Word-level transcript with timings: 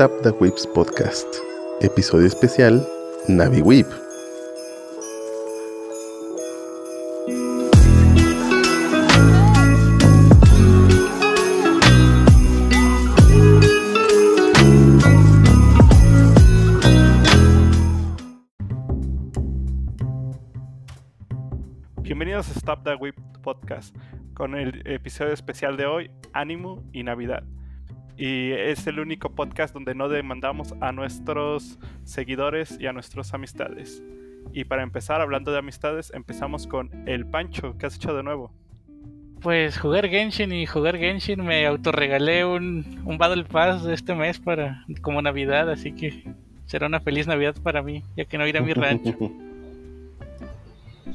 Stop 0.00 0.22
the 0.22 0.30
Whips 0.30 0.66
Podcast, 0.66 1.26
episodio 1.82 2.26
especial 2.26 2.88
Navi 3.28 3.60
Whip. 3.60 3.86
Bienvenidos 22.00 22.48
a 22.48 22.52
Stop 22.52 22.84
the 22.84 22.94
Whip 22.94 23.16
Podcast 23.42 23.94
con 24.32 24.54
el 24.54 24.80
episodio 24.86 25.34
especial 25.34 25.76
de 25.76 25.84
hoy, 25.84 26.10
Ánimo 26.32 26.82
y 26.94 27.02
Navidad. 27.02 27.44
Y 28.20 28.52
es 28.52 28.86
el 28.86 29.00
único 29.00 29.30
podcast 29.30 29.72
donde 29.72 29.94
no 29.94 30.10
demandamos 30.10 30.74
a 30.82 30.92
nuestros 30.92 31.78
seguidores 32.04 32.76
y 32.78 32.86
a 32.86 32.92
nuestras 32.92 33.32
amistades. 33.32 34.04
Y 34.52 34.64
para 34.64 34.82
empezar, 34.82 35.22
hablando 35.22 35.52
de 35.52 35.58
amistades, 35.58 36.12
empezamos 36.14 36.66
con 36.66 37.08
el 37.08 37.24
Pancho. 37.24 37.78
¿Qué 37.78 37.86
has 37.86 37.96
hecho 37.96 38.14
de 38.14 38.22
nuevo? 38.22 38.52
Pues 39.40 39.78
jugar 39.78 40.06
Genshin 40.06 40.52
y 40.52 40.66
jugar 40.66 40.98
Genshin 40.98 41.42
me 41.42 41.64
autorregalé 41.64 42.44
un, 42.44 43.00
un 43.06 43.16
Battle 43.16 43.44
Pass 43.44 43.84
de 43.84 43.94
este 43.94 44.14
mes 44.14 44.38
para 44.38 44.84
como 45.00 45.22
Navidad, 45.22 45.70
así 45.70 45.92
que 45.92 46.34
será 46.66 46.88
una 46.88 47.00
feliz 47.00 47.26
Navidad 47.26 47.56
para 47.62 47.82
mí, 47.82 48.02
ya 48.18 48.26
que 48.26 48.36
no 48.36 48.46
iré 48.46 48.58
a 48.58 48.62
mi 48.62 48.74
rancho. 48.74 49.16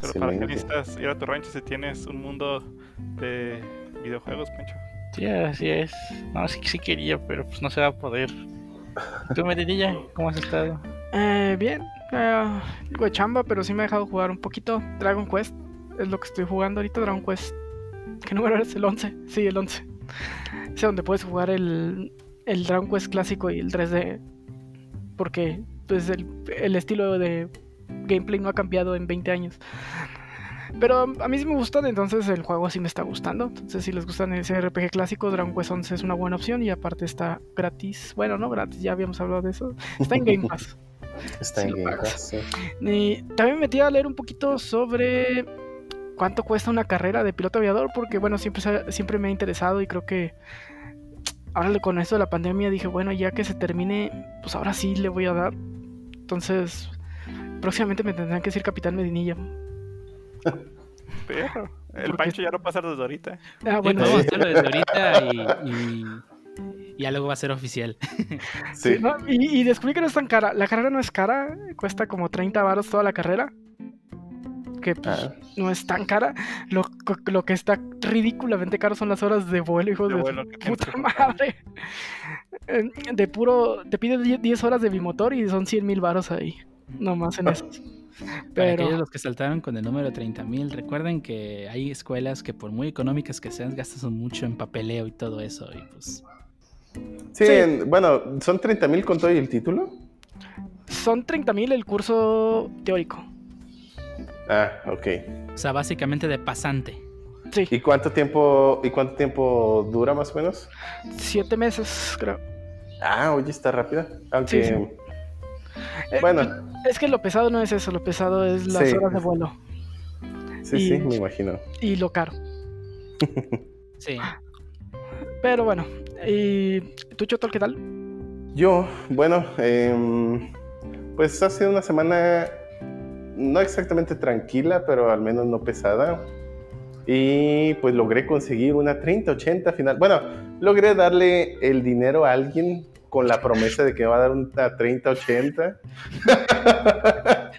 Pero 0.02 0.14
para 0.20 0.32
qué 0.32 0.40
necesitas 0.40 0.98
ir 1.00 1.08
a 1.08 1.16
tu 1.16 1.28
rancho 1.28 1.52
si 1.52 1.62
tienes 1.62 2.08
un 2.08 2.20
mundo 2.20 2.64
de 2.98 3.62
videojuegos, 4.04 4.50
Pancho. 4.50 4.74
Sí, 5.16 5.26
así 5.26 5.70
es. 5.70 5.94
No, 6.34 6.46
sí, 6.48 6.60
sí 6.64 6.78
quería, 6.78 7.18
pero 7.26 7.46
pues 7.46 7.62
no 7.62 7.70
se 7.70 7.80
va 7.80 7.88
a 7.88 7.98
poder. 7.98 8.30
¿Tú, 9.34 9.46
Medinilla, 9.46 9.96
cómo 10.14 10.30
has 10.30 10.38
estado? 10.38 10.80
Eh, 11.14 11.56
bien, 11.58 11.82
eh, 12.12 12.60
de 13.00 13.12
chamba, 13.12 13.44
pero 13.44 13.64
sí 13.64 13.74
me 13.74 13.84
ha 13.84 13.86
dejado 13.86 14.06
jugar 14.06 14.30
un 14.30 14.38
poquito. 14.38 14.82
Dragon 15.00 15.26
Quest 15.26 15.56
es 16.00 16.08
lo 16.10 16.20
que 16.20 16.28
estoy 16.28 16.46
jugando 16.46 16.80
ahorita. 16.80 17.00
Dragon 17.00 17.24
Quest, 17.24 17.56
¿qué 18.26 18.36
número 18.36 18.62
es? 18.62 18.76
El 18.76 18.84
11. 18.84 19.14
Sí, 19.28 19.48
el 19.48 19.58
11. 19.58 19.86
Es 20.76 20.82
donde 20.82 21.04
puedes 21.04 21.24
jugar 21.24 21.50
el, 21.50 22.12
el 22.46 22.64
Dragon 22.66 22.90
Quest 22.90 23.08
clásico 23.08 23.50
y 23.50 23.60
el 23.60 23.72
3D. 23.72 24.20
Porque 25.16 25.62
pues 25.88 26.10
el, 26.10 26.28
el 26.58 26.76
estilo 26.76 27.18
de 27.18 27.48
gameplay 27.88 28.40
no 28.40 28.50
ha 28.50 28.54
cambiado 28.54 28.96
en 28.96 29.08
20 29.08 29.32
años. 29.32 29.60
Pero 30.80 31.04
a 31.20 31.28
mí 31.28 31.38
sí 31.38 31.46
me 31.46 31.56
gustan, 31.56 31.86
entonces 31.86 32.28
el 32.28 32.44
juego 32.44 32.70
sí 32.70 32.80
me 32.80 32.88
está 32.88 33.04
gustando. 33.04 33.46
Entonces, 33.46 33.84
si 33.86 33.92
les 33.92 34.06
gustan 34.06 34.34
ese 34.34 34.60
RPG 34.60 34.92
clásico, 34.92 35.32
Dragon 35.32 35.54
Quest 35.56 35.72
11 35.72 35.96
es 35.96 36.04
una 36.04 36.14
buena 36.14 36.36
opción 36.36 36.62
y 36.64 36.70
aparte 36.70 37.06
está 37.06 37.40
gratis. 37.56 38.14
Bueno, 38.16 38.38
no 38.38 38.50
gratis, 38.50 38.82
ya 38.82 38.92
habíamos 38.92 39.20
hablado 39.22 39.42
de 39.42 39.52
eso. 39.52 39.74
Está 40.00 40.16
en 40.16 40.26
Game 40.26 40.48
Pass. 40.48 40.78
Está 41.40 41.62
en 41.62 41.76
Game. 41.76 41.98
Pass, 41.98 42.30
sí. 42.30 42.38
Y 42.82 43.24
también 43.36 43.56
me 43.56 43.62
metí 43.62 43.80
a 43.80 43.90
leer 43.90 44.06
un 44.06 44.16
poquito 44.16 44.60
sobre 44.60 45.46
cuánto 46.18 46.44
cuesta 46.44 46.72
una 46.72 46.84
carrera 46.84 47.24
de 47.24 47.34
piloto 47.34 47.60
aviador, 47.60 47.92
porque 47.94 48.18
bueno, 48.18 48.38
siempre, 48.38 48.92
siempre 48.92 49.18
me 49.18 49.30
ha 49.30 49.32
interesado 49.32 49.82
y 49.82 49.88
creo 49.88 50.06
que 50.06 50.34
ahora 51.54 51.80
con 51.80 52.00
esto 52.00 52.16
de 52.16 52.20
la 52.20 52.30
pandemia 52.30 52.70
dije, 52.70 52.88
bueno, 52.88 53.12
ya 53.12 53.32
que 53.32 53.44
se 53.44 53.54
termine, 53.54 54.12
pues 54.42 54.56
ahora 54.56 54.74
sí 54.74 54.96
le 54.96 55.10
voy 55.10 55.26
a 55.26 55.34
dar. 55.34 55.54
Entonces, 55.54 56.90
próximamente 57.62 58.04
me 58.04 58.14
tendrán 58.14 58.42
que 58.42 58.50
decir 58.50 58.62
Capitán 58.62 58.96
Medinilla. 58.96 59.38
Pero 61.28 61.70
el 61.94 62.14
Pancho 62.14 62.42
ya 62.42 62.50
no 62.52 62.62
pasa 62.62 62.82
desde 62.82 63.02
ahorita. 63.02 63.40
Ah, 63.66 63.80
Bueno, 63.80 64.02
vamos 64.02 64.18
a 64.18 64.20
hacerlo 64.22 64.46
desde 64.46 64.60
ahorita 64.60 65.24
y, 65.66 65.70
y- 65.70 66.06
y 66.98 67.04
ya 67.04 67.12
luego 67.12 67.28
va 67.28 67.34
a 67.34 67.38
ser 67.38 67.52
oficial. 67.52 67.98
Sí. 68.74 68.96
No, 69.02 69.16
y, 69.28 69.60
y 69.60 69.64
descubrí 69.64 69.94
que 69.94 70.02
no 70.02 70.08
es 70.08 70.14
tan 70.14 70.28
cara. 70.28 70.54
La 70.54 70.68
carrera 70.68 70.90
no 70.90 71.00
es 71.00 71.12
cara, 71.12 71.58
cuesta 71.76 72.08
como 72.08 72.30
30 72.30 72.64
varos 72.64 72.90
toda 72.90 73.04
la 73.04 73.12
carrera. 73.14 73.52
Que 74.82 74.94
pues, 74.96 75.08
Ah, 75.26 75.34
no 75.58 75.72
es 75.72 75.86
tan 75.88 76.06
cara. 76.06 76.34
Lo, 76.70 76.84
lo 77.26 77.44
que 77.44 77.54
está 77.54 77.80
ridículamente 78.02 78.78
caro 78.80 78.94
son 78.96 79.10
las 79.10 79.24
horas 79.24 79.50
de 79.50 79.60
vuelo, 79.62 79.92
hijos 79.92 80.10
De 80.10 80.16
vuelo, 80.16 80.44
puta 80.66 80.92
madre. 80.98 81.56
Eh, 82.68 82.90
De 83.14 83.28
puro, 83.28 83.84
te 83.90 83.98
pide 83.98 84.18
10 84.18 84.42
10 84.42 84.64
horas 84.64 84.82
de 84.82 84.90
bimotor 84.90 85.34
y 85.34 85.50
son 85.50 85.66
100 85.66 85.86
mil 85.86 86.00
varos 86.02 86.32
ahí. 86.32 86.56
Nomás 87.00 87.40
en 87.40 87.48
eso. 87.50 87.68
Para 88.26 88.44
Pero 88.54 88.74
aquellos 88.84 89.00
los 89.00 89.10
que 89.10 89.20
saltaron 89.20 89.62
con 89.62 89.76
el 89.78 89.84
número 89.84 90.12
30.000, 90.12 90.70
recuerden 90.72 91.22
que 91.22 91.68
hay 91.70 91.92
escuelas 91.92 92.44
que 92.44 92.54
por 92.54 92.72
muy 92.72 92.88
económicas 92.88 93.42
que 93.42 93.52
sean, 93.52 93.76
gastan 93.76 94.14
mucho 94.14 94.46
en 94.46 94.56
papeleo 94.58 95.08
y 95.08 95.12
todo 95.12 95.42
eso. 95.42 95.70
Y 95.74 95.82
pues, 95.94 96.24
Sí, 97.34 97.46
Sí. 97.46 97.52
en- 97.52 97.90
bueno, 97.90 98.40
¿son 98.42 98.60
30 98.60 98.88
mil 98.88 99.04
con 99.04 99.18
todo 99.18 99.32
y 99.32 99.38
el 99.38 99.50
título? 99.50 99.90
son 100.88 101.26
30 101.26 101.52
mil 101.52 101.72
el 101.74 101.84
curso 101.84 102.70
teórico. 102.86 103.24
Ah, 104.50 104.72
ok. 104.86 105.08
o 105.54 105.58
sea, 105.58 105.72
básicamente 105.72 106.28
de 106.28 106.38
pasante. 106.40 107.02
Sí, 107.52 107.68
¿Y 107.72 107.80
cuánto 107.80 108.12
tiempo, 108.12 108.82
y 108.84 108.90
cuánto 108.90 109.16
tiempo 109.16 109.88
dura 109.92 110.14
más 110.14 110.32
o 110.32 110.36
menos? 110.36 110.70
7 111.18 111.56
meses, 111.58 112.16
creo. 112.20 112.40
Ah, 113.02 113.34
oye, 113.36 113.52
está 113.52 113.72
rápida. 113.72 114.08
Aunque, 114.32 114.64
Sí, 114.64 114.70
sí. 114.70 114.96
Eh, 116.12 116.18
bueno, 116.22 116.42
Es 116.90 117.00
que 117.00 117.08
lo 117.08 117.22
pesado 117.22 117.50
no 117.50 117.62
es 117.62 117.72
eso, 117.72 117.92
lo 117.92 118.04
pesado 118.04 118.46
es 118.46 118.68
las 118.68 118.90
Sí. 118.90 118.96
horas 118.96 119.14
de 119.14 119.20
vuelo 119.20 119.52
sí, 120.64 120.76
y- 120.78 120.88
sí, 120.90 120.98
me 121.00 121.16
imagino. 121.16 121.60
y 121.82 121.96
lo 121.96 122.12
caro. 122.12 122.32
Sí. 123.98 124.18
Pero 125.42 125.64
bueno, 125.64 125.86
¿y 126.28 126.80
tú, 127.16 127.26
Chotol, 127.26 127.50
qué 127.52 127.60
tal? 127.60 127.76
Yo, 128.54 128.88
bueno, 129.10 129.44
em, 129.58 130.52
pues 131.16 131.42
ha 131.42 131.50
sido 131.50 131.70
una 131.72 131.82
semana 131.82 132.46
no 133.36 133.60
exactamente 133.62 134.16
tranquila, 134.16 134.86
pero 134.86 135.10
al 135.12 135.22
menos 135.22 135.46
no 135.46 135.64
pesada. 135.64 136.22
Y 137.08 137.74
pues 137.76 137.94
logré 137.96 138.26
conseguir 138.26 138.74
una 138.76 139.00
3080 139.00 139.74
final. 139.74 139.98
Bueno, 139.98 140.22
logré 140.60 140.94
darle 140.96 141.54
el 141.62 141.84
dinero 141.84 142.26
a 142.26 142.32
alguien 142.34 142.86
con 143.16 143.30
la 143.30 143.40
promesa 143.40 143.86
de 143.86 143.96
que 143.96 144.04
me 144.04 144.10
va 144.10 144.18
a 144.18 144.20
dar 144.20 144.32
una 144.32 144.76
3080. 144.76 145.78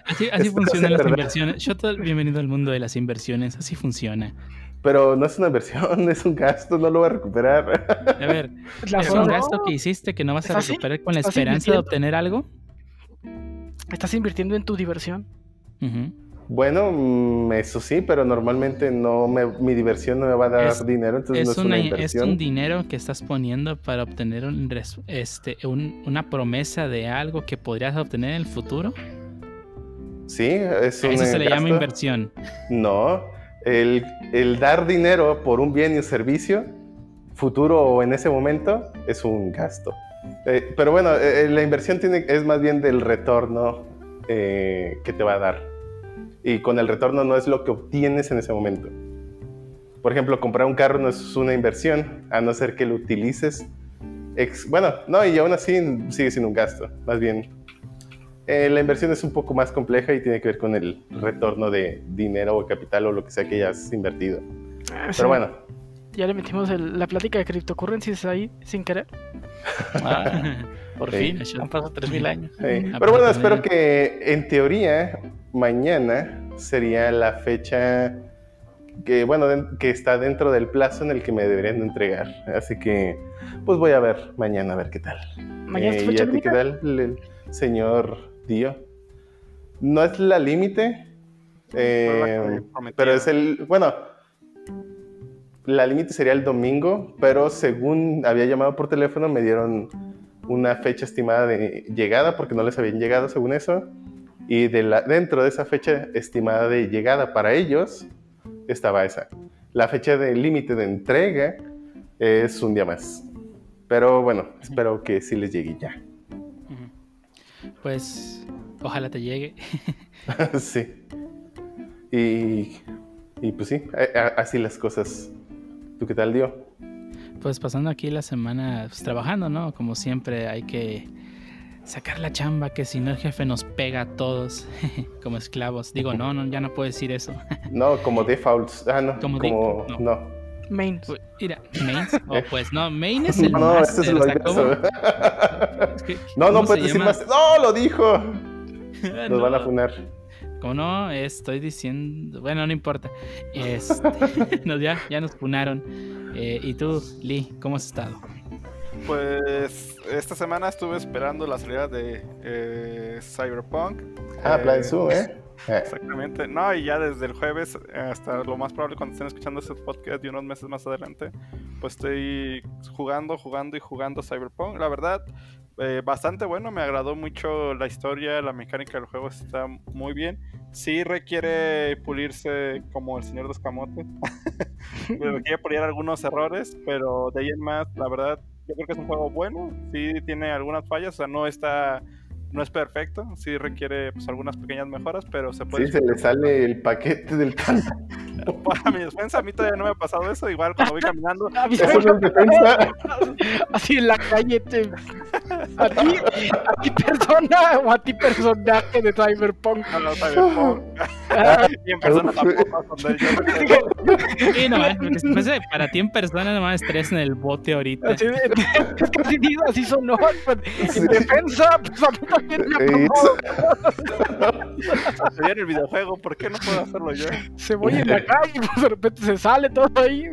Así, 0.05 0.29
así 0.31 0.51
funcionan 0.51 0.91
las 0.91 0.99
verdad. 0.99 1.17
inversiones. 1.17 1.63
Shoto, 1.63 1.97
bienvenido 1.97 2.39
al 2.39 2.47
mundo 2.47 2.69
de 2.69 2.77
las 2.77 2.95
inversiones. 2.95 3.57
Así 3.57 3.73
funciona. 3.73 4.35
Pero 4.83 5.15
no 5.15 5.25
es 5.25 5.39
una 5.39 5.47
inversión, 5.47 6.07
es 6.11 6.25
un 6.25 6.35
gasto, 6.35 6.77
no 6.77 6.91
lo 6.91 6.99
voy 6.99 7.07
a 7.07 7.13
recuperar. 7.13 7.87
A 8.21 8.27
ver, 8.27 8.51
Las 8.91 9.07
¿es 9.07 9.11
un 9.11 9.25
gasto 9.25 9.63
que 9.65 9.73
hiciste 9.73 10.13
que 10.13 10.23
no 10.23 10.35
vas 10.35 10.47
a 10.51 10.59
recuperar 10.59 11.01
con 11.01 11.15
la 11.15 11.21
¿Estás 11.21 11.35
esperanza 11.35 11.71
de 11.71 11.77
obtener 11.79 12.13
algo? 12.13 12.47
Estás 13.91 14.13
invirtiendo 14.13 14.55
en 14.55 14.63
tu 14.63 14.75
diversión. 14.75 15.25
Bueno, 16.49 16.91
mm, 16.93 17.51
eso 17.53 17.81
sí, 17.81 18.01
pero 18.01 18.23
normalmente 18.23 18.89
no 18.89 19.27
me, 19.27 19.45
mi 19.45 19.73
diversión 19.75 20.19
no 20.19 20.27
me 20.27 20.33
va 20.33 20.45
a 20.45 20.49
dar 20.49 20.67
Es- 20.67 20.85
dinero, 20.85 21.17
entonces 21.17 21.45
no 21.45 21.51
Es, 21.51 21.57
es 21.57 21.63
una 21.65 21.75
una- 21.75 21.77
es 21.77 21.83
inversión. 21.85 22.29
un 22.29 22.37
dinero 22.37 22.85
que 22.87 22.95
estás 22.95 23.21
poniendo 23.21 23.75
para 23.75 24.03
obtener 24.03 24.45
un 24.45 24.69
este, 25.07 25.57
un- 25.65 26.03
una 26.05 26.29
promesa 26.29 26.87
de 26.87 27.07
algo 27.09 27.45
que 27.45 27.57
podrías 27.57 27.95
obtener 27.97 28.29
en 28.31 28.35
el 28.37 28.45
futuro. 28.45 28.93
Sí, 30.27 30.47
es 30.49 31.03
un 31.03 31.11
eso 31.11 31.25
se 31.25 31.39
le 31.39 31.49
llama 31.49 31.69
inversión. 31.69 32.31
No, 32.69 33.21
el, 33.65 34.05
el 34.33 34.59
dar 34.59 34.87
dinero 34.87 35.41
por 35.43 35.59
un 35.59 35.73
bien 35.73 35.93
y 35.93 35.97
un 35.97 36.03
servicio, 36.03 36.65
futuro 37.33 37.81
o 37.81 38.03
en 38.03 38.13
ese 38.13 38.29
momento, 38.29 38.83
es 39.07 39.23
un 39.25 39.51
gasto. 39.51 39.91
Eh, 40.45 40.73
pero 40.75 40.91
bueno, 40.91 41.13
eh, 41.15 41.47
la 41.49 41.61
inversión 41.61 41.99
tiene, 41.99 42.25
es 42.27 42.43
más 42.45 42.59
bien 42.61 42.81
del 42.81 43.01
retorno 43.01 43.83
eh, 44.29 44.97
que 45.05 45.13
te 45.13 45.23
va 45.23 45.35
a 45.35 45.39
dar. 45.39 45.66
Y 46.43 46.59
con 46.61 46.79
el 46.79 46.87
retorno 46.87 47.23
no 47.23 47.35
es 47.35 47.47
lo 47.47 47.63
que 47.63 47.71
obtienes 47.71 48.31
en 48.31 48.37
ese 48.39 48.53
momento. 48.53 48.89
Por 50.01 50.11
ejemplo, 50.11 50.39
comprar 50.39 50.65
un 50.67 50.75
carro 50.75 50.99
no 50.99 51.09
es 51.09 51.35
una 51.35 51.53
inversión, 51.53 52.23
a 52.29 52.39
no 52.41 52.53
ser 52.53 52.75
que 52.75 52.85
lo 52.85 52.95
utilices. 52.95 53.67
ex- 54.35 54.69
bueno, 54.69 54.93
no, 55.07 55.25
y 55.25 55.37
aún 55.37 55.51
así 55.53 55.73
sigue 56.09 56.31
siendo 56.31 56.47
un 56.47 56.53
gasto. 56.53 56.89
Más 57.05 57.19
bien, 57.19 57.49
eh, 58.45 58.69
la 58.69 58.79
inversión 58.79 59.11
es 59.11 59.23
un 59.23 59.33
poco 59.33 59.53
más 59.53 59.71
compleja 59.71 60.13
y 60.13 60.21
tiene 60.21 60.39
que 60.39 60.49
ver 60.49 60.57
con 60.57 60.75
el 60.75 61.03
retorno 61.09 61.69
de 61.71 62.01
dinero 62.09 62.55
o 62.57 62.65
capital 62.65 63.07
o 63.07 63.11
lo 63.11 63.25
que 63.25 63.31
sea 63.31 63.49
que 63.49 63.55
hayas 63.55 63.91
invertido. 63.91 64.39
Ah, 64.93 65.07
sí, 65.11 65.17
Pero 65.17 65.27
bueno, 65.29 65.49
Ya 66.13 66.25
le 66.27 66.33
metimos 66.33 66.69
el- 66.69 66.97
la 66.97 67.05
plática 67.07 67.37
de 67.39 67.45
cryptocurrencies 67.45 68.23
ahí 68.25 68.49
sin 68.63 68.83
querer. 68.83 69.07
Ah, 69.95 70.55
por 70.97 71.11
Sí. 71.11 71.17
fin, 71.33 71.61
han 71.61 71.69
pasado 71.69 71.91
3000 71.93 72.25
años. 72.25 72.51
sí. 72.57 72.63
Aparte 72.65 72.91
pero 72.99 73.11
bueno, 73.11 73.25
también- 73.25 73.29
espero 73.31 73.61
que 73.61 74.19
en 74.33 74.47
teoría 74.47 75.19
mañana 75.53 76.41
sería 76.57 77.11
la 77.11 77.33
fecha 77.39 78.15
que, 79.05 79.23
bueno, 79.25 79.45
que 79.79 79.89
está 79.91 80.17
dentro 80.17 80.51
del 80.51 80.67
plazo 80.69 81.03
en 81.03 81.11
el 81.11 81.21
que 81.21 81.31
me 81.31 81.43
deberían 81.47 81.79
de 81.79 81.85
entregar. 81.85 82.27
Así 82.55 82.79
que, 82.79 83.17
pues 83.65 83.77
voy 83.77 83.91
a 83.91 83.99
ver 83.99 84.33
mañana 84.37 84.73
a 84.73 84.75
ver 84.75 84.89
qué 84.89 84.99
tal. 84.99 85.17
Mañana 85.67 85.95
es 85.95 86.03
Eh, 86.03 86.11
¿Y 86.11 86.21
a 86.21 86.31
ti 86.31 86.41
qué 86.41 86.49
tal, 86.49 86.79
el 86.83 87.19
señor 87.51 88.17
Dio? 88.47 88.75
No 89.81 90.03
es 90.03 90.17
la 90.19 90.39
límite, 90.39 91.05
eh, 91.75 92.59
pero 92.95 93.13
es 93.13 93.27
el, 93.27 93.65
bueno, 93.67 93.93
la 95.65 95.85
límite 95.85 96.13
sería 96.13 96.33
el 96.33 96.43
domingo, 96.43 97.15
pero 97.19 97.49
según 97.49 98.23
había 98.25 98.45
llamado 98.45 98.75
por 98.75 98.87
teléfono 98.87 99.27
me 99.29 99.41
dieron 99.41 99.89
una 100.47 100.77
fecha 100.77 101.05
estimada 101.05 101.47
de 101.47 101.85
llegada 101.93 102.37
porque 102.37 102.55
no 102.55 102.63
les 102.63 102.77
habían 102.79 102.99
llegado 102.99 103.29
según 103.29 103.53
eso. 103.53 103.83
Y 104.47 104.67
de 104.69 104.83
la, 104.83 105.01
dentro 105.01 105.43
de 105.43 105.49
esa 105.49 105.65
fecha 105.65 106.07
estimada 106.13 106.69
de 106.69 106.87
llegada 106.87 107.33
para 107.33 107.53
ellos 107.53 108.07
estaba 108.67 109.03
esa. 109.05 109.27
La 109.73 109.87
fecha 109.87 110.17
de 110.17 110.35
límite 110.35 110.75
de 110.75 110.85
entrega 110.85 111.57
es 112.19 112.61
un 112.61 112.73
día 112.73 112.85
más. 112.85 113.23
Pero 113.87 114.21
bueno, 114.21 114.49
espero 114.61 115.03
que 115.03 115.21
sí 115.21 115.35
les 115.35 115.51
llegue 115.51 115.77
ya. 115.79 116.01
Pues 117.81 118.45
ojalá 118.81 119.09
te 119.09 119.21
llegue. 119.21 119.55
sí. 120.59 121.05
Y, 122.11 122.77
y, 123.41 123.51
pues 123.51 123.69
sí, 123.69 123.83
así 124.37 124.57
las 124.57 124.77
cosas. 124.77 125.29
¿Tú 125.99 126.05
qué 126.07 126.15
tal, 126.15 126.33
Dio? 126.33 126.66
Pues 127.41 127.59
pasando 127.59 127.89
aquí 127.89 128.09
la 128.09 128.21
semana 128.21 128.85
pues, 128.87 129.03
trabajando, 129.03 129.49
¿no? 129.49 129.73
Como 129.73 129.95
siempre 129.95 130.47
hay 130.47 130.63
que 130.63 131.07
sacar 131.83 132.19
la 132.19 132.31
chamba, 132.31 132.71
que 132.71 132.85
si 132.85 132.99
no 132.99 133.11
el 133.11 133.17
jefe 133.17 133.45
nos 133.45 133.63
pega 133.63 134.01
a 134.01 134.05
todos 134.05 134.67
como 135.23 135.37
esclavos. 135.37 135.93
Digo, 135.93 136.13
no, 136.13 136.33
no, 136.33 136.45
ya 136.47 136.59
no 136.59 136.73
puedo 136.73 136.87
decir 136.87 137.11
eso. 137.11 137.33
no, 137.71 137.97
como 137.97 138.23
defaults. 138.23 138.87
Ah, 138.87 139.01
no. 139.01 139.19
Como, 139.19 139.39
como 139.39 139.85
no. 139.89 139.99
no. 139.99 140.37
Main. 140.69 140.99
Mira, 141.39 141.61
main. 141.83 142.07
Oh, 142.27 142.41
pues 142.49 142.73
no, 142.73 142.91
main 142.91 143.25
es 143.25 143.39
el 143.39 143.51
no, 143.51 143.59
más. 143.59 143.97
es 143.97 144.11
no, 146.35 146.51
no 146.51 146.65
puedes 146.65 146.83
decir 146.83 146.99
más. 146.99 147.25
¡No, 147.27 147.61
lo 147.61 147.71
dijo! 147.71 148.21
Nos 149.29 149.41
van 149.41 149.55
a 149.55 149.59
funar. 149.59 149.93
Como 150.59 150.73
no, 150.73 151.11
estoy 151.11 151.59
diciendo. 151.59 152.41
Bueno, 152.41 152.65
no 152.65 152.73
importa. 152.73 153.11
Este... 153.53 154.01
ya, 154.79 154.97
ya 155.09 155.21
nos 155.21 155.31
funaron. 155.35 156.26
Eh, 156.37 156.59
¿Y 156.61 156.75
tú, 156.75 157.03
Lee, 157.23 157.51
cómo 157.59 157.77
has 157.77 157.87
estado? 157.87 158.21
Pues 159.07 159.97
esta 160.11 160.35
semana 160.35 160.69
estuve 160.69 160.95
esperando 160.95 161.47
la 161.47 161.57
salida 161.57 161.87
de 161.87 162.23
eh, 162.43 163.19
Cyberpunk. 163.23 164.01
Ah, 164.43 164.59
Plan 164.61 164.83
Zoom, 164.83 165.09
¿eh? 165.09 165.15
Eh. 165.15 165.41
Exactamente. 165.83 166.47
No, 166.47 166.75
y 166.75 166.83
ya 166.83 166.99
desde 166.99 167.25
el 167.25 167.33
jueves 167.33 167.75
hasta 167.91 168.43
lo 168.43 168.55
más 168.55 168.71
probable 168.71 168.95
cuando 168.95 169.13
estén 169.13 169.25
escuchando 169.25 169.61
este 169.61 169.73
podcast 169.73 170.23
y 170.23 170.27
unos 170.27 170.43
meses 170.43 170.69
más 170.69 170.85
adelante, 170.85 171.31
pues 171.81 171.93
estoy 171.93 172.61
jugando, 172.95 173.35
jugando 173.37 173.75
y 173.75 173.79
jugando 173.79 174.21
Cyberpunk. 174.21 174.77
La 174.79 174.89
verdad, 174.89 175.25
eh, 175.79 176.01
bastante 176.03 176.45
bueno, 176.45 176.71
me 176.71 176.81
agradó 176.81 177.15
mucho 177.15 177.73
la 177.73 177.87
historia, 177.87 178.41
la 178.41 178.53
mecánica 178.53 178.93
del 178.93 179.05
juego 179.05 179.27
está 179.27 179.67
muy 179.93 180.13
bien. 180.13 180.39
Sí 180.71 181.03
requiere 181.03 181.97
pulirse 181.97 182.81
como 182.91 183.17
el 183.17 183.23
señor 183.23 183.47
de 183.47 183.53
requiere 185.19 185.57
pulir 185.59 185.79
algunos 185.79 186.23
errores, 186.23 186.77
pero 186.85 187.31
de 187.33 187.41
ahí 187.41 187.49
en 187.49 187.59
más, 187.59 187.87
la 187.95 188.09
verdad, 188.09 188.39
yo 188.67 188.75
creo 188.75 188.87
que 188.87 188.93
es 188.93 188.99
un 188.99 189.07
juego 189.07 189.29
bueno. 189.29 189.71
Sí 189.91 190.13
tiene 190.25 190.51
algunas 190.51 190.87
fallas, 190.87 191.15
o 191.15 191.17
sea, 191.17 191.27
no 191.27 191.47
está 191.47 192.01
no 192.51 192.63
es 192.63 192.69
perfecto, 192.69 193.27
sí 193.35 193.57
requiere 193.57 194.11
pues, 194.13 194.27
algunas 194.29 194.55
pequeñas 194.57 194.87
mejoras, 194.87 195.25
pero 195.31 195.53
se 195.53 195.65
puede. 195.65 195.87
Sí, 195.87 195.93
se 195.93 196.01
le 196.01 196.17
sale 196.17 196.65
el 196.65 196.81
paquete 196.81 197.35
del 197.35 197.55
canto. 197.55 197.91
Para 198.63 198.91
mi 198.91 198.99
defensa, 199.03 199.39
a 199.39 199.41
mí 199.41 199.51
todavía 199.53 199.77
no 199.77 199.85
me 199.85 199.91
ha 199.91 199.95
pasado 199.95 200.29
eso. 200.31 200.49
Igual 200.49 200.75
cuando 200.75 200.93
voy 200.93 201.01
caminando. 201.01 201.49
Así 203.73 203.97
en 203.97 204.07
la 204.07 204.17
calle, 204.17 204.59
te... 204.59 204.91
a 205.77 205.89
ti, 205.89 206.15
a 206.51 206.73
ti 206.81 206.91
persona 206.91 207.79
o 207.83 207.91
a 207.91 207.97
ti 207.97 208.13
personaje 208.13 209.01
de 209.01 209.11
Cyberpunk. 209.13 209.85
No, 209.91 209.99
no, 209.99 210.13
Cyberpunk. 210.15 210.81
y 211.85 211.91
en 211.91 211.99
persona 211.99 212.31
tampoco. 212.31 212.95
sí, 214.37 214.69
no, 214.69 214.77
pues, 215.33 215.49
para 215.71 215.89
ti 215.89 215.99
en 215.99 216.09
persona 216.11 216.53
nomás 216.53 216.79
tres 216.81 217.11
en 217.11 217.17
el 217.19 217.35
bote 217.35 217.73
ahorita. 217.73 218.11
Así, 218.11 218.25
es 218.25 219.11
que 219.11 219.21
así, 219.21 219.37
así 219.67 219.83
sonó. 219.83 220.17
Pues, 220.17 220.97
en 220.97 221.05
defensa, 221.07 221.79
pues 221.79 222.03
a 222.03 222.11
mí 222.11 222.19
también 222.27 222.65
me 222.67 222.75
ha 222.75 222.79
en 225.51 225.59
el 225.59 225.65
videojuego, 225.65 226.17
¿por 226.17 226.35
qué 226.35 226.49
no 226.49 226.57
puedo 226.59 226.81
hacerlo 226.81 227.13
yo? 227.13 227.25
Se 227.55 227.75
voy 227.75 227.95
en 227.95 228.07
la 228.07 228.25
calle 228.27 228.51
y 228.55 228.59
pues 228.59 228.71
de 228.81 228.89
repente 228.89 229.21
se 229.23 229.37
sale 229.37 229.69
todo 229.69 229.89
ahí. 229.95 230.25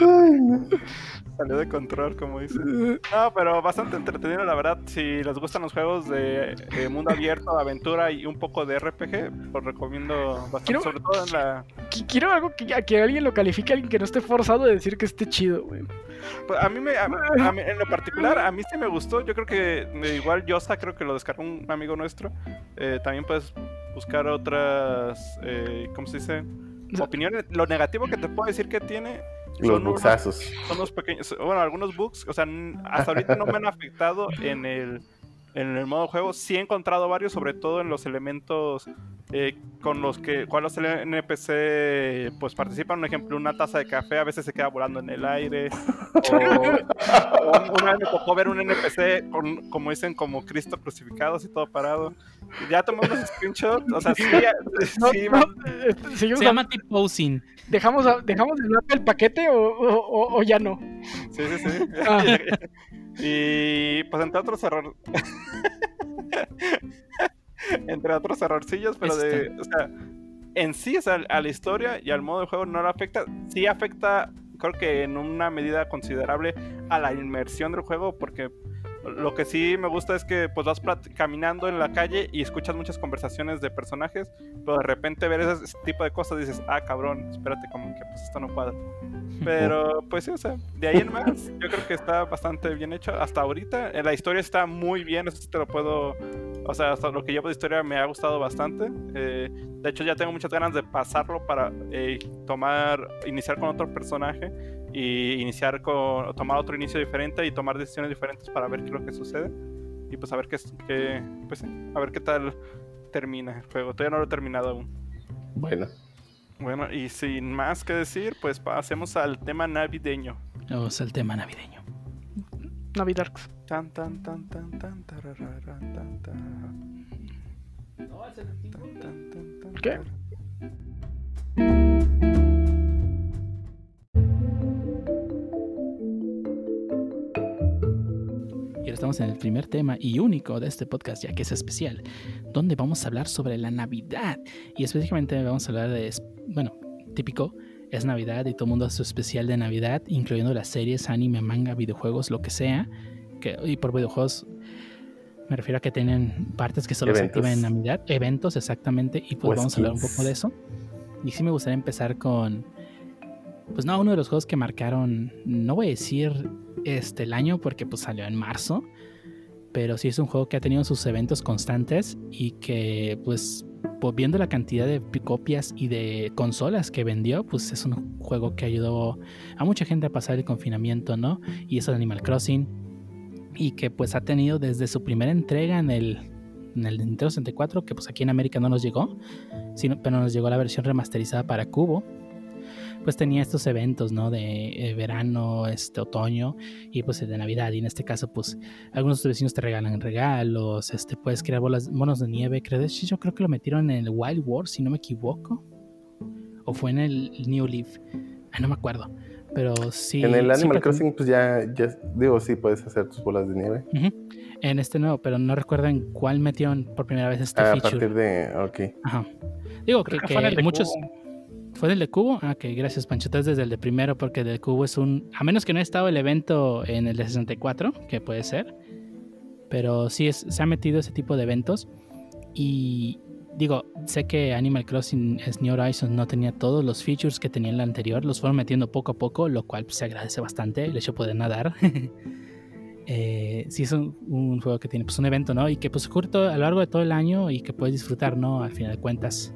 Ay, 0.00 0.40
no. 0.40 0.68
Salió 1.36 1.56
de 1.56 1.68
control, 1.68 2.16
como 2.16 2.40
dice. 2.40 2.58
No, 2.60 3.32
pero 3.34 3.60
bastante 3.60 3.96
entretenido, 3.96 4.44
la 4.44 4.54
verdad. 4.54 4.78
Si 4.86 5.22
les 5.22 5.38
gustan 5.38 5.62
los 5.62 5.72
juegos 5.72 6.08
de, 6.08 6.54
mundo 6.90 7.10
abierto, 7.10 7.58
aventura 7.58 8.10
y 8.10 8.24
un 8.26 8.38
poco 8.38 8.64
de 8.64 8.78
RPG, 8.78 9.52
los 9.52 9.64
recomiendo 9.64 10.48
bastante. 10.52 10.80
sobre 10.80 11.00
todo 11.00 11.24
en 11.24 11.32
la. 11.32 11.64
Quiero 12.08 12.32
algo 12.32 12.52
que, 12.56 12.66
que 12.84 13.02
alguien 13.02 13.24
lo 13.24 13.34
califique, 13.34 13.72
alguien 13.72 13.88
que 13.88 13.98
no 13.98 14.04
esté 14.04 14.20
forzado 14.20 14.64
a 14.64 14.68
decir 14.68 14.96
que 14.96 15.06
esté 15.06 15.26
chido, 15.26 15.64
güey. 15.64 15.82
Pues 16.46 16.62
a 16.62 16.68
mí, 16.68 16.80
me, 16.80 16.92
en 16.94 17.78
lo 17.78 17.86
particular, 17.86 18.38
a 18.38 18.50
mí 18.50 18.62
sí 18.70 18.78
me 18.78 18.86
gustó. 18.86 19.20
Yo 19.20 19.34
creo 19.34 19.46
que 19.46 19.88
igual 20.16 20.46
Yosa, 20.46 20.76
creo 20.76 20.94
que 20.94 21.04
lo 21.04 21.14
descargó 21.14 21.42
un 21.42 21.66
amigo 21.68 21.96
nuestro. 21.96 22.32
Eh, 22.76 23.00
también 23.02 23.24
puedes 23.24 23.52
buscar 23.94 24.26
otras, 24.26 25.38
eh, 25.42 25.90
¿cómo 25.94 26.06
se 26.06 26.18
dice? 26.18 26.44
Opiniones. 27.00 27.44
Lo 27.50 27.66
negativo 27.66 28.06
que 28.06 28.16
te 28.16 28.28
puedo 28.28 28.46
decir 28.46 28.68
que 28.68 28.80
tiene 28.80 29.20
los 29.58 29.82
bugsazos. 29.82 30.52
Son 30.68 30.78
los 30.78 30.92
pequeños, 30.92 31.34
bueno, 31.38 31.60
algunos 31.60 31.96
bugs, 31.96 32.26
o 32.28 32.32
sea, 32.32 32.46
hasta 32.84 33.12
ahorita 33.12 33.36
no 33.36 33.46
me 33.46 33.56
han 33.56 33.66
afectado 33.66 34.28
en 34.40 34.66
el 34.66 35.00
en 35.54 35.76
el 35.76 35.86
modo 35.86 36.08
juego. 36.08 36.32
Sí 36.32 36.56
he 36.56 36.60
encontrado 36.60 37.08
varios, 37.08 37.32
sobre 37.32 37.54
todo 37.54 37.80
en 37.80 37.88
los 37.88 38.06
elementos 38.06 38.86
eh, 39.32 39.56
con 39.80 40.02
los 40.02 40.18
que 40.18 40.46
cual 40.46 40.64
los 40.64 40.76
NPC 40.76 42.38
pues 42.38 42.54
participan. 42.54 42.98
Un 42.98 43.04
ejemplo, 43.06 43.36
una 43.36 43.56
taza 43.56 43.78
de 43.78 43.86
café 43.86 44.18
a 44.18 44.24
veces 44.24 44.44
se 44.44 44.52
queda 44.52 44.68
volando 44.68 45.00
en 45.00 45.10
el 45.10 45.24
aire. 45.24 45.68
O, 47.44 47.82
una 47.82 47.92
vez 47.92 48.00
me 48.00 48.10
tocó 48.10 48.34
ver 48.34 48.48
un 48.48 48.60
NPC 48.60 49.28
con, 49.30 49.68
como 49.68 49.90
dicen, 49.90 50.14
como 50.14 50.44
Cristo 50.44 50.80
crucificado, 50.80 51.34
así 51.34 51.48
todo 51.48 51.66
parado. 51.66 52.14
Ya 52.70 52.82
tomamos 52.82 53.10
unos 53.10 53.28
screenshots. 53.28 53.92
O 53.92 54.00
sea, 54.00 54.14
sí, 54.14 54.22
sí 56.14 56.36
se 56.36 56.44
llama 56.44 56.66
tip 56.68 56.82
posing. 56.88 57.42
¿Dejamos, 57.66 58.06
dejamos 58.24 58.58
el 58.88 59.02
paquete 59.02 59.48
o, 59.50 59.56
o, 59.56 60.38
o, 60.38 60.42
ya 60.42 60.58
no? 60.58 60.78
Sí, 61.32 61.42
sí, 61.42 61.58
sí. 61.58 61.84
Ah. 62.06 62.24
Y 63.18 64.04
pues 64.04 64.22
entre 64.22 64.40
otros 64.40 64.62
errores. 64.64 64.92
entre 67.86 68.14
otros 68.14 68.40
errorcillos, 68.42 68.96
pero 68.98 69.16
de. 69.16 69.52
O 69.58 69.64
sea, 69.64 69.90
en 70.54 70.74
sí, 70.74 70.96
o 70.96 71.02
sea, 71.02 71.24
a 71.28 71.40
la 71.40 71.48
historia 71.48 72.00
y 72.02 72.10
al 72.10 72.22
modo 72.22 72.40
de 72.40 72.46
juego 72.46 72.66
no 72.66 72.82
le 72.82 72.88
afecta. 72.88 73.24
Sí 73.48 73.66
afecta, 73.66 74.32
creo 74.58 74.72
que 74.72 75.02
en 75.02 75.16
una 75.16 75.50
medida 75.50 75.88
considerable 75.88 76.54
a 76.88 76.98
la 76.98 77.12
inmersión 77.12 77.72
del 77.72 77.82
juego, 77.82 78.18
porque 78.18 78.50
lo 79.04 79.34
que 79.34 79.44
sí 79.44 79.76
me 79.78 79.88
gusta 79.88 80.16
es 80.16 80.24
que 80.24 80.48
pues 80.48 80.66
vas 80.66 80.80
caminando 81.14 81.68
en 81.68 81.78
la 81.78 81.92
calle 81.92 82.28
y 82.32 82.42
escuchas 82.42 82.74
muchas 82.74 82.98
conversaciones 82.98 83.60
de 83.60 83.70
personajes, 83.70 84.30
pero 84.64 84.78
de 84.78 84.84
repente 84.84 85.28
ver 85.28 85.40
ese 85.40 85.76
tipo 85.84 86.04
de 86.04 86.10
cosas 86.10 86.38
dices, 86.38 86.62
ah, 86.68 86.80
cabrón, 86.80 87.30
espérate, 87.30 87.68
como 87.70 87.94
que 87.94 88.00
pues 88.06 88.22
esto 88.22 88.40
no 88.40 88.52
cuadra. 88.52 88.74
Pero 89.44 90.00
pues 90.08 90.24
sí, 90.24 90.30
o 90.30 90.38
sea, 90.38 90.56
de 90.76 90.88
ahí 90.88 90.98
en 90.98 91.12
más, 91.12 91.50
yo 91.58 91.68
creo 91.68 91.86
que 91.86 91.94
está 91.94 92.24
bastante 92.24 92.72
bien 92.74 92.92
hecho. 92.92 93.12
Hasta 93.12 93.40
ahorita, 93.40 93.90
eh, 93.90 94.02
la 94.02 94.14
historia 94.14 94.40
está 94.40 94.64
muy 94.64 95.04
bien, 95.04 95.26
eso 95.28 95.36
sí 95.36 95.48
te 95.48 95.58
lo 95.58 95.66
puedo, 95.66 96.16
o 96.64 96.74
sea, 96.74 96.92
hasta 96.92 97.10
lo 97.10 97.24
que 97.24 97.32
llevo 97.32 97.48
de 97.48 97.52
historia 97.52 97.82
me 97.82 97.96
ha 97.96 98.06
gustado 98.06 98.38
bastante. 98.38 98.90
Eh, 99.14 99.50
de 99.50 99.90
hecho, 99.90 100.04
ya 100.04 100.14
tengo 100.14 100.32
muchas 100.32 100.50
ganas 100.50 100.72
de 100.72 100.82
pasarlo 100.82 101.46
para 101.46 101.72
eh, 101.90 102.18
tomar, 102.46 103.06
iniciar 103.26 103.58
con 103.58 103.68
otro 103.68 103.92
personaje 103.92 104.50
y 104.94 105.32
iniciar 105.42 105.82
con 105.82 106.34
tomar 106.36 106.58
otro 106.58 106.76
inicio 106.76 107.00
diferente 107.00 107.44
y 107.44 107.50
tomar 107.50 107.76
decisiones 107.76 108.08
diferentes 108.08 108.48
para 108.48 108.68
ver 108.68 108.80
qué 108.80 108.86
es 108.86 108.92
lo 108.92 109.04
que 109.04 109.12
sucede 109.12 109.50
y 110.08 110.16
pues 110.16 110.32
a 110.32 110.36
ver 110.36 110.46
qué, 110.46 110.56
qué 110.86 111.20
pues 111.48 111.64
a 111.64 112.00
ver 112.00 112.12
qué 112.12 112.20
tal 112.20 112.56
termina 113.12 113.58
el 113.58 113.64
juego. 113.64 113.92
Todavía 113.92 114.10
no 114.10 114.18
lo 114.18 114.24
he 114.24 114.28
terminado 114.28 114.70
aún. 114.70 114.88
Bueno. 115.56 115.86
Bueno, 116.60 116.92
y 116.92 117.08
sin 117.08 117.52
más 117.52 117.82
que 117.82 117.92
decir, 117.92 118.36
pues 118.40 118.60
pasemos 118.60 119.16
al 119.16 119.38
tema 119.40 119.66
navideño. 119.66 120.36
Vamos 120.70 121.00
al 121.00 121.12
tema 121.12 121.34
navideño. 121.34 121.82
Navidarks. 122.96 123.50
Tan 123.66 123.90
tan 123.90 124.22
tan 124.22 124.48
tan 124.48 124.70
tan 124.78 125.04
tan 125.04 125.32
tan 125.32 127.04
¿Qué? 129.82 130.00
Estamos 138.94 139.20
en 139.20 139.30
el 139.30 139.36
primer 139.36 139.66
tema 139.66 139.96
y 139.98 140.18
único 140.18 140.60
de 140.60 140.68
este 140.68 140.86
podcast, 140.86 141.22
ya 141.24 141.34
que 141.34 141.42
es 141.42 141.52
especial, 141.52 142.02
donde 142.52 142.76
vamos 142.76 143.04
a 143.04 143.08
hablar 143.08 143.28
sobre 143.28 143.58
la 143.58 143.70
Navidad. 143.70 144.38
Y 144.76 144.84
específicamente 144.84 145.42
vamos 145.42 145.66
a 145.66 145.72
hablar 145.72 145.90
de, 145.90 146.10
bueno, 146.48 146.72
típico, 147.14 147.54
es 147.90 148.04
Navidad 148.04 148.46
y 148.46 148.54
todo 148.54 148.64
el 148.64 148.70
mundo 148.70 148.86
hace 148.86 148.96
su 148.96 149.02
especial 149.02 149.46
de 149.46 149.56
Navidad, 149.56 150.02
incluyendo 150.06 150.54
las 150.54 150.68
series, 150.68 151.10
anime, 151.10 151.40
manga, 151.40 151.74
videojuegos, 151.74 152.30
lo 152.30 152.40
que 152.40 152.50
sea. 152.50 152.88
Que, 153.40 153.56
y 153.64 153.76
por 153.76 153.92
videojuegos 153.92 154.46
me 155.48 155.56
refiero 155.56 155.78
a 155.78 155.80
que 155.80 155.90
tienen 155.90 156.52
partes 156.56 156.88
que 156.88 156.94
solo 156.94 157.14
se 157.14 157.24
activan 157.24 157.52
en 157.52 157.62
Navidad, 157.62 158.00
eventos 158.06 158.56
exactamente, 158.56 159.22
y 159.28 159.36
pues 159.36 159.58
vamos 159.58 159.74
a 159.74 159.76
hablar 159.76 159.92
un 159.92 160.00
poco 160.00 160.24
de 160.24 160.32
eso. 160.32 160.52
Y 161.24 161.30
sí 161.32 161.42
me 161.42 161.50
gustaría 161.50 161.74
empezar 161.74 162.16
con 162.16 162.64
pues 163.72 163.86
no, 163.86 164.00
uno 164.00 164.10
de 164.10 164.16
los 164.16 164.28
juegos 164.28 164.46
que 164.46 164.56
marcaron, 164.56 165.32
no 165.44 165.74
voy 165.74 165.86
a 165.86 165.90
decir 165.90 166.50
este 166.84 167.22
el 167.22 167.32
año 167.32 167.60
porque 167.60 167.86
pues 167.86 168.02
salió 168.02 168.24
en 168.24 168.34
marzo, 168.34 168.84
pero 169.72 169.98
sí 169.98 170.08
es 170.08 170.18
un 170.18 170.26
juego 170.26 170.48
que 170.48 170.56
ha 170.56 170.60
tenido 170.60 170.84
sus 170.84 171.04
eventos 171.06 171.42
constantes 171.42 172.18
y 172.30 172.52
que 172.52 173.18
pues 173.24 173.66
viendo 174.14 174.36
la 174.36 174.48
cantidad 174.48 174.86
de 174.86 175.00
copias 175.22 175.72
y 175.76 175.88
de 175.88 176.30
consolas 176.34 176.90
que 176.90 177.04
vendió, 177.04 177.44
pues 177.44 177.72
es 177.72 177.86
un 177.86 178.18
juego 178.18 178.54
que 178.54 178.66
ayudó 178.66 179.18
a 179.56 179.64
mucha 179.64 179.86
gente 179.86 180.06
a 180.06 180.10
pasar 180.10 180.36
el 180.36 180.44
confinamiento, 180.44 181.16
¿no? 181.16 181.40
Y 181.68 181.78
eso 181.78 181.90
de 181.90 181.96
Animal 181.96 182.20
Crossing 182.20 182.68
y 183.56 183.72
que 183.72 183.90
pues 183.90 184.14
ha 184.14 184.20
tenido 184.20 184.58
desde 184.58 184.86
su 184.88 185.02
primera 185.04 185.32
entrega 185.32 185.78
en 185.78 185.90
el 185.90 186.30
en 186.76 186.86
el 186.86 186.98
Nintendo 186.98 187.30
64, 187.30 187.84
que 187.84 187.94
pues 187.94 188.08
aquí 188.08 188.24
en 188.24 188.30
América 188.30 188.58
no 188.58 188.68
nos 188.68 188.82
llegó, 188.82 189.16
sino, 189.76 190.02
pero 190.02 190.18
nos 190.18 190.32
llegó 190.32 190.50
la 190.50 190.56
versión 190.56 190.84
remasterizada 190.84 191.44
para 191.44 191.66
Cubo, 191.66 192.02
pues 193.04 193.16
tenía 193.16 193.42
estos 193.42 193.66
eventos, 193.66 194.10
¿no? 194.10 194.30
De 194.30 194.90
eh, 194.90 194.94
verano, 194.94 195.66
este 195.66 196.00
otoño 196.00 196.56
y 196.90 197.02
pues 197.02 197.20
de 197.20 197.38
Navidad. 197.38 197.70
Y 197.72 197.78
en 197.78 197.86
este 197.86 198.02
caso, 198.04 198.32
pues 198.32 198.58
algunos 198.92 199.22
de 199.22 199.28
vecinos 199.28 199.54
te 199.54 199.60
regalan 199.60 200.00
regalos, 200.00 200.92
este, 200.92 201.16
puedes 201.16 201.42
crear 201.42 201.60
bolas, 201.60 201.90
monos 201.90 202.18
de 202.18 202.28
nieve. 202.28 202.62
Creo, 202.62 202.84
yo 202.84 203.18
creo 203.18 203.34
que 203.34 203.42
lo 203.42 203.48
metieron 203.48 203.90
en 203.90 204.06
el 204.06 204.10
Wild 204.10 204.42
Wars, 204.44 204.72
si 204.72 204.82
no 204.82 204.90
me 204.90 204.96
equivoco. 204.96 205.62
O 206.64 206.72
fue 206.72 206.90
en 206.90 206.98
el 206.98 207.30
New 207.46 207.66
Leaf. 207.66 207.98
no 208.60 208.68
me 208.68 208.74
acuerdo. 208.74 209.14
Pero 209.54 209.74
sí. 209.92 210.24
En 210.24 210.34
el 210.34 210.50
Animal 210.50 210.80
Crossing, 210.80 211.14
pues 211.14 211.28
ya, 211.28 211.64
ya, 211.74 211.96
digo, 212.16 212.40
sí 212.40 212.56
puedes 212.56 212.84
hacer 212.84 213.08
tus 213.08 213.22
bolas 213.22 213.48
de 213.48 213.54
nieve. 213.54 213.84
En 214.62 214.78
este 214.78 214.98
nuevo, 214.98 215.18
pero 215.18 215.38
no 215.38 215.54
recuerdo 215.54 215.86
en 215.86 216.12
cuál 216.12 216.40
metieron 216.40 216.90
por 216.96 217.06
primera 217.06 217.28
vez 217.28 217.40
este 217.40 217.60
ah, 217.60 217.72
feature. 217.72 217.88
A 217.88 217.90
partir 217.90 218.14
de. 218.14 218.50
Ok. 218.56 218.96
Ajá. 219.04 219.26
Digo 219.86 220.02
que, 220.02 220.18
que 220.18 220.62
muchos. 220.62 220.92
¿Fue 221.84 221.90
del 221.90 221.98
de 221.98 222.08
Cubo? 222.08 222.38
Ah, 222.40 222.52
ok, 222.52 222.64
gracias 222.74 223.06
Pancho. 223.06 223.28
desde 223.28 223.60
el 223.60 223.68
de 223.68 223.76
primero, 223.76 224.16
porque 224.16 224.40
el 224.40 224.46
de 224.46 224.58
Cubo 224.58 224.86
es 224.86 224.96
un. 224.96 225.28
A 225.34 225.44
menos 225.44 225.66
que 225.66 225.74
no 225.74 225.80
haya 225.80 225.82
estado 225.82 226.08
el 226.08 226.16
evento 226.16 226.82
en 226.86 227.06
el 227.06 227.14
de 227.14 227.26
64, 227.26 227.92
que 228.08 228.22
puede 228.22 228.42
ser. 228.42 228.74
Pero 229.68 230.08
sí 230.08 230.26
es, 230.26 230.46
se 230.48 230.62
ha 230.62 230.64
metido 230.64 230.98
ese 230.98 231.12
tipo 231.12 231.36
de 231.36 231.42
eventos. 231.42 231.86
Y 232.54 233.20
digo, 233.58 233.84
sé 234.06 234.26
que 234.26 234.54
Animal 234.54 234.86
Crossing 234.86 235.40
es 235.40 235.60
New 235.60 235.74
Horizons 235.74 236.10
no 236.10 236.26
tenía 236.26 236.52
todos 236.52 236.82
los 236.82 237.04
features 237.04 237.38
que 237.38 237.50
tenía 237.50 237.70
en 237.70 237.76
la 237.76 237.82
anterior. 237.82 238.24
Los 238.24 238.40
fueron 238.40 238.56
metiendo 238.56 238.90
poco 238.90 239.12
a 239.12 239.18
poco, 239.18 239.50
lo 239.50 239.64
cual 239.64 239.84
pues, 239.84 239.96
se 239.96 240.06
agradece 240.06 240.40
bastante. 240.40 240.86
El 240.86 240.96
hecho 240.96 241.12
de 241.12 241.16
poder 241.18 241.36
nadar. 241.36 241.74
eh, 243.06 243.66
sí 243.68 243.82
es 243.82 243.92
un, 243.92 244.58
juego 244.62 244.80
que 244.80 244.88
tiene 244.88 245.04
pues, 245.04 245.18
un 245.18 245.26
evento, 245.26 245.52
¿no? 245.52 245.68
Y 245.68 245.76
que 245.76 245.90
pues 245.90 246.06
ocurre 246.06 246.30
a 246.32 246.56
lo 246.56 246.62
largo 246.62 246.80
de 246.80 246.86
todo 246.86 247.02
el 247.02 247.12
año 247.12 247.50
y 247.50 247.60
que 247.60 247.74
puedes 247.74 247.92
disfrutar, 247.92 248.38
¿no? 248.38 248.62
Al 248.62 248.72
final 248.72 248.92
de 248.92 248.98
cuentas. 249.02 249.54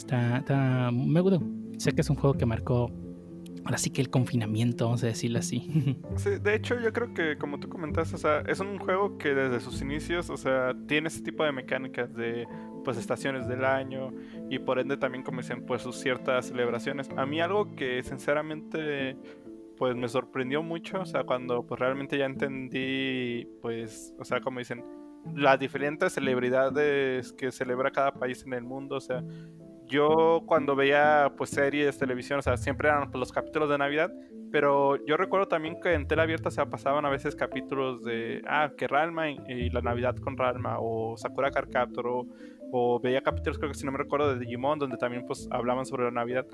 Está, 0.00 0.90
me 0.92 1.20
gusta. 1.20 1.38
Sé 1.78 1.92
que 1.92 2.00
es 2.00 2.10
un 2.10 2.16
juego 2.16 2.36
que 2.36 2.46
marcó, 2.46 2.90
ahora 3.64 3.78
sí 3.78 3.90
que 3.90 4.00
el 4.00 4.10
confinamiento, 4.10 4.86
vamos 4.86 5.02
a 5.04 5.06
decirlo 5.06 5.38
así. 5.38 5.96
Sí, 6.16 6.30
de 6.42 6.54
hecho 6.54 6.78
yo 6.80 6.92
creo 6.92 7.14
que 7.14 7.36
como 7.38 7.58
tú 7.60 7.68
comentaste, 7.68 8.16
o 8.16 8.18
sea, 8.18 8.40
es 8.46 8.60
un 8.60 8.78
juego 8.78 9.16
que 9.18 9.34
desde 9.34 9.60
sus 9.60 9.80
inicios, 9.80 10.30
o 10.30 10.36
sea, 10.36 10.74
tiene 10.86 11.08
ese 11.08 11.22
tipo 11.22 11.44
de 11.44 11.52
mecánicas 11.52 12.12
de 12.14 12.46
pues 12.84 12.96
estaciones 12.96 13.46
del 13.46 13.64
año 13.64 14.10
y 14.48 14.58
por 14.58 14.78
ende 14.78 14.96
también 14.96 15.22
como 15.22 15.40
dicen 15.40 15.64
pues 15.66 15.82
sus 15.82 15.96
ciertas 15.96 16.46
celebraciones. 16.46 17.08
A 17.16 17.26
mí 17.26 17.40
algo 17.40 17.74
que 17.74 18.02
sinceramente 18.02 19.16
pues 19.76 19.96
me 19.96 20.08
sorprendió 20.08 20.62
mucho, 20.62 21.00
o 21.00 21.06
sea, 21.06 21.24
cuando 21.24 21.66
pues 21.66 21.80
realmente 21.80 22.18
ya 22.18 22.26
entendí 22.26 23.46
pues, 23.62 24.14
o 24.18 24.24
sea, 24.24 24.40
como 24.40 24.58
dicen, 24.58 24.84
las 25.34 25.58
diferentes 25.58 26.12
celebridades 26.12 27.32
que 27.32 27.50
celebra 27.50 27.90
cada 27.90 28.12
país 28.12 28.44
en 28.46 28.54
el 28.54 28.62
mundo, 28.62 28.96
o 28.96 29.00
sea, 29.00 29.22
yo 29.90 30.42
cuando 30.46 30.74
veía 30.76 31.32
pues 31.36 31.50
series, 31.50 31.98
televisión, 31.98 32.38
o 32.38 32.42
sea, 32.42 32.56
siempre 32.56 32.88
eran 32.88 33.10
pues, 33.10 33.18
los 33.18 33.32
capítulos 33.32 33.68
de 33.68 33.76
Navidad, 33.76 34.12
pero 34.50 35.04
yo 35.04 35.16
recuerdo 35.16 35.48
también 35.48 35.80
que 35.80 35.92
en 35.92 36.06
tela 36.06 36.22
abierta 36.22 36.50
se 36.50 36.64
pasaban 36.66 37.04
a 37.04 37.10
veces 37.10 37.36
capítulos 37.36 38.02
de, 38.04 38.42
ah, 38.46 38.70
que 38.76 38.88
Ralma 38.88 39.30
y, 39.30 39.70
la 39.70 39.80
Navidad 39.80 40.16
con 40.16 40.36
Ralma, 40.36 40.78
o 40.80 41.16
Sakura 41.16 41.50
Card 41.50 41.68
o, 42.72 43.00
veía 43.00 43.20
capítulos, 43.20 43.58
creo 43.58 43.70
que 43.70 43.76
si 43.76 43.84
no 43.84 43.92
me 43.92 43.98
recuerdo, 43.98 44.32
de 44.32 44.38
Digimon, 44.38 44.78
donde 44.78 44.96
también 44.96 45.26
pues 45.26 45.48
hablaban 45.50 45.84
sobre 45.84 46.04
la 46.04 46.12
Navidad. 46.12 46.46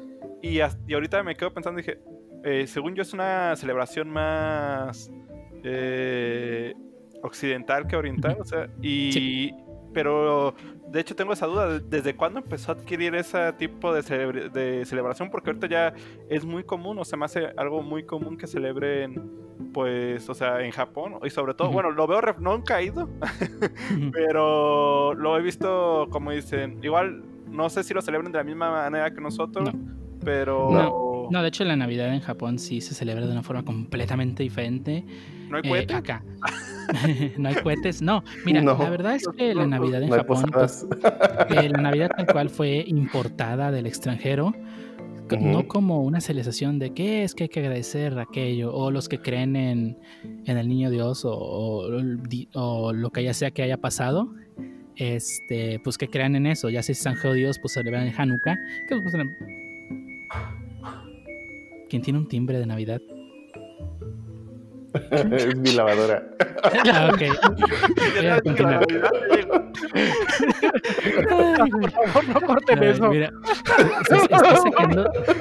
Y, 0.43 0.59
y 0.59 0.95
ahorita 0.95 1.23
me 1.23 1.37
quedo 1.37 1.53
pensando, 1.53 1.79
dije, 1.79 1.99
eh, 2.43 2.67
según 2.67 2.95
yo 2.95 3.03
es 3.03 3.13
una 3.13 3.55
celebración 3.57 4.09
más 4.09 5.11
eh, 5.63 6.75
occidental 7.23 7.87
que 7.87 7.97
oriental, 7.97 8.39
o 8.41 8.45
sea, 8.45 8.69
y 8.81 9.53
pero 9.93 10.55
de 10.89 11.01
hecho 11.01 11.17
tengo 11.17 11.33
esa 11.33 11.47
duda, 11.47 11.79
¿desde 11.79 12.15
cuándo 12.15 12.41
empezó 12.41 12.73
a 12.73 12.75
adquirir 12.75 13.15
ese 13.15 13.53
tipo 13.55 13.93
de, 13.93 14.03
celebración? 14.85 15.31
Porque 15.31 15.51
ahorita 15.51 15.67
ya 15.69 15.95
es 16.29 16.45
muy 16.45 16.65
común, 16.65 16.99
o 16.99 17.05
se 17.05 17.17
me 17.17 17.25
hace 17.25 17.53
algo 17.57 17.83
muy 17.83 18.05
común 18.05 18.37
que 18.37 18.47
celebren, 18.47 19.31
pues, 19.73 20.29
o 20.29 20.35
sea, 20.35 20.63
en 20.63 20.71
Japón, 20.71 21.19
y 21.25 21.31
sobre 21.31 21.55
todo, 21.55 21.71
bueno, 21.71 21.91
lo 21.91 22.07
veo, 22.07 22.21
no 22.39 22.53
han 22.53 22.63
caído, 22.63 23.09
pero 24.13 25.15
lo 25.15 25.37
he 25.39 25.43
visto, 25.43 26.09
como 26.11 26.31
dicen, 26.31 26.79
igual, 26.83 27.23
no 27.49 27.69
sé 27.69 27.83
si 27.83 27.95
lo 27.95 28.03
celebran 28.03 28.33
de 28.33 28.39
la 28.39 28.45
misma 28.45 28.71
manera 28.71 29.13
que 29.13 29.21
nosotros, 29.21 29.71
pero... 30.25 30.71
No. 30.71 31.16
De 31.31 31.49
hecho 31.49 31.65
la 31.65 31.77
Navidad 31.77 32.13
en 32.13 32.21
Japón 32.21 32.59
sí 32.59 32.81
se 32.81 32.95
celebra 32.95 33.27
de 33.27 33.33
una 33.33 33.43
forma 33.43 33.65
completamente 33.65 34.43
diferente. 34.43 35.05
¿No 35.49 35.57
hay 35.57 35.63
eh, 35.65 35.69
cohetes? 35.69 35.97
acá. 35.97 36.25
no 37.39 37.49
hay 37.49 37.55
cohetes. 37.57 38.03
No, 38.03 38.25
mira, 38.45 38.63
la 38.63 38.75
verdad 38.91 39.15
es 39.15 39.27
que 39.37 39.55
la 39.55 39.67
Navidad 39.67 40.03
en 40.03 40.11
Japón, 40.11 40.45
pues, 40.53 40.87
eh, 41.51 41.69
la 41.69 41.81
Navidad 41.81 42.11
tal 42.17 42.27
cual 42.27 42.51
fue 42.51 42.85
importada 42.87 43.71
del 43.71 43.87
extranjero, 43.87 44.53
no 45.35 45.67
como 45.67 46.03
una 46.03 46.21
celebración 46.21 46.79
de 46.79 46.93
qué 46.95 47.25
es 47.25 47.35
que 47.35 47.45
hay 47.45 47.49
que 47.49 47.61
agradecer 47.61 48.19
aquello, 48.19 48.73
o 48.73 48.91
los 48.91 49.09
que 49.09 49.19
creen 49.19 49.57
en, 49.57 49.99
en 50.45 50.57
el 50.57 50.69
niño 50.69 50.91
Dios, 50.91 51.25
o, 51.25 51.89
o, 52.55 52.93
lo 52.93 53.11
que 53.11 53.23
ya 53.25 53.35
sea 53.35 53.51
que 53.51 53.63
haya 53.63 53.79
pasado. 53.79 54.33
Este, 54.99 55.79
pues 55.85 55.99
que 55.99 56.09
crean 56.09 56.37
en 56.37 56.47
eso, 56.47 56.71
ya 56.71 56.83
si 56.83 56.93
están 56.93 57.17
jodidos, 57.17 57.59
pues 57.59 57.75
celebran 57.75 58.07
el 58.07 58.15
Hanukkah. 58.17 58.57
Que, 58.89 58.97
pues, 58.97 59.15
¿Quién 61.89 62.03
tiene 62.03 62.19
un 62.19 62.29
timbre 62.29 62.59
de 62.59 62.67
Navidad? 62.67 63.01
es 65.11 65.57
mi 65.57 65.73
lavadora. 65.73 66.23
Ah, 66.89 67.11
ok. 67.13 67.23
por 71.71 71.91
favor, 71.91 72.29
no 72.29 72.41
corten 72.41 72.83
eso. 72.83 73.11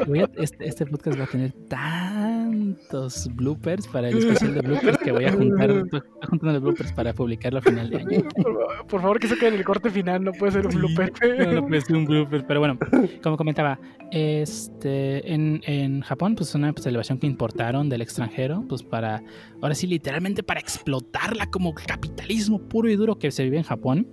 Mira, 0.07 0.29
este, 0.37 0.67
este, 0.67 0.85
podcast 0.85 1.19
va 1.19 1.23
a 1.23 1.27
tener 1.27 1.53
tantos 2.85 3.29
bloopers 3.33 3.87
para 3.87 4.09
el 4.09 4.17
especial 4.17 4.53
de 4.53 4.61
bloopers 4.61 4.97
que 4.99 5.11
voy 5.11 5.25
a 5.25 5.31
juntar, 5.31 5.69
juntando 6.29 6.53
los 6.53 6.61
bloopers 6.61 6.93
para 6.93 7.13
publicarlo 7.13 7.59
a 7.59 7.61
final 7.61 7.89
de 7.89 7.97
año. 7.97 8.23
Por 8.87 9.01
favor, 9.01 9.19
que 9.19 9.27
se 9.27 9.35
quede 9.35 9.49
en 9.49 9.53
el 9.55 9.63
corte 9.63 9.89
final, 9.89 10.23
no 10.23 10.31
puede 10.33 10.53
ser 10.53 10.67
un 10.67 10.75
blooper. 10.75 11.11
No, 11.35 11.51
no 11.51 11.67
puede 11.67 11.81
ser 11.81 11.95
un 11.95 12.05
blooper, 12.05 12.45
pero 12.47 12.59
bueno, 12.59 12.77
como 13.21 13.35
comentaba, 13.35 13.79
este, 14.11 15.33
en, 15.33 15.61
en 15.65 16.01
Japón, 16.01 16.35
pues 16.35 16.49
es 16.49 16.55
una 16.55 16.73
celebración 16.77 17.17
que 17.17 17.27
importaron 17.27 17.89
del 17.89 18.01
extranjero, 18.01 18.63
pues 18.67 18.83
para 18.83 19.21
ahora 19.61 19.75
sí, 19.75 19.87
literalmente 19.87 20.43
para 20.43 20.59
explotarla 20.59 21.47
como 21.47 21.73
capitalismo 21.73 22.59
puro 22.59 22.89
y 22.89 22.95
duro 22.95 23.17
que 23.17 23.31
se 23.31 23.43
vive 23.43 23.57
en 23.57 23.63
Japón. 23.63 24.07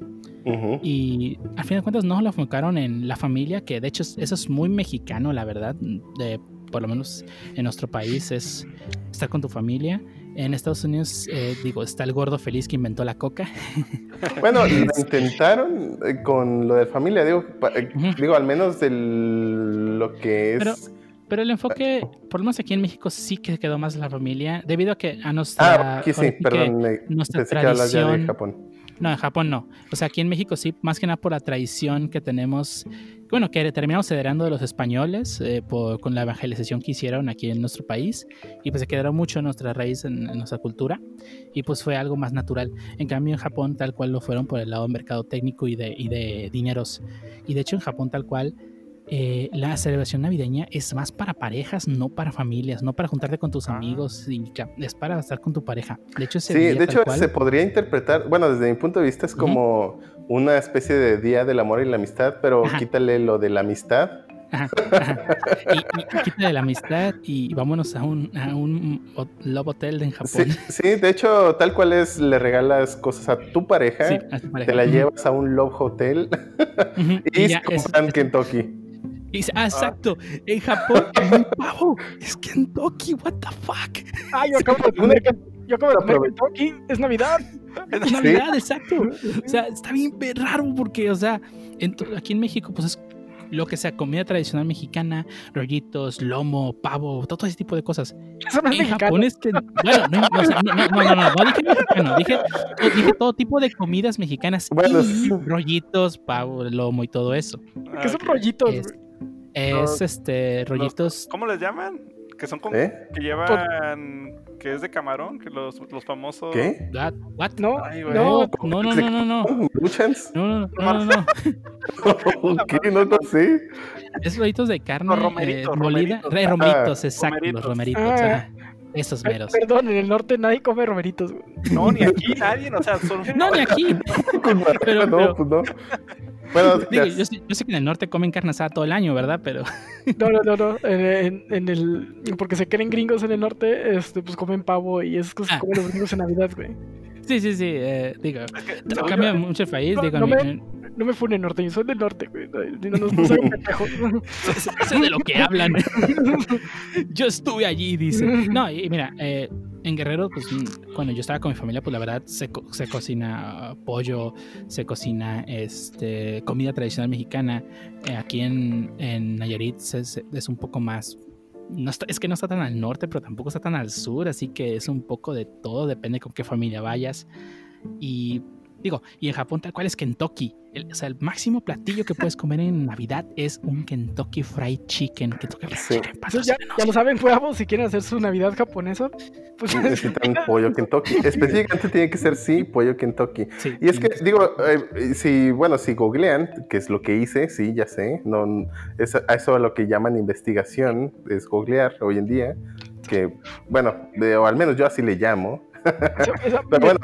Y 0.83 1.38
al 1.57 1.64
fin 1.64 1.76
de 1.76 1.83
cuentas 1.83 2.05
no 2.05 2.21
lo 2.21 2.29
enfocaron 2.29 2.76
en 2.76 3.07
la 3.07 3.14
familia, 3.14 3.64
que 3.64 3.81
de 3.81 3.88
hecho 3.88 4.02
eso 4.02 4.35
es 4.35 4.50
muy 4.50 4.69
mexicano, 4.69 5.33
la 5.33 5.45
verdad. 5.45 5.76
De, 6.19 6.41
por 6.73 6.83
lo 6.83 6.88
menos 6.88 7.25
en 7.55 7.62
nuestro 7.62 7.87
país 7.87 8.33
es 8.33 8.67
estar 9.12 9.29
con 9.29 9.41
tu 9.41 9.49
familia. 9.49 10.00
En 10.35 10.55
Estados 10.55 10.83
Unidos, 10.83 11.29
eh, 11.31 11.55
digo, 11.62 11.83
está 11.83 12.05
el 12.05 12.12
gordo 12.12 12.38
feliz 12.38 12.67
que 12.67 12.75
inventó 12.75 13.05
la 13.05 13.14
coca. 13.14 13.49
Bueno, 14.41 14.64
lo 14.64 14.99
intentaron 14.99 15.99
eh, 16.07 16.23
con 16.23 16.69
lo 16.69 16.76
de 16.76 16.87
familia, 16.87 17.25
digo, 17.25 17.45
eh, 17.75 17.88
digo 18.17 18.37
al 18.37 18.45
menos 18.45 18.79
de 18.79 18.88
lo 18.88 20.14
que 20.14 20.55
es... 20.55 20.93
Pero 21.26 21.43
el 21.43 21.50
enfoque, 21.50 22.07
por 22.31 22.38
lo 22.38 22.45
menos 22.45 22.61
aquí 22.61 22.73
en 22.73 22.81
México, 22.81 23.11
sí 23.11 23.37
que 23.37 23.59
quedó 23.59 23.79
más 23.79 23.97
la 23.97 24.09
familia, 24.09 24.62
debido 24.64 24.93
a 24.93 24.99
que 24.99 25.19
a 25.25 25.33
nuestra. 25.33 25.75
Ah, 25.75 25.99
aquí 25.99 26.12
sí, 26.12 26.31
perdón, 26.41 26.83
nuestra 27.09 27.45
tradición. 27.45 28.21
de 28.21 28.26
Japón. 28.26 28.57
No, 29.01 29.11
en 29.11 29.17
Japón 29.17 29.51
no. 29.51 29.69
O 29.91 29.97
sea, 29.97 30.07
aquí 30.07 30.21
en 30.21 30.29
México 30.29 30.57
sí, 30.57 30.75
más 30.83 30.99
que 30.99 31.07
nada 31.07 31.17
por 31.17 31.33
la 31.33 31.41
tradición 31.41 32.09
que 32.09 32.21
tenemos, 32.21 32.87
bueno, 33.31 33.51
que 33.51 33.73
terminamos 33.73 34.11
heredando 34.11 34.45
de 34.45 34.51
los 34.51 34.63
españoles 34.63 35.41
eh, 35.41 35.63
con 36.01 36.15
la 36.15 36.23
evangelización 36.23 36.81
que 36.81 36.93
hicieron 36.93 37.29
aquí 37.29 37.51
en 37.51 37.61
nuestro 37.61 37.85
país 37.85 38.27
y 38.63 38.71
pues 38.71 38.81
se 38.81 38.87
quedaron 38.87 39.17
mucho 39.17 39.39
en 39.39 39.47
nuestra 39.47 39.73
raíz, 39.73 40.05
en, 40.05 40.25
nuestra 40.25 40.59
cultura 40.59 41.01
y 41.55 41.63
pues 41.63 41.83
fue 41.83 41.97
algo 41.97 42.17
más 42.17 42.33
natural. 42.33 42.71
En 42.99 43.09
cambio 43.09 43.35
en 43.35 43.41
Japón 43.41 43.77
tal 43.77 43.95
cual 43.95 44.13
lo 44.13 44.21
fueron 44.21 44.47
por 44.47 44.61
el 44.61 44.71
lado 44.71 44.87
mercado 44.89 45.25
técnico 45.25 45.67
y 45.67 45.77
de, 45.77 45.95
y 45.97 46.09
de 46.09 46.51
dineros. 46.53 47.03
Y 47.47 47.55
de 47.55 47.61
hecho 47.61 47.77
en 47.77 47.81
Japón 47.81 48.11
tal 48.11 48.27
cual 48.27 48.55
eh, 49.14 49.50
la 49.52 49.76
celebración 49.76 50.23
navideña 50.23 50.66
es 50.71 50.95
más 50.95 51.12
para 51.12 51.35
parejas, 51.35 51.87
no 51.87 52.09
para 52.09 52.33
familias, 52.33 52.83
no 52.83 52.95
para 52.95 53.09
juntarte 53.09 53.37
con 53.37 53.50
tus 53.50 53.69
ah. 53.69 53.76
amigos, 53.76 54.26
es 54.78 54.95
para 54.95 55.19
estar 55.21 55.38
con 55.38 55.52
tu 55.52 55.62
pareja. 55.62 56.00
De 56.16 56.25
hecho, 56.25 56.40
sí, 56.40 56.54
de 56.54 56.83
hecho 56.83 57.02
se 57.14 57.28
podría 57.28 57.61
interpretar, 57.61 58.26
bueno, 58.31 58.49
desde 58.50 58.71
mi 58.73 58.78
punto 58.78 59.00
de 59.00 59.04
vista 59.07 59.26
es 59.26 59.35
como 59.37 60.00
una 60.28 60.57
especie 60.57 60.95
de 60.95 61.19
día 61.19 61.45
del 61.45 61.61
amor 61.61 61.83
y 61.83 61.85
la 61.85 61.97
amistad, 61.97 62.37
pero 62.40 62.62
quítale 62.78 63.19
lo 63.19 63.38
de 63.38 63.50
la 63.50 63.61
amistad 63.61 64.11
Ajá, 64.50 64.69
ajá. 64.92 65.26
Y, 65.73 65.78
y, 65.78 65.81
y 66.19 66.23
quítale 66.25 66.52
la 66.52 66.61
amistad 66.61 67.14
y 67.23 67.52
vámonos 67.54 67.97
a 67.97 68.02
un, 68.04 68.31
a 68.37 68.54
un 68.54 69.11
ho- 69.16 69.26
Love 69.45 69.69
Hotel 69.69 70.02
en 70.02 70.11
Japón. 70.11 70.28
Sí, 70.28 70.45
sí, 70.69 70.95
de 70.97 71.09
hecho, 71.09 71.57
tal 71.57 71.73
cual 71.75 71.92
es, 71.95 72.19
le 72.19 72.38
regalas 72.38 72.97
cosas 72.97 73.28
a 73.31 73.38
tu 73.38 73.66
pareja, 73.66 74.09
Sí, 74.09 74.19
a 74.31 74.38
tu 74.40 74.50
pareja. 74.50 74.71
te 74.71 74.76
la 74.76 74.85
llevas 74.87 75.25
a 75.25 75.31
un 75.31 75.54
Love 75.57 75.75
Hotel 75.81 76.28
y 77.33 77.47
ya, 77.49 77.62
es- 77.71 77.83
compran 77.83 78.07
es- 78.09 78.12
Kentucky. 78.12 78.82
Y- 79.33 79.45
ah, 79.55 79.65
exacto. 79.65 80.17
En 80.47 80.61
Japón, 80.61 81.05
un 81.33 81.47
pavo. 81.57 81.97
Es 82.21 82.37
Kentucky, 82.37 83.15
what 83.15 83.35
the 83.41 83.49
fuck. 83.62 83.99
Ah, 84.33 84.47
yo 84.51 84.59
acabo 84.59 84.85
de 84.85 84.93
poner, 84.93 85.23
yo 85.67 85.77
acabo 85.77 85.93
de 85.93 85.99
poner 85.99 86.21
Kentucky, 86.23 86.75
es 86.89 86.99
Navidad. 86.99 87.41
Es 87.91 88.12
Navidad, 88.12 88.55
exacto. 88.55 89.03
O 89.45 89.49
sea, 89.49 89.62
está 89.62 89.93
bien 89.93 90.12
raro 90.37 90.75
porque, 90.77 91.11
o 91.11 91.15
sea, 91.15 91.41
en 91.79 91.97
aquí 92.17 92.33
en 92.35 92.41
México, 92.41 92.73
pues 92.75 92.87
es 92.87 92.99
lo 93.51 93.67
que 93.67 93.77
sea 93.77 93.95
comida 93.95 94.25
tradicional 94.25 94.67
mexicana, 94.67 95.27
rollitos, 95.53 96.23
lomo, 96.23 96.73
pavo, 96.73 97.27
todo 97.27 97.47
ese 97.47 97.55
tipo 97.57 97.77
de 97.77 97.83
cosas. 97.83 98.17
Eso 98.49 98.62
no 98.62 98.71
es 98.71 98.77
En 98.77 98.79
mexicano. 98.79 98.99
Japón 98.99 99.23
es 99.25 99.37
que, 99.37 99.51
bueno, 99.53 100.07
no, 100.11 100.21
no, 100.21 100.41
o 100.41 100.45
sea, 100.45 100.62
no, 100.62 100.75
no, 100.75 100.87
no, 100.89 101.15
no, 101.15 101.45
dije 101.45 101.62
mexicano, 101.62 102.17
dije, 102.17 102.39
dije 102.97 103.12
todo 103.19 103.35
tipo 103.35 103.61
de 103.61 103.71
comidas 103.73 104.19
mexicanas 104.19 104.69
Bueno, 104.71 105.01
y 105.01 105.05
sí. 105.05 105.29
rollitos, 105.45 106.17
pavo, 106.17 106.65
lomo 106.65 107.05
y 107.05 107.09
todo 107.09 107.35
eso. 107.35 107.61
Que 108.01 108.09
son 108.09 108.21
Ah, 108.23 108.27
rollitos, 108.27 108.71
Es, 108.75 108.87
es 109.55 110.01
este, 110.01 110.65
rollitos, 110.67 111.29
¿Cómo 111.31 111.47
les 111.47 111.61
llaman? 111.61 112.01
Que 112.39 112.47
son 112.47 112.59
como. 112.59 112.75
¿Eh? 112.77 113.09
Que 113.15 113.21
llevan. 113.21 114.43
Que 114.59 114.73
es 114.75 114.81
de 114.81 114.91
camarón, 114.91 115.39
que 115.41 115.51
los, 115.51 115.81
los 115.91 116.05
famosos. 116.05 116.53
¿Qué? 116.55 116.89
what, 116.95 117.13
what? 117.37 117.51
No, 117.59 117.83
Ay, 117.85 118.03
no, 118.03 118.47
No, 118.63 118.83
no, 118.83 118.95
no, 118.95 119.11
no, 119.11 119.25
no, 119.25 119.69
¿Luchans? 119.75 120.31
no, 120.35 120.47
no, 120.47 120.69
no, 120.79 121.05
no, 121.05 121.05
no. 121.05 122.67
¿Qué? 122.67 122.91
No, 122.91 123.05
no 123.05 123.19
sé. 123.29 123.61
Es 124.23 124.37
rollitos 124.39 124.69
de 124.69 124.79
carne 124.81 125.09
Los 125.09 125.23
romeritos, 125.23 125.75
eh, 125.75 125.77
molida, 125.79 126.21
romeritos. 126.23 126.33
re- 126.33 126.47
romeritos, 126.47 127.05
Ah, 127.05 127.07
exacto, 127.09 127.35
romeritos. 127.37 127.55
los 127.61 127.65
romeritos, 127.71 128.03
Ah. 128.03 128.15
ajá. 128.15 128.51
Esos 128.95 129.25
Ay, 129.25 129.33
meros. 129.33 129.53
Perdón, 129.53 129.89
en 129.89 129.97
el 129.97 130.09
norte 130.09 130.37
nadie 130.39 130.61
come 130.63 130.85
romeritos, 130.87 131.33
güey. 131.33 131.45
No, 131.73 131.91
ni 131.91 132.05
aquí 132.05 132.35
nadie, 132.39 132.71
o 132.73 132.83
sea, 132.83 132.99
solo. 132.99 133.25
No, 133.35 133.51
ni 133.51 133.61
aquí. 133.63 133.97
Pero- 134.85 135.07
no, 135.07 135.17
pero- 135.17 135.35
pues 135.37 135.49
no. 135.49 135.63
Bueno, 136.53 136.79
Digo, 136.91 137.05
ya- 137.07 137.17
yo, 137.17 137.25
sé, 137.25 137.43
yo 137.49 137.55
sé 137.55 137.65
que 137.65 137.73
en 137.73 137.79
el 137.79 137.85
norte 137.85 138.09
comen 138.09 138.31
carne 138.31 138.51
asada 138.51 138.71
todo 138.71 138.85
el 138.85 138.93
año, 138.93 139.15
¿verdad? 139.15 139.41
Pero 139.43 139.63
No, 140.19 140.31
no, 140.31 140.41
no, 140.43 140.57
no. 140.57 140.77
En, 140.83 141.01
en- 141.01 141.45
en 141.51 141.69
el. 141.69 142.15
Porque 142.37 142.57
se 142.57 142.67
creen 142.69 142.91
gringos 142.91 143.23
en 143.23 143.33
el 143.33 143.41
norte, 143.41 143.97
este, 143.97 144.23
pues 144.23 144.37
comen 144.37 144.63
pavo 144.63 145.03
y 145.03 145.17
esas 145.17 145.35
cosas 145.35 145.57
Ah. 145.57 145.61
comen 145.61 145.77
los 145.79 145.89
gringos 145.89 146.13
en 146.13 146.19
Navidad, 146.21 146.51
güey. 146.55 146.71
sí, 147.27 147.41
sí, 147.41 147.55
sí. 147.55 147.67
eh, 147.69 148.15
digo, 148.21 148.41
que- 148.67 148.95
no 148.95 149.03
cambia 149.07 149.33
mucho 149.35 149.63
el 149.63 149.69
país. 149.69 149.97
no, 149.97 150.03
digo, 150.03 150.19
no 150.19 150.27
mi- 150.27 150.35
me- 150.35 150.63
No 150.97 151.07
me 151.07 151.15
funen 151.15 151.41
norteño, 151.41 151.71
soy 151.71 151.85
del 151.85 151.97
norte, 151.99 152.27
güey. 152.27 152.49
No, 152.49 152.99
no, 152.99 153.07
no, 153.13 153.25
soy 153.27 153.39
un 153.41 153.49
pendejo. 153.51 153.87
sé, 154.27 154.71
sé 154.89 154.99
de 154.99 155.09
lo 155.09 155.19
que 155.21 155.37
hablan. 155.37 155.73
yo 157.15 157.27
estuve 157.27 157.65
allí, 157.65 157.97
dice. 157.97 158.27
No, 158.27 158.71
y 158.71 158.91
mira, 158.91 159.11
eh, 159.19 159.49
en 159.85 159.97
Guerrero, 159.97 160.29
pues 160.31 160.47
mm, 160.53 160.95
cuando 160.95 161.12
yo 161.12 161.21
estaba 161.21 161.41
con 161.41 161.51
mi 161.51 161.57
familia, 161.57 161.83
pues 161.83 161.93
la 161.93 161.99
verdad 161.99 162.23
se, 162.27 162.51
se 162.71 162.87
cocina 162.89 163.77
pollo, 163.85 164.35
se 164.69 164.85
cocina 164.87 165.41
este 165.47 166.43
comida 166.45 166.73
tradicional 166.73 167.09
mexicana. 167.09 167.62
Eh, 168.07 168.17
aquí 168.17 168.41
en, 168.41 168.93
en 168.99 169.37
Nayarit 169.37 169.79
se- 169.79 170.25
es 170.33 170.49
un 170.49 170.57
poco 170.57 170.81
más. 170.81 171.19
No 171.71 171.91
está- 171.91 172.07
es 172.09 172.21
que 172.21 172.29
no 172.29 172.35
está 172.35 172.49
tan 172.49 172.61
al 172.61 172.79
norte, 172.79 173.09
pero 173.09 173.21
tampoco 173.21 173.49
está 173.49 173.61
tan 173.61 173.75
al 173.75 173.91
sur, 173.91 174.29
así 174.29 174.49
que 174.49 174.77
es 174.77 174.89
un 174.89 175.03
poco 175.03 175.33
de 175.35 175.45
todo, 175.47 175.87
depende 175.87 176.21
con 176.21 176.33
qué 176.33 176.45
familia 176.45 176.81
vayas. 176.81 177.27
Y 178.01 178.43
digo, 178.83 179.03
y 179.21 179.29
en 179.29 179.35
Japón 179.35 179.61
tal 179.61 179.73
cual 179.73 179.87
es 179.87 179.97
Kentucky. 179.97 180.55
El, 180.75 180.91
o 180.91 180.95
sea, 180.95 181.09
el 181.09 181.17
máximo 181.21 181.61
platillo 181.61 182.05
que 182.05 182.14
puedes 182.14 182.35
comer 182.35 182.61
en 182.61 182.87
Navidad 182.87 183.26
es 183.37 183.61
un 183.62 183.85
Kentucky 183.85 184.43
Fried 184.43 184.81
Chicken. 184.87 185.31
Kentucky 185.33 185.67
Fried 185.67 185.76
Sí. 185.79 185.95
Chicken, 185.97 186.11
Entonces 186.14 186.47
ya, 186.47 186.57
ya 186.79 186.87
lo 186.87 186.93
saben, 186.95 187.19
huevos, 187.23 187.59
si 187.59 187.67
quieren 187.67 187.87
hacer 187.87 188.00
su 188.02 188.19
Navidad 188.19 188.55
japonesa, 188.57 189.11
pues 189.59 189.75
necesitan 189.83 190.35
pollo 190.47 190.73
Kentucky. 190.73 191.17
Específicamente 191.25 191.88
tiene 191.91 192.09
que 192.09 192.17
ser 192.17 192.37
sí, 192.37 192.64
pollo 192.64 192.97
Kentucky. 192.97 193.49
Sí, 193.59 193.77
Y 193.81 193.88
es 193.90 194.01
que, 194.01 194.09
digo, 194.25 194.57
eh, 194.66 195.12
si, 195.14 195.51
bueno, 195.51 195.77
si 195.77 195.92
googlean, 195.94 196.49
que 196.70 196.79
es 196.79 196.88
lo 196.88 197.03
que 197.03 197.16
hice, 197.16 197.51
sí, 197.51 197.75
ya 197.75 197.87
sé, 197.87 198.23
no, 198.25 198.47
es 198.99 199.14
a 199.14 199.35
eso 199.35 199.55
a 199.55 199.59
lo 199.59 199.75
que 199.75 199.87
llaman 199.87 200.16
investigación, 200.16 201.12
es 201.29 201.47
googlear 201.47 201.97
hoy 202.01 202.16
en 202.18 202.27
día, 202.27 202.57
que, 203.09 203.35
bueno, 203.68 204.09
de- 204.16 204.37
o 204.38 204.47
al 204.47 204.57
menos 204.57 204.77
yo 204.77 204.87
así 204.87 205.03
le 205.03 205.16
llamo, 205.16 205.62
esa, 205.85 206.33
esa- 206.45 206.62
pero 206.71 206.87
bueno, 206.87 207.01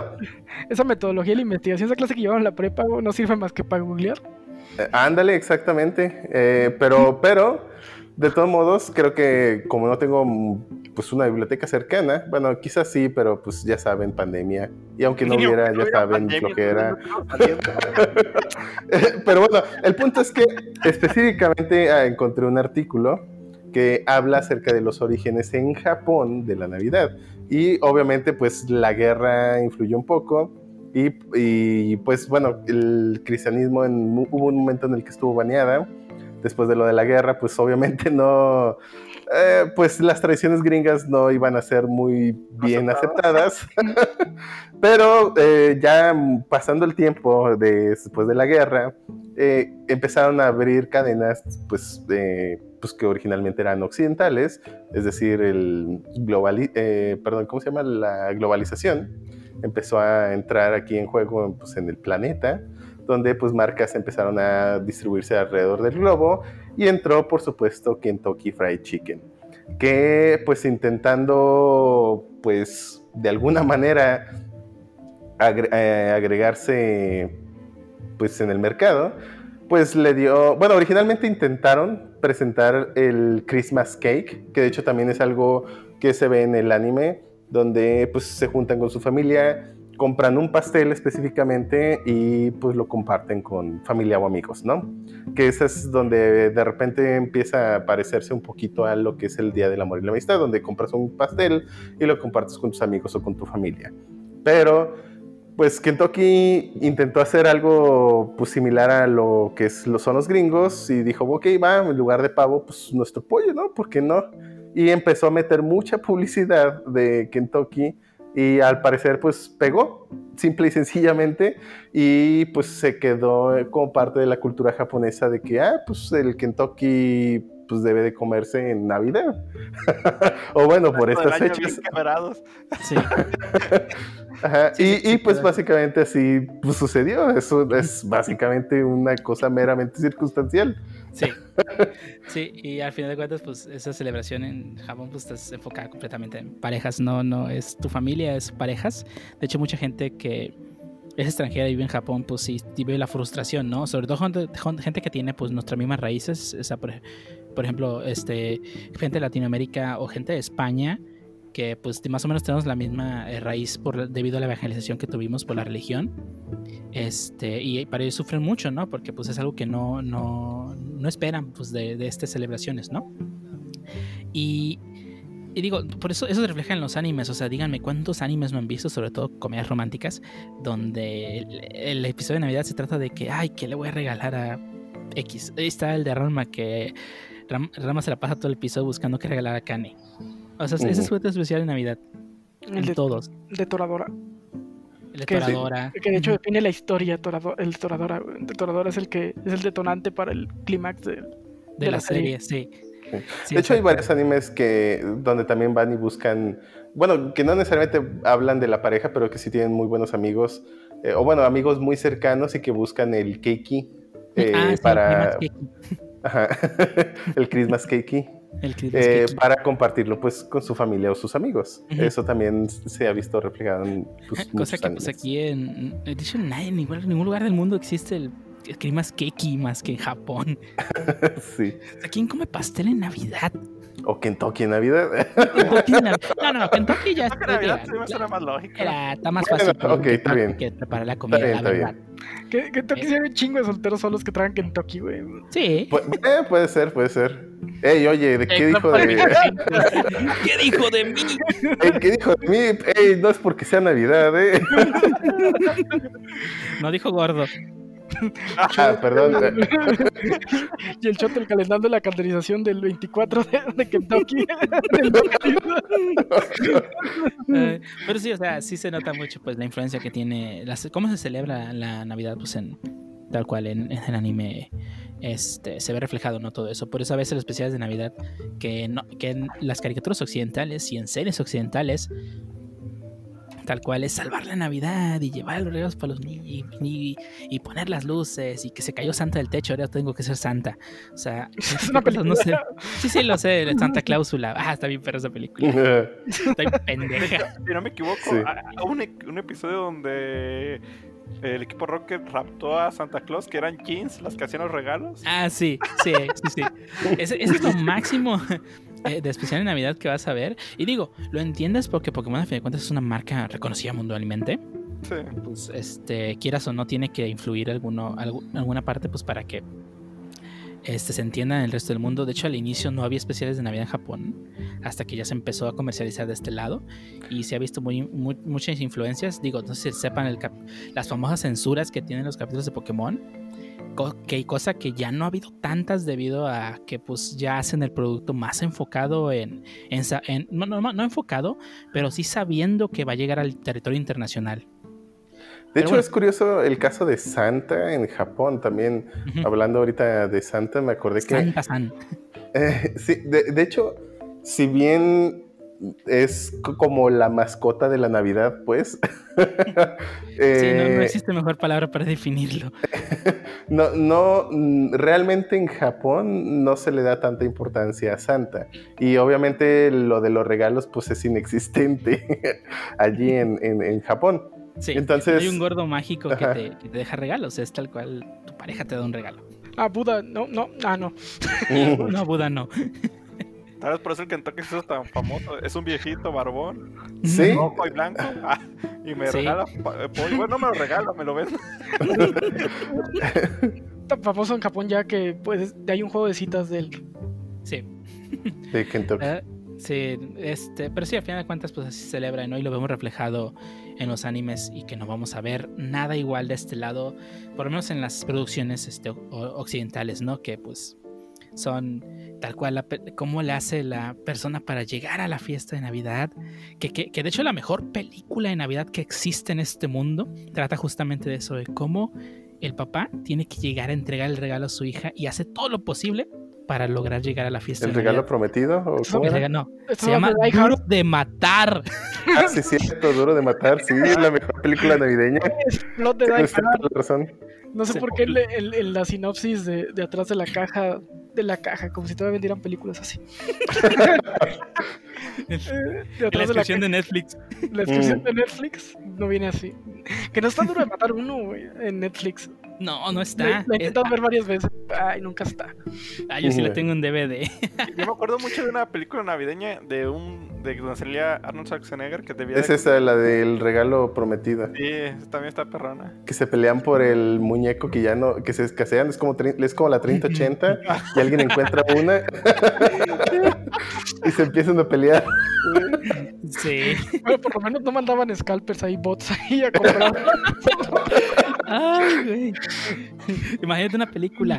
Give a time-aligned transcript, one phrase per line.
[0.71, 3.53] esa metodología de la investigación, esa clase que llevaban en la prepa, no sirve más
[3.53, 4.19] que para googlear.
[4.79, 7.67] eh, ándale, exactamente, eh, pero, pero,
[8.17, 12.91] de todos modos, creo que como no tengo, mm, pues, una biblioteca cercana, bueno, quizás
[12.91, 16.97] sí, pero, pues, ya saben, pandemia, y aunque no hubiera, ya saben, no, no, no,
[19.25, 20.45] Pero bueno, el punto es que
[20.85, 23.25] específicamente ah, encontré un artículo
[23.73, 27.17] que habla acerca de los orígenes en Japón de la Navidad.
[27.51, 30.51] Y obviamente pues la guerra influyó un poco
[30.95, 35.89] y, y, pues bueno, el cristianismo en, hubo un momento en el que estuvo baneada.
[36.43, 38.77] Después de lo de la guerra pues obviamente no...
[39.35, 43.67] eh, pues las tradiciones gringas no iban a ser muy bien aceptadas.
[44.81, 46.15] Pero eh, ya
[46.49, 48.95] pasando el tiempo de- después de la guerra,
[49.37, 52.05] eh, empezaron a abrir cadenas pues,
[52.81, 54.61] pues que originalmente eran occidentales,
[54.93, 57.83] es decir, el globali eh, perdón, ¿cómo se llama?
[57.83, 59.11] La globalización
[59.63, 62.61] empezó a entrar aquí en juego pues, en el planeta,
[63.07, 66.43] donde pues marcas empezaron a distribuirse alrededor del globo
[66.77, 69.23] y entró por supuesto Kentucky Fried Chicken,
[69.79, 74.31] que pues intentando pues de alguna manera
[75.41, 77.37] eh, agregarse
[78.19, 79.13] pues en el mercado,
[79.69, 85.21] pues le dio, bueno, originalmente intentaron presentar el Christmas Cake, que de hecho también es
[85.21, 85.65] algo
[86.01, 90.53] que se ve en el anime, donde pues se juntan con su familia, compran un
[90.53, 94.89] pastel específicamente y pues lo comparten con familia o amigos, ¿no?
[95.35, 99.39] Que ese es donde de repente empieza a parecerse un poquito a lo que es
[99.39, 101.67] el Día del Amor y la Amistad, donde compras un pastel
[101.99, 103.93] y lo compartes con tus amigos o con tu familia.
[104.45, 104.95] Pero
[105.59, 111.25] pues Kentucky intentó hacer algo pues, similar a lo que son los gringos y dijo,
[111.25, 113.75] ok, va, en lugar de pavo, pues nuestro pollo, ¿no?
[113.75, 114.23] ¿Por qué no?
[114.73, 117.99] Y empezó a meter mucha publicidad de Kentucky
[118.37, 121.57] y al parecer pues pegó, simple y sencillamente,
[121.93, 126.37] y pues se quedó como parte de la cultura japonesa de que, ah, pues el
[126.37, 129.45] Kentucky pues debe de comerse en Navidad.
[130.55, 131.81] o bueno, por estas fechas.
[132.83, 132.97] Sí,
[134.43, 137.31] Ajá, Sí, y, sí, sí, y, pues básicamente así pues, sucedió.
[137.31, 140.77] Eso es básicamente una cosa meramente circunstancial.
[141.13, 141.27] sí.
[142.29, 146.39] Sí, y al final de cuentas, pues esa celebración en Japón pues está enfocada completamente
[146.39, 149.07] en parejas, no, no es tu familia, es parejas.
[149.41, 150.55] De hecho, mucha gente que
[151.19, 153.89] es extranjera y vive en Japón, pues sí, vive la frustración, ¿no?
[153.89, 154.49] Sobre todo gente,
[154.81, 156.55] gente que tiene pues nuestras mismas raíces.
[156.55, 156.93] O sea, por
[157.59, 158.61] por ejemplo, este,
[158.97, 161.01] gente de Latinoamérica o gente de España,
[161.53, 164.97] que pues más o menos tenemos la misma eh, raíz por, debido a la evangelización
[164.97, 166.13] que tuvimos por la religión.
[166.93, 168.89] Este, y para ellos sufren mucho, ¿no?
[168.89, 173.13] Porque pues es algo que no, no, no esperan pues, de, de estas celebraciones, ¿no?
[174.33, 174.79] Y,
[175.57, 177.29] y digo, por eso eso se refleja en los animes.
[177.29, 180.23] O sea, díganme cuántos animes no han visto, sobre todo comedias románticas,
[180.63, 181.39] donde
[181.75, 184.61] el, episodio de Navidad se trata de que, ay, ¿qué le voy a regalar a
[185.17, 185.53] X?
[185.57, 186.95] Ahí está el de Rama que
[187.49, 189.97] Ram- Rama se la pasa todo el episodio buscando qué regalar a Kane.
[190.59, 191.99] O sea, ese es su juguete especial de Navidad.
[192.61, 193.31] El En de, todos.
[193.51, 194.07] de Toradora.
[195.13, 195.41] El de Que sí.
[195.47, 195.93] Toradora.
[196.03, 197.19] Que de hecho define la historia.
[197.21, 198.21] Torado- el Toradora.
[198.39, 201.23] El Toradora es el que es el detonante para el clímax de,
[201.79, 202.39] de la, la serie.
[202.41, 202.81] serie, sí.
[203.47, 206.59] Sí, de hecho, hay varios animes que donde también van y buscan,
[206.95, 210.63] bueno, que no necesariamente hablan de la pareja, pero que sí tienen muy buenos amigos,
[211.05, 213.91] eh, o bueno, amigos muy cercanos y que buscan el keiki
[214.37, 215.51] eh, Ah, sí, para el
[216.23, 216.49] ajá,
[217.37, 218.29] el Christmas keiki
[218.63, 219.39] El Christmas eh, Cake.
[219.39, 221.85] para compartirlo pues con su familia o sus amigos.
[221.91, 226.13] Eso también se ha visto reflejado en pues, Cosa muchos que pues aquí en, de
[226.13, 228.31] hecho nadie, en ningún, en ningún lugar del mundo existe el,
[228.67, 230.59] el Christmas Cake más que en Japón.
[231.57, 231.75] sí.
[232.01, 233.53] Sea, ¿quién come pastel en Navidad?
[234.05, 235.09] O Kentucky en Navidad.
[235.55, 238.75] Kentucky en Nav- No, no, Kentucky ya está, Navidad ya- sí me suena más lógico.
[238.79, 240.57] era- está más Bueno, fácil ok, que- está bien.
[240.57, 241.95] que preparar la comida, bien, la está verdad.
[242.51, 243.21] Que, que Kentucky Eh.
[243.21, 245.23] un chingo de solteros solos que traen Kentucky, güey.
[245.51, 245.89] Sí.
[245.91, 247.49] Pu- eh, puede ser, puede ser.
[247.83, 249.07] Ey, oye, ¿de qué dijo de
[250.45, 251.21] ¿Qué dijo de mí?
[251.83, 252.79] Ey, ¿Qué dijo de mí?
[252.97, 254.61] Ey, no es porque sea Navidad, ¿eh?
[256.81, 257.45] No dijo gordo.
[258.57, 259.59] Ah, perdón.
[261.01, 264.47] y el shot del calendario de la calderización del 24 de, de Kentucky.
[264.93, 265.33] Del 22.
[267.55, 270.89] Eh, pero sí, o sea, sí se nota mucho pues la influencia que tiene, las-
[270.93, 272.79] cómo se celebra la Navidad pues en
[273.33, 274.71] tal cual en, en el anime
[275.21, 276.89] este, se ve reflejado no todo eso.
[276.91, 278.13] Por eso a veces los especiales de Navidad
[278.59, 282.11] que, no, que en las caricaturas occidentales y en series occidentales
[283.69, 287.17] tal cual es salvar la Navidad y llevar los regalos para los niños y, y-
[287.51, 290.37] y poner las luces y que se cayó Santa del techo, ahora tengo que ser
[290.39, 290.79] Santa.
[291.13, 292.57] O sea, Es una cosas no sé.
[292.99, 294.55] Sí, sí, lo sé, la Santa Cláusula.
[294.57, 295.69] Ah, está bien perra esa película.
[296.27, 297.55] Está bien pendeja.
[297.57, 298.37] Si no me equivoco, Sí.
[298.47, 300.81] a- a un, e- un episodio donde
[301.43, 305.23] el equipo Rocket raptó a Santa Claus, que eran jeans las que hacían los regalos.
[305.27, 306.63] Ah, sí, sí, sí, sí.
[307.19, 308.41] Ese, ese es lo máximo
[309.05, 310.57] eh, de especial en Navidad que vas a ver.
[310.77, 314.59] Y digo, lo entiendes porque Pokémon, a fin de cuentas, es una marca reconocida mundialmente.
[315.03, 315.15] Sí.
[315.45, 319.63] Pues, este, quieras o no, tiene que influir alguno, algu- alguna parte, pues, para que
[320.85, 322.25] este, se entienda en el resto del mundo.
[322.25, 324.35] De hecho, al inicio no había especiales de Navidad en Japón,
[324.83, 326.83] hasta que ya se empezó a comercializar de este lado.
[327.31, 329.43] Y se ha visto muy, muy- muchas influencias.
[329.43, 330.39] Digo, no sé si sepan el
[330.95, 333.21] las famosas censuras que tienen los capítulos de Pokémon.
[333.99, 337.83] Co- Que cosa que ya no ha habido tantas debido a que pues ya hacen
[337.83, 341.59] el producto más enfocado en, en, no, no, no enfocado,
[341.93, 344.61] pero sí sabiendo que va a llegar al territorio internacional.
[344.61, 346.01] De Pero hecho, bueno.
[346.01, 349.11] es curioso el caso de Santa en Japón también.
[349.45, 351.35] Hablando ahorita de Santa, me acordé que.
[351.35, 351.93] Santa San.
[352.55, 353.95] Eh, sí, de, de hecho,
[354.43, 355.45] si bien
[356.07, 358.99] es como la mascota de la Navidad, pues.
[360.39, 362.73] Sí, no, no existe mejor palabra para definirlo.
[363.69, 368.69] no, no, mm, realmente en Japón no se le da tanta importancia a Santa.
[369.01, 372.41] Y obviamente lo de los regalos, pues es inexistente
[372.99, 374.43] allí en, en- en Japón.
[374.79, 378.25] Sí, entonces- hay un gordo mágico que te, que te deja regalos, es tal cual
[378.47, 379.43] tu pareja te da un regalo.
[379.77, 381.13] Ah, Buda, no, no, ah, no.
[381.71, 382.69] No, Buda no.
[383.81, 385.59] Tal vez por eso el Kentucky hizo tan famoso.
[385.63, 387.53] Es un viejito barbón, Sí.
[387.53, 388.23] rojo y blanco.
[388.43, 388.59] ah,
[389.05, 389.39] y me Sí.
[389.39, 390.37] regala eh, pollo.
[390.37, 391.57] Bueno, no me lo regala, me lo vende.
[394.09, 396.91] Tan famoso en Japón ya que pues hay un juego de citas del
[397.63, 397.85] Sí,
[398.73, 399.25] de Kentucky.
[399.25, 399.43] eh,
[399.79, 402.57] sí, este, pero sí, a final de cuentas, pues así se celebra, ¿no?
[402.59, 403.55] Y lo vemos reflejado
[403.99, 407.15] en los animes y que no vamos a ver nada igual de este lado,
[407.57, 410.41] por lo menos en las producciones este, occidentales, ¿no?
[410.41, 410.97] Que pues
[411.55, 412.05] son
[412.41, 416.31] tal cual la cómo le hace la persona para llegar a la fiesta de Navidad,
[416.79, 420.33] que, que, que de hecho la mejor película de Navidad que existe en este mundo
[420.53, 422.13] trata justamente de eso, de cómo
[422.61, 425.69] el papá tiene que llegar a entregar el regalo a su hija y hace todo
[425.69, 426.29] lo posible
[426.69, 428.29] para lograr llegar a la fiesta ¿El de regalo Navidad.
[428.29, 428.79] prometido?
[428.87, 429.35] ¿O cómo El era?
[429.49, 430.71] regalo- no, se llama de Die Hard.
[430.71, 431.83] Duro de Matar.
[432.37, 433.81] Ah, sí, cierto, Duro de Matar.
[433.83, 435.41] Sí, es la mejor película navideña.
[435.97, 437.33] plot de Tienes toda razón.
[437.75, 437.99] No sé Sí.
[438.01, 441.01] por qué en el- en la sinopsis de, de atrás de la caja,
[441.35, 443.21] de la caja, como si todavía vendieran películas así.
[445.49, 447.39] Eh, de La atrás de la, descripción de Netflix.
[447.73, 448.23] la descripción Mm.
[448.25, 449.75] de Netflix no viene así.
[450.33, 452.51] Que no está duro de matar uno, güey, en Netflix.
[452.81, 453.49] No, no La está.
[453.49, 454.71] he Es- intentado ver varias veces.
[455.01, 455.75] Ay, nunca está.
[456.31, 457.49] ah, yo sí la tengo en DVD.
[457.97, 462.23] Yo me acuerdo mucho de una película navideña de un de donde salía Arnold Schwarzenegger
[462.23, 464.69] que debía Es de- esa, la del regalo prometido.
[464.77, 464.91] Sí,
[465.31, 466.15] también está perrona.
[466.27, 469.75] Que se pelean por el muñeco que ya no, que se escasean, es como, es
[469.75, 470.79] como la 3080
[471.17, 472.23] y alguien encuentra una
[474.25, 475.25] y se empiezan a pelear.
[476.51, 476.95] Sí.
[477.23, 480.13] Bueno, por lo menos no mandaban scalpers ahí, bots ahí a comprar.
[481.67, 482.53] Ay, güey.
[483.63, 484.59] Imagínate una película.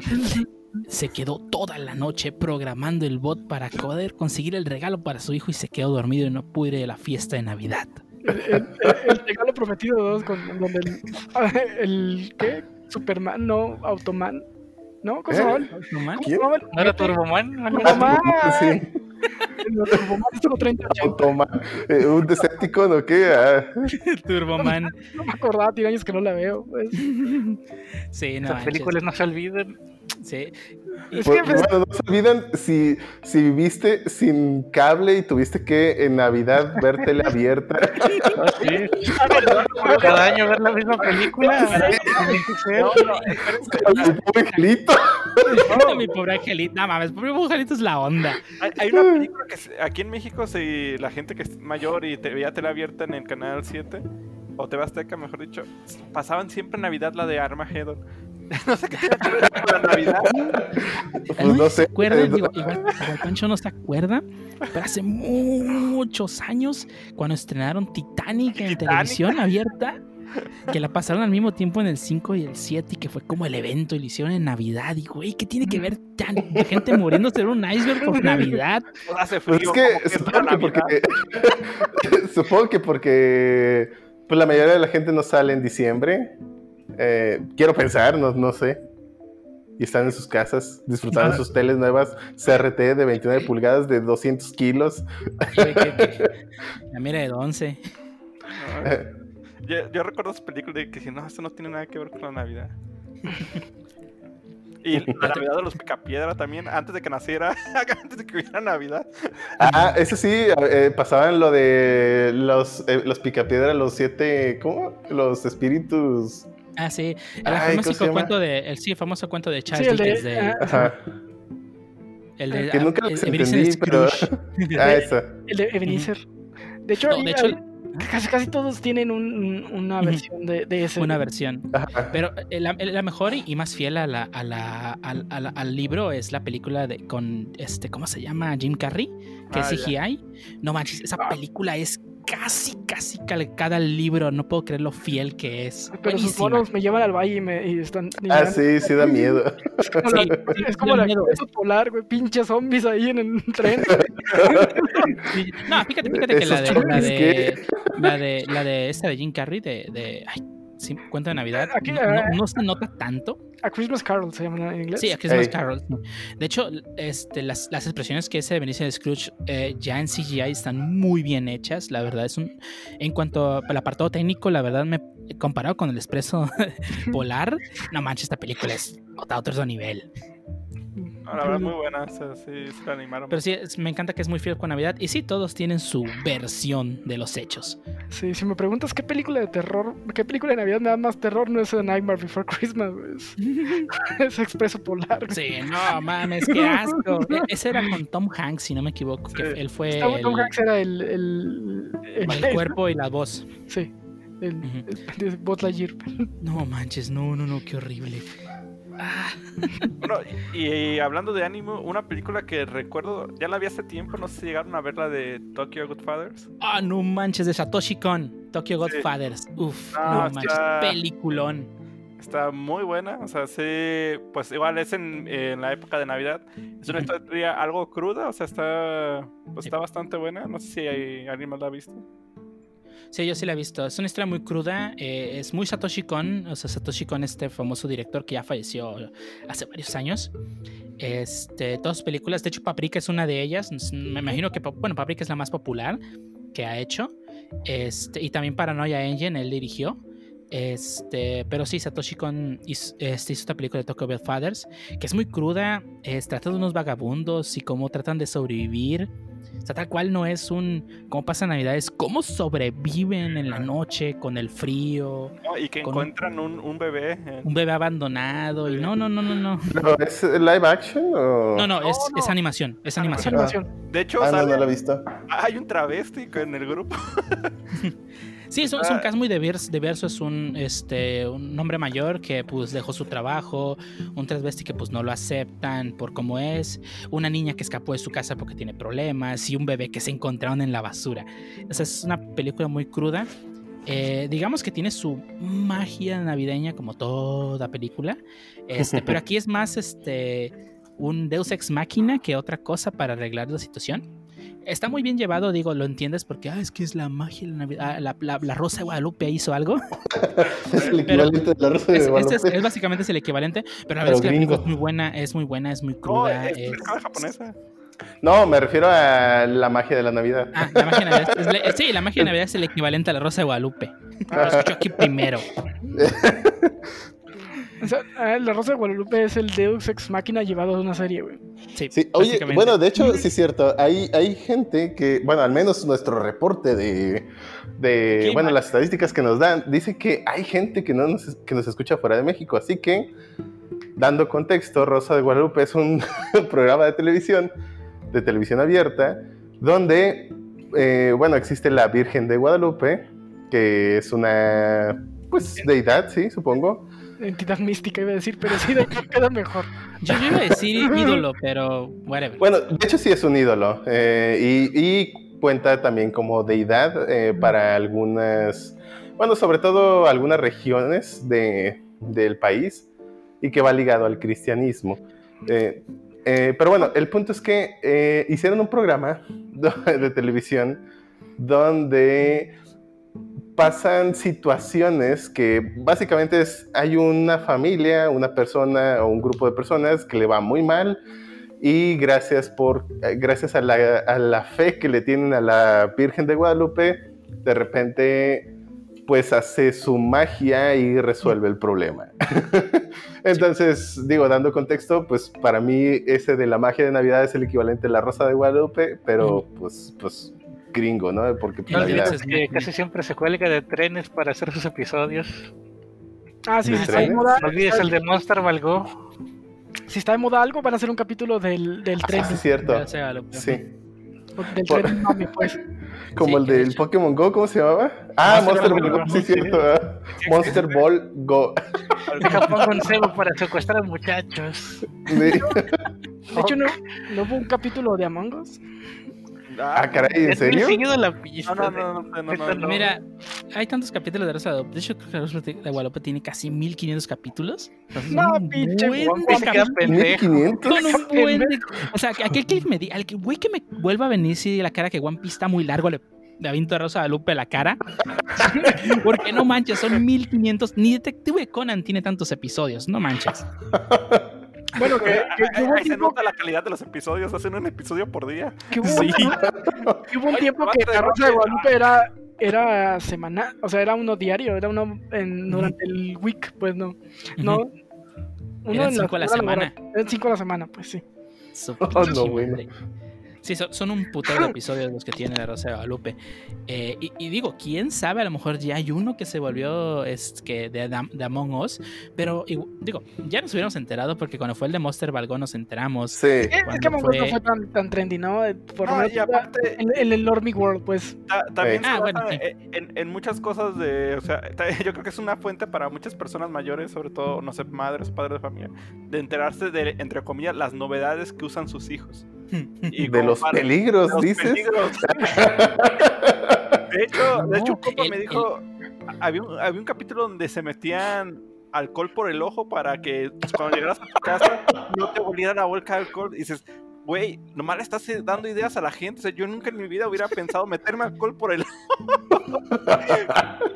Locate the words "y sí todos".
184.99-185.53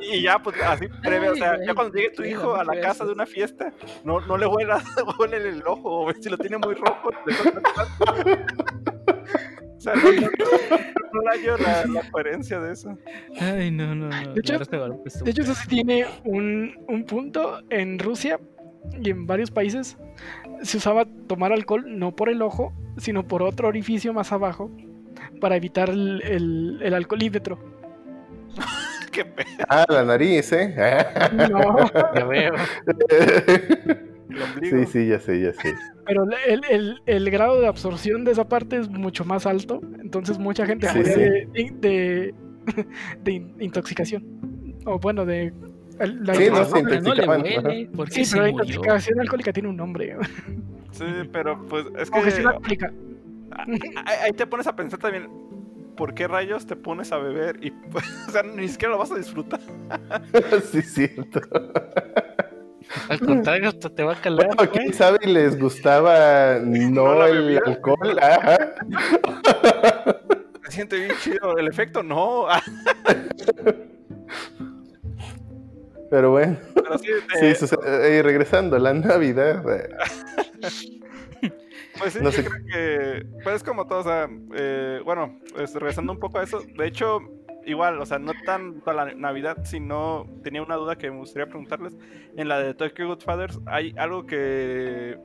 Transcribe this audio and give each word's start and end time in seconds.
y 0.00 0.22
ya, 0.22 0.38
pues 0.38 0.54
así 0.62 0.86
breve. 1.02 1.30
O 1.30 1.34
sea, 1.34 1.58
ya 1.66 1.74
cuando 1.74 1.92
llegue 1.94 2.10
tu 2.10 2.22
hijo 2.22 2.54
a 2.54 2.62
la 2.62 2.80
casa 2.80 3.04
de 3.04 3.10
una 3.10 3.26
fiesta, 3.26 3.72
no, 4.04 4.20
no 4.20 4.36
le 4.38 4.46
huele 4.46 4.72
el 5.48 5.62
ojo. 5.66 6.02
O 6.06 6.12
si 6.12 6.28
lo 6.28 6.38
tiene 6.38 6.58
muy 6.58 6.74
rojo, 6.74 7.10
O 9.76 9.80
sea, 9.80 9.94
no, 9.96 10.02
no, 10.12 10.28
no 11.12 11.20
le 11.22 11.30
hallo 11.30 11.56
la, 11.58 11.86
la 11.86 12.10
coherencia 12.12 12.60
de 12.60 12.72
eso. 12.72 12.96
Ay, 13.40 13.72
no, 13.72 13.96
no, 13.96 14.08
no. 14.10 14.32
De 14.32 14.40
hecho- 14.40 14.58
De 14.58 15.30
hecho, 15.30 15.42
eso 15.42 15.54
sí 15.56 15.66
tiene 15.68 16.06
un, 16.24 16.72
un 16.88 17.04
punto 17.04 17.60
en 17.70 17.98
Rusia 17.98 18.38
y 19.02 19.10
en 19.10 19.26
varios 19.26 19.50
países. 19.50 19.96
Se 20.64 20.76
usaba 20.78 21.04
tomar 21.26 21.52
alcohol 21.52 21.84
no 21.98 22.14
por 22.16 22.28
el 22.28 22.42
ojo, 22.42 22.72
sino 22.96 23.26
por 23.26 23.42
otro 23.42 23.68
orificio 23.68 24.12
más 24.12 24.32
abajo 24.32 24.70
para 25.40 25.56
evitar 25.56 25.90
el, 25.90 26.22
el, 26.22 26.80
el 26.82 26.94
alcoholímetro. 26.94 27.58
Qué 29.12 29.24
Ah, 29.68 29.84
la 29.88 30.04
nariz, 30.04 30.52
¿eh? 30.52 30.74
No, 31.50 31.76
Ya 32.14 32.24
veo. 32.24 32.54
sí, 34.62 34.86
sí, 34.86 35.06
ya 35.08 35.20
sé, 35.20 35.40
ya 35.40 35.52
sé. 35.52 35.74
pero 36.06 36.24
el, 36.48 36.62
el, 36.68 37.02
el 37.06 37.30
grado 37.30 37.60
de 37.60 37.66
absorción 37.68 38.24
de 38.24 38.32
esa 38.32 38.48
parte 38.48 38.78
es 38.78 38.88
mucho 38.88 39.24
más 39.24 39.46
alto. 39.46 39.80
Entonces 40.00 40.38
mucha 40.38 40.66
gente 40.66 40.88
Sí, 40.88 41.04
sí. 41.04 41.20
de, 41.20 41.48
de, 41.80 42.34
de 43.22 43.32
in- 43.32 43.54
intoxicación. 43.60 44.24
O 44.86 44.98
bueno, 44.98 45.24
de... 45.24 45.52
el- 46.00 46.24
la 46.24 46.34
Sí, 46.34 46.48
no, 46.50 46.64
sí, 46.64 46.82
no 46.82 46.88
le 46.88 46.96
intoxicaban, 46.96 47.42
huele. 47.42 47.88
¿Por 47.94 48.08
qué 48.08 48.14
Sí, 48.14 48.24
se 48.24 48.32
pero 48.36 48.44
la 48.44 48.50
intoxicación 48.50 49.20
alcohólica 49.20 49.52
tiene 49.52 49.68
un 49.68 49.76
nombre. 49.76 50.16
Sí, 50.92 51.04
pero 51.32 51.64
pues 51.66 51.86
es 51.98 52.10
que 52.10 52.16
Congestión 52.16 52.46
alcohólica. 52.48 52.92
ahí 54.22 54.32
te 54.32 54.46
pones 54.46 54.66
a 54.66 54.74
pensar 54.76 54.98
también, 55.00 55.28
¿por 55.96 56.14
qué 56.14 56.26
rayos 56.28 56.66
te 56.66 56.76
pones 56.76 57.12
a 57.12 57.18
beber 57.18 57.56
y 57.64 57.70
pues, 57.70 58.04
o 58.28 58.30
sea, 58.32 58.42
ni 58.42 58.68
siquiera 58.68 58.92
lo 58.92 58.98
vas 58.98 59.12
a 59.12 59.16
disfrutar? 59.16 59.60
sí, 60.72 60.82
cierto. 60.82 61.40
Al 63.08 63.18
contrario, 63.18 63.68
hasta 63.70 63.88
te 63.88 64.02
va 64.02 64.12
a 64.12 64.20
calar. 64.20 64.46
Bueno, 64.54 64.70
quién 64.70 64.92
sabe 64.92 65.18
y 65.22 65.32
les 65.32 65.58
gustaba 65.58 66.58
no, 66.60 67.14
la 67.14 67.28
el 67.28 67.38
bebida. 67.42 67.60
alcohol. 67.66 68.18
Ajá. 68.20 68.56
Se 70.66 70.70
siente 70.72 70.96
bien 70.96 71.12
chido, 71.20 71.56
el 71.58 71.66
efecto 71.68 72.02
no, 72.02 72.46
Pero 76.14 76.30
bueno, 76.30 76.56
pero 76.72 76.96
sí, 76.96 77.08
sí, 77.40 77.46
eh, 77.46 77.54
sucede- 77.56 78.18
eh, 78.18 78.22
regresando 78.22 78.78
la 78.78 78.94
Navidad. 78.94 79.64
eh, 79.68 79.88
Pues 81.98 82.12
sí, 82.12 82.18
No 82.20 82.30
yo 82.30 82.32
sé. 82.32 82.44
creo 82.44 82.64
que 82.72 83.26
pues 83.42 83.56
es 83.56 83.62
como 83.64 83.86
todo, 83.88 83.98
o 83.98 84.02
sea, 84.04 84.28
eh, 84.54 85.00
bueno, 85.04 85.40
pues, 85.52 85.74
regresando 85.74 86.12
un 86.12 86.20
poco 86.20 86.38
a 86.38 86.44
eso, 86.44 86.60
de 86.76 86.86
hecho, 86.86 87.18
igual, 87.66 88.00
o 88.00 88.06
sea, 88.06 88.20
no 88.20 88.32
tanto 88.46 88.88
a 88.90 88.94
la 88.94 89.12
Navidad, 89.14 89.58
sino 89.64 90.24
tenía 90.44 90.62
una 90.62 90.76
duda 90.76 90.94
que 90.96 91.10
me 91.10 91.18
gustaría 91.18 91.46
preguntarles. 91.46 91.96
En 92.36 92.46
la 92.48 92.60
de 92.60 92.74
Tokyo 92.74 93.08
Godfathers 93.08 93.58
hay 93.66 93.92
algo 93.96 94.24
que 94.26 95.18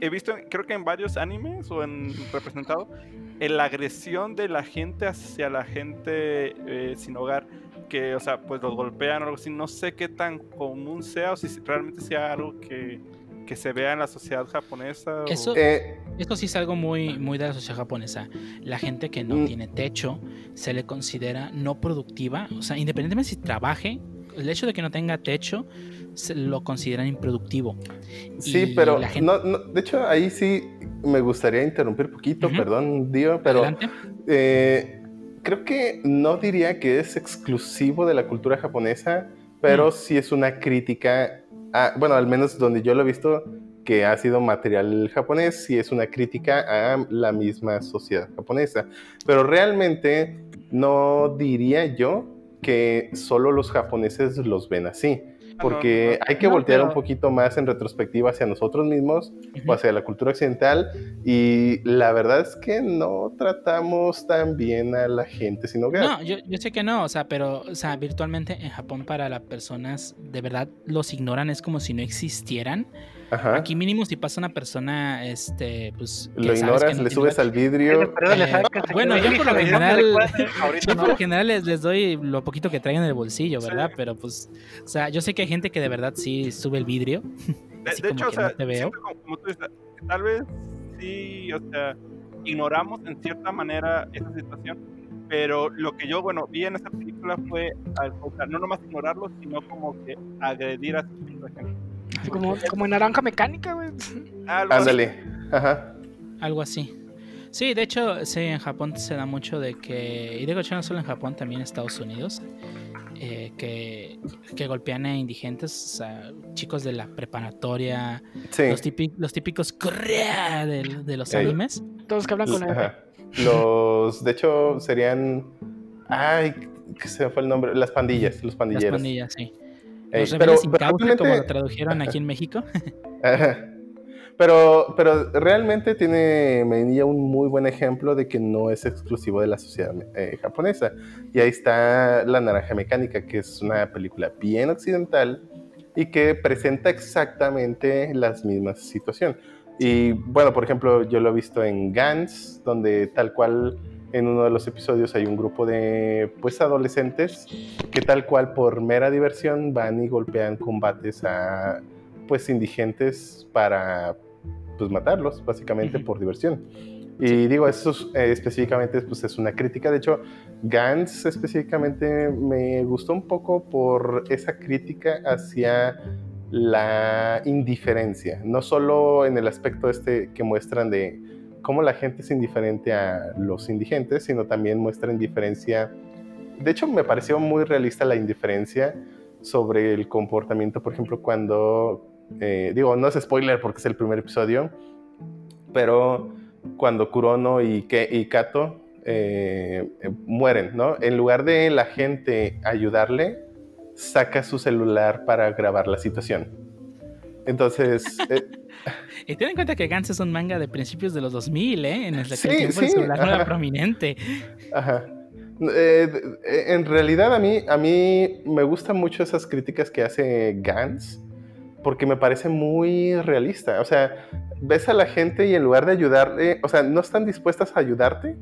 he 0.00 0.08
visto, 0.08 0.34
creo 0.50 0.64
que 0.64 0.72
en 0.74 0.84
varios 0.84 1.18
animes 1.18 1.70
o 1.70 1.82
en 1.84 2.14
representado, 2.32 2.88
en 3.40 3.56
la 3.58 3.64
agresión 3.64 4.36
de 4.36 4.48
la 4.48 4.62
gente 4.62 5.06
hacia 5.06 5.50
la 5.50 5.64
gente 5.64 6.54
eh, 6.66 6.94
sin 6.96 7.14
hogar, 7.16 7.46
que, 7.94 8.12
o 8.16 8.18
sea, 8.18 8.40
pues 8.40 8.60
los 8.60 8.74
golpean 8.74 9.22
o 9.22 9.26
algo 9.26 9.36
así, 9.36 9.50
no 9.50 9.68
sé 9.68 9.94
qué 9.94 10.08
tan 10.08 10.40
común 10.40 11.04
sea 11.04 11.32
o 11.32 11.36
si 11.36 11.46
realmente 11.64 12.00
sea 12.02 12.32
algo 12.32 12.58
que, 12.58 13.00
que 13.46 13.54
se 13.54 13.72
vea 13.72 13.92
en 13.92 14.00
la 14.00 14.08
sociedad 14.08 14.44
japonesa. 14.48 15.22
o- 15.22 15.26
Eso- 15.28 15.54
eh, 15.56 16.00
Esto 16.18 16.34
sí 16.34 16.46
es 16.46 16.56
algo 16.56 16.74
muy, 16.74 17.16
muy 17.20 17.38
de 17.38 17.46
la 17.46 17.52
sociedad 17.52 17.76
japonesa. 17.76 18.28
La 18.62 18.78
gente 18.80 19.10
que 19.10 19.22
no 19.22 19.36
Mm. 19.36 19.44
tiene 19.46 19.68
techo 19.68 20.18
se 20.54 20.72
le 20.72 20.84
considera 20.86 21.52
no 21.52 21.80
productiva. 21.80 22.48
O 22.58 22.62
sea, 22.62 22.76
independientemente 22.76 23.30
si 23.30 23.36
trabaje, 23.36 24.00
el 24.36 24.48
hecho 24.48 24.66
de 24.66 24.72
que 24.72 24.82
no 24.82 24.90
tenga 24.90 25.18
techo 25.18 25.64
se 26.14 26.34
lo 26.34 26.64
consideran 26.64 27.06
improductivo. 27.06 27.76
sí, 28.40 28.62
y 28.62 28.74
pero 28.74 28.98
la 28.98 29.06
gente- 29.08 29.24
no, 29.24 29.38
no, 29.44 29.58
de 29.58 29.80
hecho 29.80 30.04
ahí 30.04 30.30
sí 30.30 30.64
me 31.04 31.20
gustaría 31.20 31.62
interrumpir 31.62 32.10
poquito, 32.10 32.48
Ujú. 32.48 32.56
perdón, 32.56 33.12
Dio, 33.12 33.40
pero 33.40 33.60
Adelante. 33.60 33.88
eh, 34.26 35.00
creo 35.44 35.64
que 35.64 36.00
no 36.04 36.36
diría 36.38 36.80
que 36.80 36.98
es 36.98 37.16
exclusivo 37.16 38.04
de 38.06 38.14
la 38.14 38.26
cultura 38.26 38.56
japonesa, 38.56 39.28
pero 39.60 39.88
Mm. 39.88 39.92
sí 39.92 40.16
es 40.16 40.32
una 40.32 40.58
crítica, 40.58 41.40
a- 41.72 41.92
bueno, 41.96 42.16
al 42.16 42.26
menos 42.26 42.58
donde 42.58 42.82
yo 42.82 42.94
lo 42.94 43.02
he 43.02 43.06
visto, 43.06 43.44
que 43.84 44.04
ha 44.06 44.16
sido 44.16 44.40
material 44.40 45.10
japonés, 45.14 45.64
sí 45.64 45.78
es 45.78 45.92
una 45.92 46.06
crítica 46.06 46.94
a 46.94 47.06
la 47.10 47.32
misma 47.32 47.82
sociedad 47.82 48.28
japonesa. 48.34 48.86
Pero 49.26 49.44
realmente 49.44 50.38
no 50.70 51.36
diría 51.38 51.84
yo 51.94 52.26
que 52.62 53.10
solo 53.12 53.52
los 53.52 53.70
japoneses 53.70 54.38
los 54.38 54.70
ven 54.70 54.86
así, 54.86 55.22
porque 55.60 56.18
hay 56.26 56.36
que 56.36 56.46
No, 56.46 56.52
voltear 56.54 56.80
un 56.80 56.88
pero- 56.88 56.94
poquito 57.00 57.30
más 57.30 57.56
en 57.56 57.66
retrospectiva 57.66 58.30
hacia 58.30 58.46
nosotros 58.46 58.86
mismos 58.86 59.32
Ujú. 59.54 59.70
o 59.70 59.72
hacia 59.74 59.92
la 59.92 60.02
cultura 60.02 60.30
occidental 60.32 60.88
y 61.24 61.80
la 61.88 62.12
verdad 62.12 62.40
es 62.40 62.56
que 62.56 62.80
no 62.82 63.32
tratamos 63.38 64.26
tan 64.26 64.56
bien 64.56 64.94
a 64.94 65.08
la 65.08 65.24
gente 65.24 65.68
sin 65.68 65.84
hogar. 65.84 66.04
No, 66.04 66.22
yo, 66.22 66.36
yo 66.46 66.58
sé 66.58 66.72
que 66.72 66.82
no, 66.82 67.04
o 67.04 67.08
sea, 67.08 67.28
pero, 67.28 67.62
o 67.62 67.74
sea, 67.74 67.96
virtualmente 67.96 68.54
en 68.60 68.70
Japón 68.70 69.04
para 69.04 69.28
las 69.28 69.40
personas 69.42 70.16
de 70.18 70.40
verdad 70.40 70.68
los 70.86 71.12
ignoran, 71.14 71.50
es 71.50 71.62
como 71.62 71.80
si 71.80 71.94
no 71.94 72.02
existieran. 72.02 72.86
Ajá. 73.30 73.56
Aquí 73.56 73.74
mínimo 73.74 74.04
si 74.04 74.16
pasa 74.16 74.40
una 74.40 74.48
persona, 74.50 75.24
este, 75.26 75.92
pues... 75.96 76.30
que 76.36 76.42
Lo 76.42 76.54
ignoras, 76.54 76.84
que 76.84 76.94
no 76.94 77.02
le 77.02 77.10
subes 77.10 77.38
al 77.38 77.50
vidrio. 77.50 78.02
Eh, 78.02 78.46
sacas- 78.50 78.84
bueno, 78.92 79.16
yo 79.18 79.36
por 79.36 79.46
lo 79.46 79.54
general- 79.54 80.14
Yo 80.88 80.96
por 80.96 81.08
lo 81.08 81.16
general 81.16 81.46
les, 81.46 81.64
les 81.64 81.82
doy 81.82 82.16
lo 82.20 82.44
poquito 82.44 82.70
que 82.70 82.80
traigan 82.80 83.02
en 83.02 83.08
el 83.08 83.14
bolsillo, 83.14 83.60
Sí. 83.60 83.68
¿verdad? 83.68 83.90
Pero 83.96 84.14
pues, 84.14 84.50
o 84.84 84.88
sea, 84.88 85.08
yo 85.08 85.20
sé 85.20 85.34
que 85.34 85.42
hay 85.42 85.48
gente 85.48 85.70
que 85.70 85.80
de 85.80 85.88
verdad 85.88 86.12
sí 86.16 86.52
sube 86.52 86.78
el 86.78 86.84
vidrio. 86.84 87.22
De, 87.84 87.90
así 87.90 88.00
de 88.02 88.08
como 88.08 88.18
hecho, 88.20 88.26
o 88.26 88.30
que 88.30 88.36
sea, 88.36 88.48
no 88.48 88.54
te 88.54 88.64
veo. 88.64 88.76
siento 88.78 89.00
como, 89.02 89.14
como 89.22 89.36
tú 89.36 89.46
dices, 89.48 89.68
tal 90.08 90.22
vez 90.22 90.42
sí, 90.98 91.52
o 91.52 91.60
sea, 91.70 91.94
ignoramos 92.44 93.00
en 93.06 93.20
cierta 93.22 93.52
manera 93.52 94.08
esa 94.14 94.32
situación, 94.34 94.78
pero 95.28 95.68
lo 95.68 95.94
que 95.96 96.08
yo, 96.08 96.22
bueno, 96.22 96.46
vi 96.46 96.64
en 96.64 96.76
esa 96.76 96.88
película 96.88 97.36
fue, 97.48 97.72
al- 98.00 98.14
o 98.22 98.32
sea, 98.36 98.46
no 98.46 98.58
nomás 98.58 98.80
ignorarlo, 98.84 99.30
sino 99.40 99.60
como 99.68 99.92
que 100.06 100.16
agredir 100.40 100.96
a 100.96 101.02
de 101.02 101.08
gente. 101.54 101.74
Como, 102.30 102.56
como 102.68 102.84
en 102.84 102.90
naranja 102.92 103.22
mecánica, 103.22 103.74
güey. 103.74 103.88
Algo 104.46 104.72
así. 104.74 104.80
Ándale. 104.80 105.24
Ajá. 105.52 105.94
Algo 106.40 106.62
así. 106.62 106.94
Sí, 107.50 107.72
de 107.74 107.82
hecho, 107.82 108.24
sí, 108.26 108.40
en 108.40 108.58
Japón 108.58 108.96
se 108.96 109.14
da 109.14 109.26
mucho 109.26 109.60
de 109.60 109.74
que, 109.74 110.38
y 110.40 110.44
de 110.46 110.60
hecho 110.60 110.74
no 110.74 110.82
solo 110.82 110.98
en 110.98 111.04
Japón, 111.06 111.36
también 111.36 111.60
en 111.60 111.64
Estados 111.64 112.00
Unidos, 112.00 112.42
eh, 113.14 113.52
que, 113.56 114.18
que 114.56 114.66
golpean 114.66 115.06
a 115.06 115.16
indigentes, 115.16 115.72
o 115.72 115.96
sea, 115.98 116.32
chicos 116.54 116.82
de 116.82 116.92
la 116.94 117.06
preparatoria, 117.06 118.22
Sí. 118.50 118.64
los, 118.70 118.82
típi- 118.82 119.12
los 119.16 119.32
típicos 119.32 119.72
de, 119.78 121.02
de 121.04 121.16
los 121.16 121.32
Ey. 121.32 121.44
animes. 121.46 121.80
Todos 122.08 122.26
que 122.26 122.34
hablan 122.34 122.48
con 122.50 122.68
Ajá. 122.68 122.98
Los, 123.38 124.24
de 124.24 124.30
hecho, 124.32 124.80
serían. 124.80 125.46
Ay, 126.08 126.54
que 127.00 127.08
se 127.08 127.24
me 127.24 127.30
fue 127.30 127.42
el 127.44 127.48
nombre. 127.48 127.74
Las 127.74 127.90
pandillas, 127.92 128.34
los 128.36 128.44
Las 128.44 128.56
pandilleros. 128.56 128.96
pandillas, 128.96 129.32
sí. 129.36 129.52
Ey, 130.14 130.24
pero- 130.26 130.38
rebeldes 130.38 130.60
sin 130.60 130.70
pero 130.70 130.90
causa, 130.98 131.16
como 131.16 131.34
lo 131.34 131.44
tradujeron 131.44 132.02
aquí 132.02 132.18
en 132.18 132.26
México. 132.26 132.62
Pero, 134.36 134.94
pero 134.96 135.30
realmente 135.30 135.94
tiene 135.94 136.64
Medinilla 136.66 137.04
un 137.04 137.20
muy 137.30 137.48
buen 137.48 137.66
ejemplo 137.68 138.16
de 138.16 138.26
que 138.26 138.40
no 138.40 138.68
es 138.70 138.84
exclusivo 138.84 139.40
de 139.40 139.46
la 139.46 139.58
sociedad 139.58 139.94
eh, 140.16 140.38
japonesa. 140.42 140.92
Y 141.32 141.38
ahí 141.38 141.50
está 141.50 142.24
La 142.26 142.40
Naranja 142.40 142.74
Mecánica, 142.74 143.26
que 143.26 143.38
es 143.38 143.62
una 143.62 143.92
película 143.92 144.32
bien 144.40 144.70
occidental 144.70 145.40
y 145.94 146.06
que 146.10 146.34
presenta 146.34 146.90
exactamente 146.90 148.12
las 148.12 148.44
mismas 148.44 148.80
situaciones. 148.80 149.36
Y 149.78 150.12
bueno, 150.12 150.52
por 150.52 150.64
ejemplo, 150.64 151.04
yo 151.04 151.20
lo 151.20 151.30
he 151.30 151.34
visto 151.34 151.62
en 151.62 151.92
Gans, 151.92 152.60
donde 152.64 153.06
tal 153.06 153.32
cual 153.34 153.78
en 154.14 154.28
uno 154.28 154.44
de 154.44 154.50
los 154.50 154.66
episodios 154.68 155.14
hay 155.16 155.26
un 155.26 155.36
grupo 155.36 155.66
de 155.66 156.32
pues 156.40 156.60
adolescentes 156.60 157.46
que 157.90 158.00
tal 158.00 158.26
cual 158.26 158.54
por 158.54 158.80
mera 158.80 159.10
diversión 159.10 159.74
van 159.74 160.02
y 160.02 160.08
golpean 160.08 160.56
combates 160.56 161.24
a 161.24 161.82
pues 162.28 162.48
indigentes 162.48 163.48
para 163.52 164.16
pues 164.78 164.88
matarlos 164.88 165.44
básicamente 165.44 165.98
por 165.98 166.20
diversión. 166.20 166.64
Y 167.18 167.46
digo, 167.48 167.66
eso 167.68 167.90
es, 167.90 168.06
eh, 168.14 168.32
específicamente 168.32 169.00
pues, 169.02 169.22
es 169.24 169.36
una 169.36 169.52
crítica. 169.52 169.90
De 169.90 169.98
hecho, 169.98 170.20
Gantz 170.62 171.26
específicamente 171.26 172.28
me 172.28 172.84
gustó 172.84 173.12
un 173.12 173.26
poco 173.26 173.64
por 173.64 174.24
esa 174.30 174.58
crítica 174.58 175.22
hacia 175.24 175.96
la 176.50 177.42
indiferencia, 177.44 178.40
no 178.44 178.62
solo 178.62 179.26
en 179.26 179.36
el 179.36 179.48
aspecto 179.48 179.90
este 179.90 180.30
que 180.34 180.44
muestran 180.44 180.88
de 180.90 181.33
cómo 181.64 181.82
la 181.82 181.94
gente 181.94 182.22
es 182.22 182.30
indiferente 182.30 182.92
a 182.92 183.32
los 183.36 183.68
indigentes, 183.68 184.22
sino 184.24 184.44
también 184.44 184.78
muestra 184.78 185.10
indiferencia. 185.10 185.90
De 186.60 186.70
hecho, 186.70 186.86
me 186.86 187.02
pareció 187.02 187.40
muy 187.40 187.64
realista 187.64 188.04
la 188.04 188.14
indiferencia 188.14 188.94
sobre 189.40 189.92
el 189.94 190.06
comportamiento, 190.06 190.80
por 190.80 190.92
ejemplo, 190.92 191.20
cuando, 191.20 192.06
eh, 192.40 192.72
digo, 192.74 192.94
no 192.94 193.08
es 193.08 193.14
spoiler 193.14 193.60
porque 193.60 193.78
es 193.78 193.86
el 193.86 193.96
primer 193.96 194.20
episodio, 194.20 194.70
pero 195.72 196.32
cuando 196.76 197.10
Kurono 197.10 197.60
y, 197.60 197.82
Ke- 197.88 198.08
y 198.10 198.26
Kato 198.28 198.80
eh, 199.04 199.90
mueren, 200.26 200.76
¿no? 200.76 200.96
En 201.00 201.16
lugar 201.16 201.44
de 201.44 201.70
la 201.70 201.86
gente 201.86 202.60
ayudarle, 202.64 203.38
saca 203.94 204.42
su 204.42 204.58
celular 204.58 205.24
para 205.24 205.50
grabar 205.52 205.88
la 205.88 205.98
situación. 205.98 206.48
Entonces, 207.46 208.18
eh, 208.30 208.42
Y 209.26 209.36
ten 209.36 209.50
en 209.50 209.54
cuenta 209.54 209.74
que 209.74 209.86
Gantz 209.86 210.10
es 210.10 210.20
un 210.20 210.30
manga 210.32 210.58
de 210.58 210.68
principios 210.68 211.14
de 211.14 211.20
los 211.20 211.32
2000, 211.32 211.84
¿eh? 211.84 212.08
En 212.08 212.14
el 212.16 212.28
que 212.28 212.36
Sí, 212.36 212.48
el 212.48 212.56
tiempo 212.56 212.80
sí, 212.80 212.92
era 213.00 213.14
ajá. 213.14 213.44
prominente. 213.44 214.16
Ajá. 214.72 215.04
Eh, 215.60 216.08
eh, 216.44 216.64
en 216.68 216.84
realidad 216.84 217.34
a 217.34 217.38
mí, 217.38 217.64
a 217.68 217.76
mí 217.76 218.42
me 218.44 218.62
gustan 218.64 218.96
mucho 218.96 219.22
esas 219.22 219.46
críticas 219.46 219.90
que 219.90 220.02
hace 220.02 220.56
Gantz 220.58 221.20
porque 221.84 222.06
me 222.06 222.16
parece 222.16 222.48
muy 222.48 223.14
realista. 223.20 223.80
O 223.80 223.84
sea, 223.84 224.26
ves 224.60 224.88
a 224.88 224.94
la 224.94 225.06
gente 225.06 225.46
y 225.46 225.54
en 225.54 225.62
lugar 225.62 225.86
de 225.86 225.92
ayudarle, 225.92 226.58
o 226.62 226.68
sea, 226.68 226.82
no 226.82 227.00
están 227.00 227.26
dispuestas 227.26 227.76
a 227.76 227.80
ayudarte, 227.80 228.36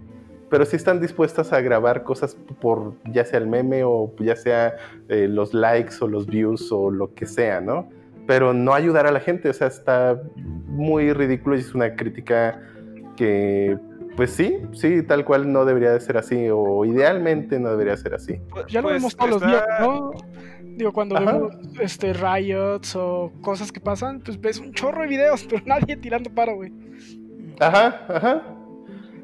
pero 0.48 0.64
sí 0.64 0.76
están 0.76 1.00
dispuestas 1.00 1.52
a 1.52 1.60
grabar 1.60 2.04
cosas 2.04 2.36
por 2.60 2.94
ya 3.12 3.24
sea 3.24 3.38
el 3.40 3.46
meme 3.46 3.84
o 3.84 4.14
ya 4.20 4.36
sea 4.36 4.76
eh, 5.08 5.26
los 5.28 5.52
likes 5.52 5.96
o 6.00 6.08
los 6.08 6.26
views 6.26 6.70
o 6.72 6.90
lo 6.90 7.14
que 7.14 7.26
sea, 7.26 7.60
¿no? 7.60 7.90
Pero 8.26 8.52
no 8.52 8.72
ayudar 8.74 9.06
a 9.06 9.12
la 9.12 9.20
gente, 9.20 9.48
o 9.48 9.52
sea, 9.52 9.66
está 9.66 10.20
muy 10.36 11.12
ridículo 11.12 11.56
y 11.56 11.60
es 11.60 11.74
una 11.74 11.94
crítica 11.96 12.60
que 13.16 13.76
pues 14.16 14.30
sí, 14.30 14.58
sí, 14.72 15.02
tal 15.02 15.24
cual 15.24 15.50
no 15.50 15.64
debería 15.64 15.90
de 15.92 16.00
ser 16.00 16.18
así, 16.18 16.46
o 16.50 16.84
idealmente 16.84 17.58
no 17.58 17.70
debería 17.70 17.96
ser 17.96 18.14
así. 18.14 18.34
Ya 18.68 18.82
lo 18.82 18.88
Pues 18.88 18.96
vemos 18.96 19.16
todos 19.16 19.30
los 19.30 19.42
está- 19.42 19.48
días, 19.48 19.64
¿no? 19.80 20.10
Digo, 20.76 20.92
cuando 20.92 21.16
Ajá. 21.16 21.32
vemos 21.32 21.54
este, 21.80 22.12
riots 22.12 22.94
o 22.94 23.32
cosas 23.40 23.72
que 23.72 23.80
pasan, 23.80 24.20
pues 24.20 24.38
ves 24.40 24.58
un 24.58 24.72
chorro 24.72 25.00
de 25.02 25.08
videos, 25.08 25.44
pero 25.50 25.62
nadie 25.66 25.96
tirando 25.96 26.28
paro, 26.30 26.56
güey. 26.56 26.72
Ajá, 27.58 28.02
ajá. 28.08 28.42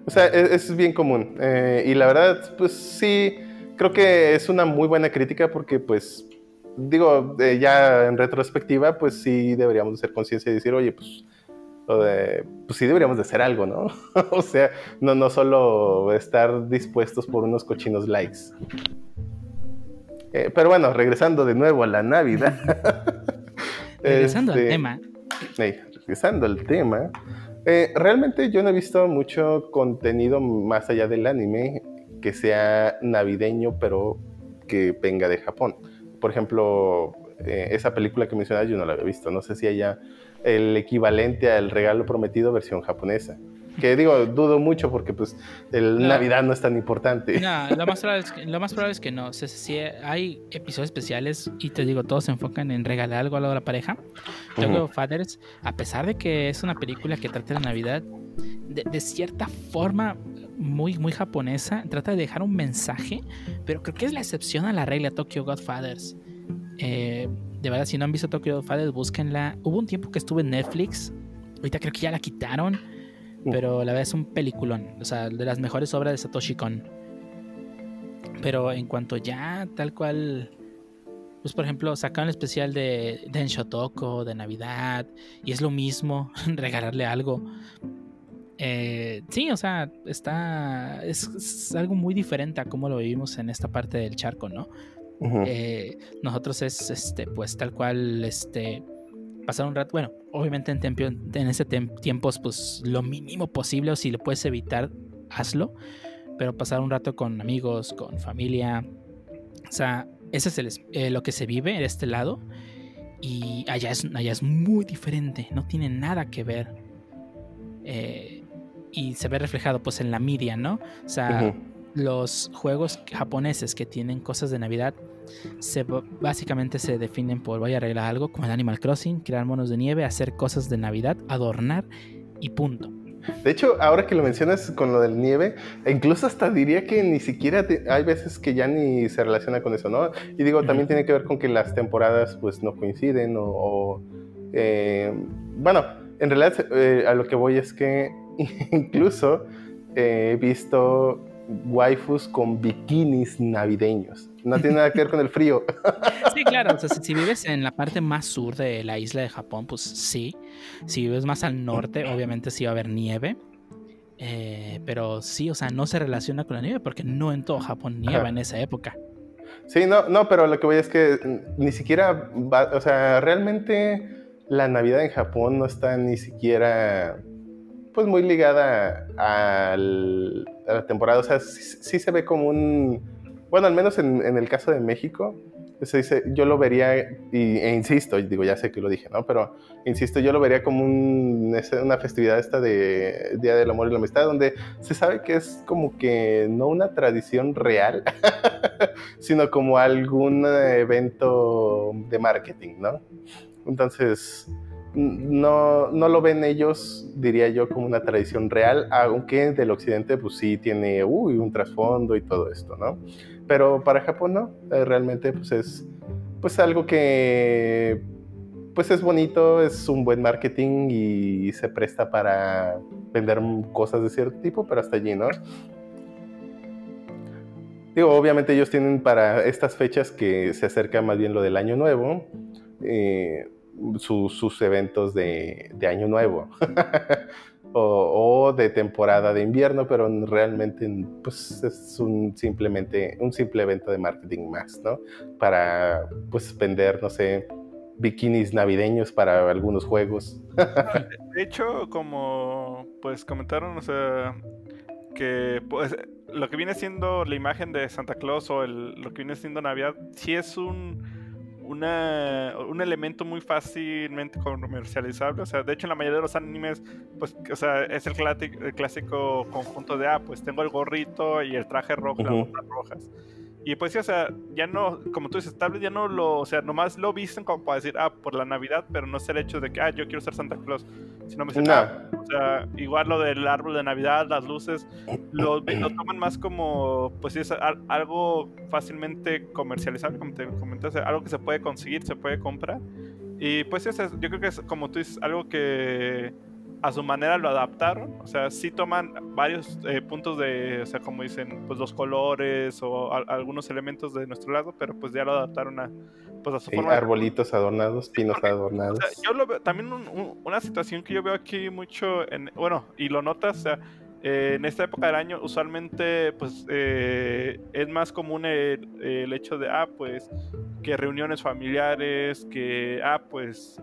O 0.06 0.10
sea, 0.10 0.26
e- 0.28 0.54
es, 0.54 0.74
bien 0.74 0.92
común. 0.94 1.36
Eh, 1.40 1.84
y 1.86 1.94
la 1.94 2.06
verdad, 2.06 2.56
pues 2.56 2.72
sí, 2.72 3.36
creo 3.76 3.92
que 3.92 4.34
es 4.34 4.48
una 4.48 4.64
muy 4.64 4.88
buena 4.88 5.10
crítica 5.10 5.50
porque, 5.50 5.78
pues, 5.78 6.27
digo, 6.78 7.36
eh, 7.40 7.58
ya 7.60 8.06
en 8.06 8.16
retrospectiva, 8.16 8.96
pues 8.98 9.20
sí 9.22 9.54
deberíamos 9.56 9.94
de 9.94 9.98
ser 10.06 10.12
conciencia 10.14 10.50
y 10.50 10.54
decir, 10.54 10.72
oye, 10.74 10.92
pues, 10.92 11.24
lo 11.88 12.02
de- 12.02 12.44
pues 12.66 12.78
sí 12.78 12.86
deberíamos 12.86 13.16
de 13.16 13.22
hacer 13.22 13.40
algo, 13.42 13.66
¿no? 13.66 13.86
o 14.30 14.42
sea, 14.42 14.70
no, 15.00 15.14
no 15.14 15.28
solo 15.30 16.12
estar 16.12 16.68
dispuestos 16.68 17.26
por 17.26 17.44
unos 17.44 17.64
cochinos 17.64 18.06
likes. 18.08 18.38
Eh, 20.32 20.50
pero 20.54 20.68
bueno, 20.68 20.92
regresando 20.92 21.44
de 21.44 21.54
nuevo 21.54 21.82
a 21.82 21.86
la 21.86 22.02
Navidad. 22.02 22.54
Regresando 24.02 24.52
al 24.52 24.58
Este, 24.58 24.70
tema, 24.70 25.00
regresando 25.56 26.46
al 26.46 26.62
tema, 26.64 27.10
eh, 27.64 27.92
realmente 27.96 28.50
yo 28.50 28.62
no 28.62 28.68
he 28.68 28.72
visto 28.72 29.08
mucho 29.08 29.70
contenido 29.72 30.40
más 30.40 30.88
allá 30.88 31.08
del 31.08 31.26
anime 31.26 31.82
que 32.22 32.32
sea 32.32 32.96
navideño, 33.02 33.78
pero 33.80 34.18
que 34.68 34.92
venga 34.92 35.28
de 35.28 35.38
Japón. 35.38 35.76
Por 36.20 36.30
ejemplo, 36.30 37.12
eh, 37.44 37.68
esa 37.72 37.94
película 37.94 38.26
que 38.28 38.36
mencionas 38.36 38.68
yo 38.68 38.76
no 38.76 38.84
la 38.84 38.94
había 38.94 39.04
visto. 39.04 39.30
No 39.30 39.42
sé 39.42 39.54
si 39.56 39.66
haya 39.66 39.98
el 40.44 40.76
equivalente 40.76 41.50
al 41.50 41.70
regalo 41.70 42.06
prometido 42.06 42.52
versión 42.52 42.80
japonesa. 42.80 43.38
Que 43.80 43.94
digo, 43.94 44.26
dudo 44.26 44.58
mucho 44.58 44.90
porque 44.90 45.12
pues 45.12 45.36
el 45.70 46.00
No. 46.00 46.08
Navidad 46.08 46.42
no 46.42 46.52
es 46.52 46.60
tan 46.60 46.76
importante. 46.76 47.38
No, 47.40 47.68
lo 47.76 47.86
más 47.86 48.00
probable 48.00 48.24
es 48.24 48.32
que, 48.32 48.44
lo 48.44 48.58
más 48.58 48.72
probable 48.74 48.90
es 48.90 48.98
que 48.98 49.12
no. 49.12 49.28
O 49.28 49.32
sea, 49.32 49.46
si 49.46 49.78
hay 49.78 50.42
episodios 50.50 50.86
especiales 50.86 51.48
y 51.60 51.70
te 51.70 51.84
digo, 51.84 52.02
todos 52.02 52.24
se 52.24 52.32
enfocan 52.32 52.72
en 52.72 52.84
regalar 52.84 53.20
algo 53.20 53.36
a 53.36 53.40
la 53.40 53.60
pareja. 53.60 53.96
Tokyo 54.56 54.86
Ujú. 54.86 54.92
Fathers, 54.92 55.38
a 55.62 55.76
pesar 55.76 56.06
de 56.06 56.16
que 56.16 56.48
es 56.48 56.64
una 56.64 56.74
película 56.74 57.16
que 57.16 57.28
trata 57.28 57.54
de 57.54 57.60
Navidad, 57.60 58.02
de, 58.02 58.82
de 58.82 59.00
cierta 59.00 59.46
forma 59.46 60.16
muy, 60.58 60.98
muy 60.98 61.12
japonesa, 61.12 61.84
trata 61.88 62.10
de 62.10 62.18
dejar 62.18 62.42
un 62.42 62.54
mensaje, 62.54 63.20
pero 63.64 63.82
creo 63.82 63.94
que 63.94 64.06
es 64.06 64.12
la 64.12 64.20
excepción 64.20 64.64
a 64.64 64.72
la 64.72 64.84
regla 64.84 65.10
Tokyo 65.10 65.44
Godfathers. 65.44 66.16
Eh, 66.78 67.28
de 67.62 67.70
verdad, 67.70 67.86
si 67.86 67.98
no 67.98 68.04
han 68.04 68.12
visto 68.12 68.28
Tokyo 68.28 68.56
Godfathers, 68.56 68.92
búsquenla. 68.92 69.56
Hubo 69.62 69.78
un 69.78 69.86
tiempo 69.86 70.10
que 70.10 70.18
estuve 70.18 70.42
en 70.42 70.50
Netflix, 70.50 71.12
ahorita 71.56 71.78
creo 71.78 71.92
que 71.92 72.00
ya 72.00 72.10
la 72.10 72.18
quitaron, 72.18 72.78
pero 73.44 73.78
la 73.78 73.92
verdad 73.92 74.02
es 74.02 74.14
un 74.14 74.24
peliculón, 74.24 74.88
o 75.00 75.04
sea, 75.04 75.28
de 75.28 75.44
las 75.44 75.58
mejores 75.58 75.94
obras 75.94 76.12
de 76.12 76.18
Satoshi 76.18 76.54
Kon. 76.54 76.82
Pero 78.42 78.72
en 78.72 78.86
cuanto 78.86 79.16
ya 79.16 79.68
tal 79.74 79.94
cual, 79.94 80.50
pues 81.42 81.54
por 81.54 81.64
ejemplo, 81.64 81.94
sacaron 81.96 82.28
el 82.28 82.30
especial 82.30 82.72
de 82.72 83.26
Densho 83.30 83.64
Toko 83.66 84.24
de 84.24 84.34
Navidad 84.34 85.06
y 85.44 85.52
es 85.52 85.60
lo 85.60 85.70
mismo, 85.70 86.32
regalarle 86.46 87.06
algo. 87.06 87.44
Eh, 88.58 89.22
sí, 89.30 89.50
o 89.50 89.56
sea, 89.56 89.90
está. 90.06 91.04
Es, 91.04 91.28
es 91.28 91.74
algo 91.74 91.94
muy 91.94 92.12
diferente 92.12 92.60
a 92.60 92.64
cómo 92.64 92.88
lo 92.88 92.96
vivimos 92.98 93.38
en 93.38 93.50
esta 93.50 93.68
parte 93.68 93.98
del 93.98 94.16
charco, 94.16 94.48
¿no? 94.48 94.68
Eh, 95.46 95.96
nosotros 96.22 96.62
es, 96.62 96.90
este, 96.90 97.26
pues 97.26 97.56
tal 97.56 97.72
cual, 97.72 98.24
este, 98.24 98.82
pasar 99.46 99.66
un 99.66 99.74
rato, 99.74 99.90
bueno, 99.92 100.12
obviamente 100.32 100.70
en, 100.72 100.80
tempio- 100.80 101.08
en 101.08 101.48
ese 101.48 101.66
tem- 101.66 101.98
tiempos, 102.00 102.38
pues 102.38 102.82
lo 102.84 103.02
mínimo 103.02 103.46
posible, 103.48 103.90
o 103.92 103.96
si 103.96 104.10
lo 104.10 104.18
puedes 104.18 104.44
evitar, 104.44 104.90
hazlo, 105.30 105.74
pero 106.38 106.56
pasar 106.56 106.80
un 106.80 106.90
rato 106.90 107.16
con 107.16 107.40
amigos, 107.40 107.92
con 107.94 108.18
familia, 108.20 108.84
o 109.68 109.72
sea, 109.72 110.06
ese 110.30 110.50
es 110.50 110.58
el 110.58 110.66
es- 110.66 110.80
eh, 110.92 111.10
lo 111.10 111.22
que 111.24 111.32
se 111.32 111.46
vive 111.46 111.72
de 111.78 111.84
este 111.84 112.06
lado, 112.06 112.40
y 113.20 113.64
allá 113.68 113.90
es, 113.90 114.06
allá 114.14 114.30
es 114.32 114.42
muy 114.44 114.84
diferente, 114.84 115.48
no 115.52 115.66
tiene 115.66 115.88
nada 115.88 116.26
que 116.30 116.44
ver. 116.44 116.74
Eh, 117.84 118.37
y 118.92 119.14
se 119.14 119.28
ve 119.28 119.38
reflejado 119.38 119.82
pues 119.82 120.00
en 120.00 120.10
la 120.10 120.18
media, 120.18 120.56
¿no? 120.56 120.80
O 121.04 121.08
sea, 121.08 121.54
los 121.94 122.50
juegos 122.54 123.00
japoneses 123.12 123.74
que 123.74 123.86
tienen 123.86 124.20
cosas 124.20 124.50
de 124.50 124.58
Navidad 124.58 124.94
se 125.58 125.84
básicamente 126.20 126.78
se 126.78 126.96
definen 126.98 127.42
por 127.42 127.58
voy 127.60 127.74
a 127.74 127.78
arreglar 127.78 128.06
algo 128.06 128.32
como 128.32 128.46
el 128.46 128.52
Animal 128.52 128.80
Crossing, 128.80 129.20
crear 129.20 129.44
monos 129.44 129.68
de 129.68 129.76
nieve, 129.76 130.04
hacer 130.04 130.34
cosas 130.36 130.68
de 130.70 130.78
Navidad, 130.78 131.16
adornar 131.28 131.84
y 132.40 132.50
punto. 132.50 132.90
De 133.44 133.50
hecho, 133.50 133.76
ahora 133.80 134.06
que 134.06 134.14
lo 134.14 134.22
mencionas 134.22 134.70
con 134.70 134.90
lo 134.92 135.00
del 135.00 135.18
nieve, 135.20 135.56
incluso 135.86 136.26
hasta 136.26 136.50
diría 136.50 136.86
que 136.86 137.02
ni 137.02 137.20
siquiera 137.20 137.66
te- 137.66 137.84
hay 137.90 138.04
veces 138.04 138.38
que 138.38 138.54
ya 138.54 138.68
ni 138.68 139.08
se 139.10 139.22
relaciona 139.22 139.60
con 139.60 139.74
eso, 139.74 139.90
¿no? 139.90 140.12
Y 140.38 140.44
digo, 140.44 140.62
también 140.62 140.86
tiene 140.86 141.04
que 141.04 141.12
ver 141.12 141.24
con 141.24 141.38
que 141.38 141.48
las 141.48 141.74
temporadas 141.74 142.38
pues 142.40 142.62
no 142.62 142.74
coinciden 142.76 143.36
o... 143.36 143.42
o, 143.44 144.02
eh, 144.54 145.12
bueno, 145.56 145.84
en 146.20 146.30
realidad 146.30 146.54
eh, 146.72 147.04
a 147.06 147.14
lo 147.14 147.26
que 147.26 147.34
voy 147.36 147.58
es 147.58 147.74
que 147.74 148.10
incluso 148.72 149.44
eh, 149.94 150.32
he 150.32 150.36
visto 150.36 151.24
waifus 151.66 152.28
con 152.28 152.60
bikinis 152.60 153.40
navideños. 153.40 154.28
No 154.44 154.58
tiene 154.58 154.76
nada 154.76 154.92
que 154.92 154.98
ver 155.00 155.08
con 155.10 155.20
el 155.20 155.28
frío. 155.28 155.64
Sí, 156.34 156.44
claro, 156.44 156.76
o 156.76 156.78
sea, 156.78 156.88
si, 156.88 157.02
si 157.02 157.14
vives 157.14 157.44
en 157.46 157.64
la 157.64 157.72
parte 157.72 158.00
más 158.00 158.24
sur 158.24 158.54
de 158.54 158.84
la 158.84 158.96
isla 158.98 159.22
de 159.22 159.28
Japón, 159.28 159.66
pues 159.66 159.80
sí. 159.80 160.36
Si 160.86 161.00
vives 161.02 161.24
más 161.24 161.42
al 161.42 161.64
norte, 161.64 162.04
obviamente 162.06 162.52
sí 162.52 162.62
va 162.64 162.70
a 162.70 162.72
haber 162.72 162.88
nieve. 162.88 163.36
Eh, 164.18 164.80
pero 164.86 165.20
sí, 165.22 165.50
o 165.50 165.54
sea, 165.54 165.68
no 165.70 165.86
se 165.86 165.98
relaciona 165.98 166.44
con 166.44 166.56
la 166.56 166.62
nieve 166.62 166.78
porque 166.80 167.02
no 167.02 167.32
en 167.32 167.44
todo 167.44 167.58
Japón 167.60 168.00
nieva 168.00 168.20
Ajá. 168.20 168.28
en 168.28 168.38
esa 168.38 168.60
época. 168.60 168.96
Sí, 169.66 169.86
no, 169.86 170.08
no, 170.08 170.28
pero 170.28 170.46
lo 170.46 170.60
que 170.60 170.66
voy 170.66 170.76
es 170.76 170.88
que 170.88 171.18
mm, 171.24 171.60
ni 171.62 171.72
siquiera, 171.72 172.12
va- 172.34 172.70
o 172.72 172.80
sea, 172.80 173.20
realmente 173.20 174.26
la 174.48 174.68
Navidad 174.68 175.04
en 175.04 175.10
Japón 175.10 175.58
no 175.58 175.64
está 175.66 175.96
ni 175.96 176.16
siquiera, 176.16 177.18
pues 177.94 178.06
muy 178.06 178.22
ligada 178.22 179.08
a 179.16 179.76
la 179.76 180.86
temporada, 180.86 181.20
o 181.20 181.22
sea, 181.22 181.40
sí, 181.40 181.98
se 181.98 182.10
ve 182.10 182.24
como 182.24 182.48
un, 182.48 183.02
bueno, 183.50 183.66
al 183.66 183.74
menos 183.74 183.98
en, 183.98 184.36
el 184.36 184.48
caso 184.48 184.70
de 184.70 184.80
México, 184.80 185.34
se 185.82 185.98
dice, 185.98 186.24
yo 186.34 186.44
lo 186.44 186.58
vería, 186.58 186.98
y, 187.32 187.58
e 187.58 187.74
insisto, 187.74 188.20
digo, 188.20 188.42
ya 188.42 188.56
sé 188.56 188.72
que 188.72 188.80
lo 188.80 188.88
dije, 188.88 189.08
¿no? 189.10 189.26
Pero 189.26 189.54
insisto, 189.84 190.18
yo 190.18 190.32
lo 190.32 190.40
vería 190.40 190.62
como 190.62 190.84
una 190.84 191.98
festividad 191.98 192.38
esta 192.38 192.60
de 192.60 193.36
Día 193.40 193.54
del 193.54 193.70
Amor 193.70 193.88
y 193.88 193.92
la 193.92 193.98
Amistad, 193.98 194.24
donde 194.24 194.54
se 194.80 194.94
sabe 194.94 195.22
que 195.22 195.34
es 195.34 195.62
como 195.66 195.96
que 195.96 196.48
no 196.50 196.66
una 196.66 196.94
tradición 196.94 197.54
real, 197.54 198.02
sino 199.20 199.50
como 199.50 199.78
algún 199.78 200.44
evento 200.46 201.92
de 202.08 202.18
marketing, 202.18 202.74
¿no? 202.80 203.00
Entonces, 203.66 204.48
no, 204.98 205.92
no 205.92 206.08
lo 206.08 206.20
ven 206.20 206.42
ellos, 206.42 207.08
diría 207.14 207.48
yo, 207.48 207.68
como 207.68 207.86
una 207.86 208.00
tradición 208.02 208.50
real, 208.50 208.88
aunque 208.90 209.52
del 209.52 209.70
occidente 209.70 210.18
pues 210.18 210.36
sí 210.36 210.58
tiene 210.58 211.04
un 211.04 211.52
trasfondo 211.52 212.16
y 212.16 212.20
todo 212.20 212.50
esto, 212.50 212.76
¿no? 212.76 212.98
Pero 213.46 213.84
para 213.84 214.00
Japón 214.00 214.34
no, 214.34 214.50
eh, 214.72 214.84
realmente 214.84 215.32
pues 215.32 215.52
es 215.52 215.86
pues 216.40 216.58
algo 216.58 216.84
que 216.86 218.02
pues 218.74 218.90
es 218.90 219.00
bonito, 219.00 219.62
es 219.62 219.88
un 219.88 220.04
buen 220.04 220.20
marketing 220.20 220.88
y 220.90 221.52
se 221.52 221.68
presta 221.68 222.10
para 222.10 222.78
vender 223.12 223.40
cosas 223.72 224.02
de 224.02 224.10
cierto 224.10 224.38
tipo, 224.40 224.66
pero 224.66 224.80
hasta 224.80 224.96
allí, 224.96 225.14
¿no? 225.14 225.28
Digo, 227.94 228.14
obviamente 228.14 228.52
ellos 228.52 228.70
tienen 228.70 229.00
para 229.00 229.44
estas 229.44 229.76
fechas 229.76 230.10
que 230.10 230.54
se 230.54 230.66
acerca 230.66 231.02
más 231.02 231.18
bien 231.18 231.34
lo 231.34 231.42
del 231.42 231.56
Año 231.56 231.76
Nuevo, 231.76 232.26
eh, 232.82 233.48
su- 233.98 234.28
sus 234.28 234.60
eventos 234.62 235.14
de, 235.14 235.70
Año 235.88 236.08
Nuevo 236.08 236.48
o, 237.72 238.52
de 238.56 238.70
temporada 238.70 239.32
de 239.32 239.42
invierno, 239.42 239.86
pero 239.86 240.08
realmente 240.26 240.88
pues, 241.22 241.62
es 241.62 241.98
un, 242.00 242.36
simplemente, 242.36 243.16
un 243.20 243.32
simple 243.32 243.62
evento 243.62 243.90
de 243.90 243.98
marketing 243.98 244.50
más, 244.50 244.80
¿no? 244.82 244.98
Para 245.38 246.08
pues, 246.30 246.56
vender, 246.56 247.02
no 247.02 247.10
sé, 247.10 247.46
bikinis 247.98 248.54
navideños 248.54 249.12
para 249.12 249.50
algunos 249.50 249.84
juegos. 249.84 250.40
De 251.34 251.42
hecho, 251.42 251.88
como 251.90 252.86
pues 253.02 253.24
comentaron, 253.24 253.76
o 253.76 253.82
sea, 253.82 254.34
que 255.14 255.60
pues 255.68 255.96
lo 256.32 256.48
que 256.48 256.56
viene 256.56 256.74
siendo 256.74 257.24
la 257.24 257.34
imagen 257.34 257.72
de 257.72 257.88
Santa 257.88 258.14
Claus 258.14 258.50
o 258.50 258.62
el- 258.64 258.92
lo 259.00 259.10
que 259.10 259.18
viene 259.22 259.36
siendo 259.36 259.60
Navidad, 259.60 259.94
sí 260.12 260.34
es 260.34 260.56
un, 260.56 261.02
una, 261.68 262.54
un 262.68 262.80
elemento 262.80 263.24
muy 263.24 263.40
fácilmente 263.40 264.38
comercializable. 264.40 265.42
O 265.42 265.46
sea, 265.46 265.62
de 265.62 265.74
hecho, 265.74 265.86
en 265.86 265.90
la 265.90 265.94
mayoría 265.94 266.16
de 266.16 266.22
los 266.22 266.34
animes, 266.34 266.82
pues, 267.18 267.36
o 267.50 267.56
sea, 267.56 267.84
es 267.84 268.06
el, 268.06 268.14
clásico, 268.14 268.64
el 268.64 268.74
clásico 268.74 269.46
conjunto 269.50 269.98
de, 269.98 270.06
ah, 270.06 270.20
pues 270.20 270.42
tengo 270.42 270.62
el 270.62 270.70
gorrito 270.70 271.42
y 271.42 271.54
el 271.54 271.68
traje 271.68 271.94
rojo 271.94 272.22
las 272.22 272.32
botas 272.32 272.66
rojas. 272.66 273.10
Y 273.70 273.76
pues 273.76 273.92
sí, 273.92 273.98
o 273.98 274.02
sea, 274.02 274.32
ya 274.54 274.66
no, 274.66 275.00
como 275.12 275.28
tú 275.28 275.36
dices, 275.36 275.58
tal 275.58 275.72
vez 275.72 275.82
ya 275.82 275.90
no 275.90 276.08
lo, 276.08 276.38
o 276.38 276.46
sea, 276.46 276.62
nomás 276.62 276.96
lo 276.96 277.12
visten 277.12 277.44
como 277.44 277.64
para 277.66 277.74
decir, 277.76 277.92
ah, 277.98 278.10
por 278.14 278.34
la 278.34 278.46
Navidad, 278.46 278.86
pero 278.90 279.06
no 279.06 279.18
es 279.18 279.28
el 279.28 279.36
hecho 279.36 279.60
de 279.60 279.70
que, 279.70 279.78
ah, 279.82 279.90
yo 279.90 280.06
quiero 280.06 280.22
ser 280.22 280.34
Santa 280.34 280.56
Claus, 280.56 280.86
sino 281.26 281.44
me 281.44 281.50
dicen, 281.52 281.64
No. 281.64 281.74
ah, 281.74 282.08
o 282.18 282.24
sea, 282.24 282.66
igual 282.78 283.10
lo 283.10 283.18
del 283.20 283.46
árbol 283.46 283.74
de 283.74 283.82
Navidad, 283.82 284.26
las 284.26 284.44
luces, 284.46 284.88
lo, 285.32 285.60
lo 285.60 285.90
toman 285.90 286.18
más 286.18 286.38
como, 286.38 287.12
pues 287.20 287.34
sí, 287.34 287.40
es 287.40 287.50
al- 287.52 287.82
algo 287.88 288.48
fácilmente 288.70 289.44
comercializable, 289.52 290.18
como 290.18 290.32
te 290.32 290.46
comenté, 290.46 290.86
o 290.86 290.90
sea, 290.90 291.02
algo 291.02 291.22
que 291.22 291.28
se 291.28 291.38
puede 291.38 291.60
conseguir, 291.60 292.02
se 292.04 292.16
puede 292.16 292.38
comprar. 292.38 292.80
Y 293.38 293.64
pues 293.64 293.82
sí, 293.82 293.90
o 293.90 293.92
sea, 293.92 294.10
yo 294.18 294.30
creo 294.30 294.40
que 294.40 294.46
es, 294.46 294.60
como 294.62 294.90
tú 294.90 294.98
dices, 294.98 295.18
algo 295.20 295.46
que 295.46 296.32
a 296.82 296.92
su 296.92 297.02
manera 297.02 297.38
lo 297.38 297.48
adaptaron, 297.48 298.20
o 298.20 298.26
sea, 298.26 298.50
sí 298.50 298.70
toman 298.70 299.12
varios 299.34 299.78
eh, 299.84 300.00
puntos 300.00 300.38
de, 300.38 300.82
o 300.82 300.86
sea, 300.86 301.00
como 301.00 301.22
dicen, 301.22 301.64
pues 301.66 301.78
los 301.78 301.92
colores 301.92 302.80
o 302.82 303.12
a- 303.12 303.24
algunos 303.28 303.68
elementos 303.70 304.14
de 304.14 304.26
nuestro 304.26 304.52
lado, 304.52 304.74
pero 304.78 304.94
pues 304.98 305.12
ya 305.12 305.24
lo 305.24 305.32
adaptaron 305.32 305.80
a, 305.80 305.90
pues 306.44 306.54
a 306.54 306.60
su 306.60 306.70
Sí, 306.70 306.76
forma. 306.76 306.92
de- 306.92 306.98
arbolitos 306.98 307.52
adornados, 307.52 308.10
pinos 308.10 308.34
porque, 308.34 308.48
adornados. 308.48 308.98
o 308.98 309.02
sea, 309.02 309.10
yo 309.26 309.32
lo 309.36 309.46
veo, 309.46 309.60
también 309.60 309.92
un- 309.92 310.06
un- 310.08 310.40
una 310.44 310.60
situación 310.60 311.02
que 311.02 311.14
yo 311.14 311.22
veo 311.22 311.34
aquí 311.34 311.68
mucho, 311.68 312.30
en, 312.32 312.50
bueno, 312.54 312.84
y 312.96 313.08
lo 313.08 313.22
notas, 313.22 313.58
o 313.58 313.60
sea, 313.62 313.78
eh, 314.22 314.54
en 314.56 314.64
esta 314.64 314.84
época 314.84 315.06
del 315.06 315.14
año 315.14 315.38
usualmente 315.40 316.32
pues 316.32 316.66
eh, 316.68 317.60
es 317.72 317.88
más 317.88 318.12
común 318.12 318.44
el, 318.44 319.32
hecho 319.32 319.58
de, 319.58 319.68
ah, 319.68 319.88
pues 319.96 320.28
que 320.82 320.96
reuniones 320.96 321.42
familiares, 321.42 322.46
que, 322.50 323.00
ah, 323.04 323.20
pues 323.30 323.80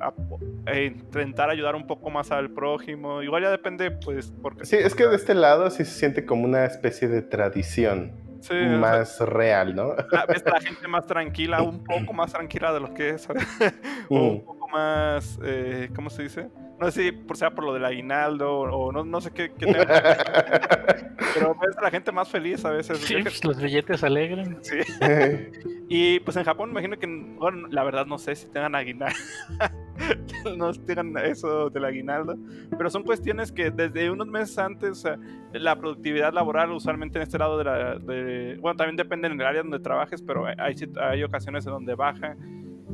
eh, 0.67 0.85
intentar 0.85 1.49
ayudar 1.49 1.75
un 1.75 1.87
poco 1.87 2.09
más 2.09 2.31
al 2.31 2.49
prójimo, 2.49 3.21
igual 3.21 3.43
ya 3.43 3.51
depende, 3.51 3.91
pues, 3.91 4.33
porque... 4.41 4.65
Sí, 4.65 4.75
es 4.77 4.95
que 4.95 5.07
de 5.07 5.15
este 5.15 5.35
lado 5.35 5.69
sí 5.69 5.85
se 5.85 5.99
siente 5.99 6.25
como 6.25 6.45
una 6.45 6.65
especie 6.65 7.07
de 7.07 7.21
tradición 7.21 8.24
Sí, 8.41 8.53
o 8.53 8.57
sea, 8.57 8.77
más 8.77 9.19
real, 9.21 9.75
¿no? 9.75 9.95
la- 10.11 10.25
ves 10.27 10.45
a 10.45 10.51
la 10.51 10.61
gente 10.61 10.87
más 10.87 11.05
tranquila, 11.05 11.61
un 11.61 11.83
poco 11.83 12.13
más 12.13 12.31
tranquila 12.33 12.71
de 12.73 12.79
lo 12.79 12.93
que 12.93 13.09
es, 13.11 13.21
¿sabes? 13.23 13.45
o 14.09 14.15
Mm. 14.15 14.27
un 14.35 14.45
poco 14.45 14.67
más, 14.69 15.39
eh, 15.43 15.89
¿cómo 15.95 16.09
se 16.09 16.23
dice? 16.23 16.47
No 16.79 16.91
sé 16.91 17.03
si 17.03 17.11
por, 17.13 17.37
sea 17.37 17.51
por 17.51 17.63
lo 17.63 17.73
del 17.73 17.85
aguinaldo 17.85 18.51
o, 18.51 18.87
o 18.87 18.91
no, 18.91 19.05
no 19.05 19.21
sé 19.21 19.31
qué, 19.31 19.51
qué 19.57 19.65
tema, 19.65 19.85
pero 21.33 21.55
ves 21.55 21.77
a 21.77 21.81
la 21.83 21.89
gente 21.91 22.11
más 22.11 22.27
feliz 22.29 22.63
a 22.65 22.71
veces. 22.71 22.97
Sí, 22.99 23.15
que- 23.15 23.23
pues 23.23 23.43
los 23.45 23.57
billetes 23.61 24.03
alegran. 24.03 24.59
sí. 24.61 24.79
Y 25.87 26.19
pues 26.21 26.35
en 26.37 26.43
Japón 26.43 26.69
me 26.69 26.81
imagino 26.81 26.97
que, 26.99 27.07
bueno, 27.07 27.67
la 27.69 27.83
verdad 27.83 28.05
no 28.05 28.17
sé 28.17 28.35
si 28.35 28.47
tengan 28.51 28.75
aguinaldo, 28.75 29.15
no 30.57 30.71
tengan 30.73 31.17
eso 31.17 31.69
del 31.69 31.85
aguinaldo, 31.85 32.37
pero 32.77 32.89
son 32.89 33.03
cuestiones 33.03 33.51
que 33.51 33.71
desde 33.71 34.09
unos 34.11 34.27
meses 34.27 34.57
antes, 34.57 35.03
la 35.53 35.75
productividad 35.77 36.33
laboral 36.33 36.71
usualmente 36.71 37.17
en 37.17 37.23
este 37.23 37.37
lado 37.37 37.57
de 37.57 37.63
la, 37.63 37.95
de, 37.99 38.57
bueno, 38.61 38.75
también 38.77 38.95
depende 38.97 39.27
en 39.27 39.39
el 39.39 39.45
área 39.45 39.61
donde 39.61 39.79
trabajes, 39.79 40.21
pero 40.21 40.45
hay, 40.45 40.75
hay 41.01 41.23
ocasiones 41.23 41.65
en 41.65 41.71
donde 41.73 41.95
baja. 41.95 42.35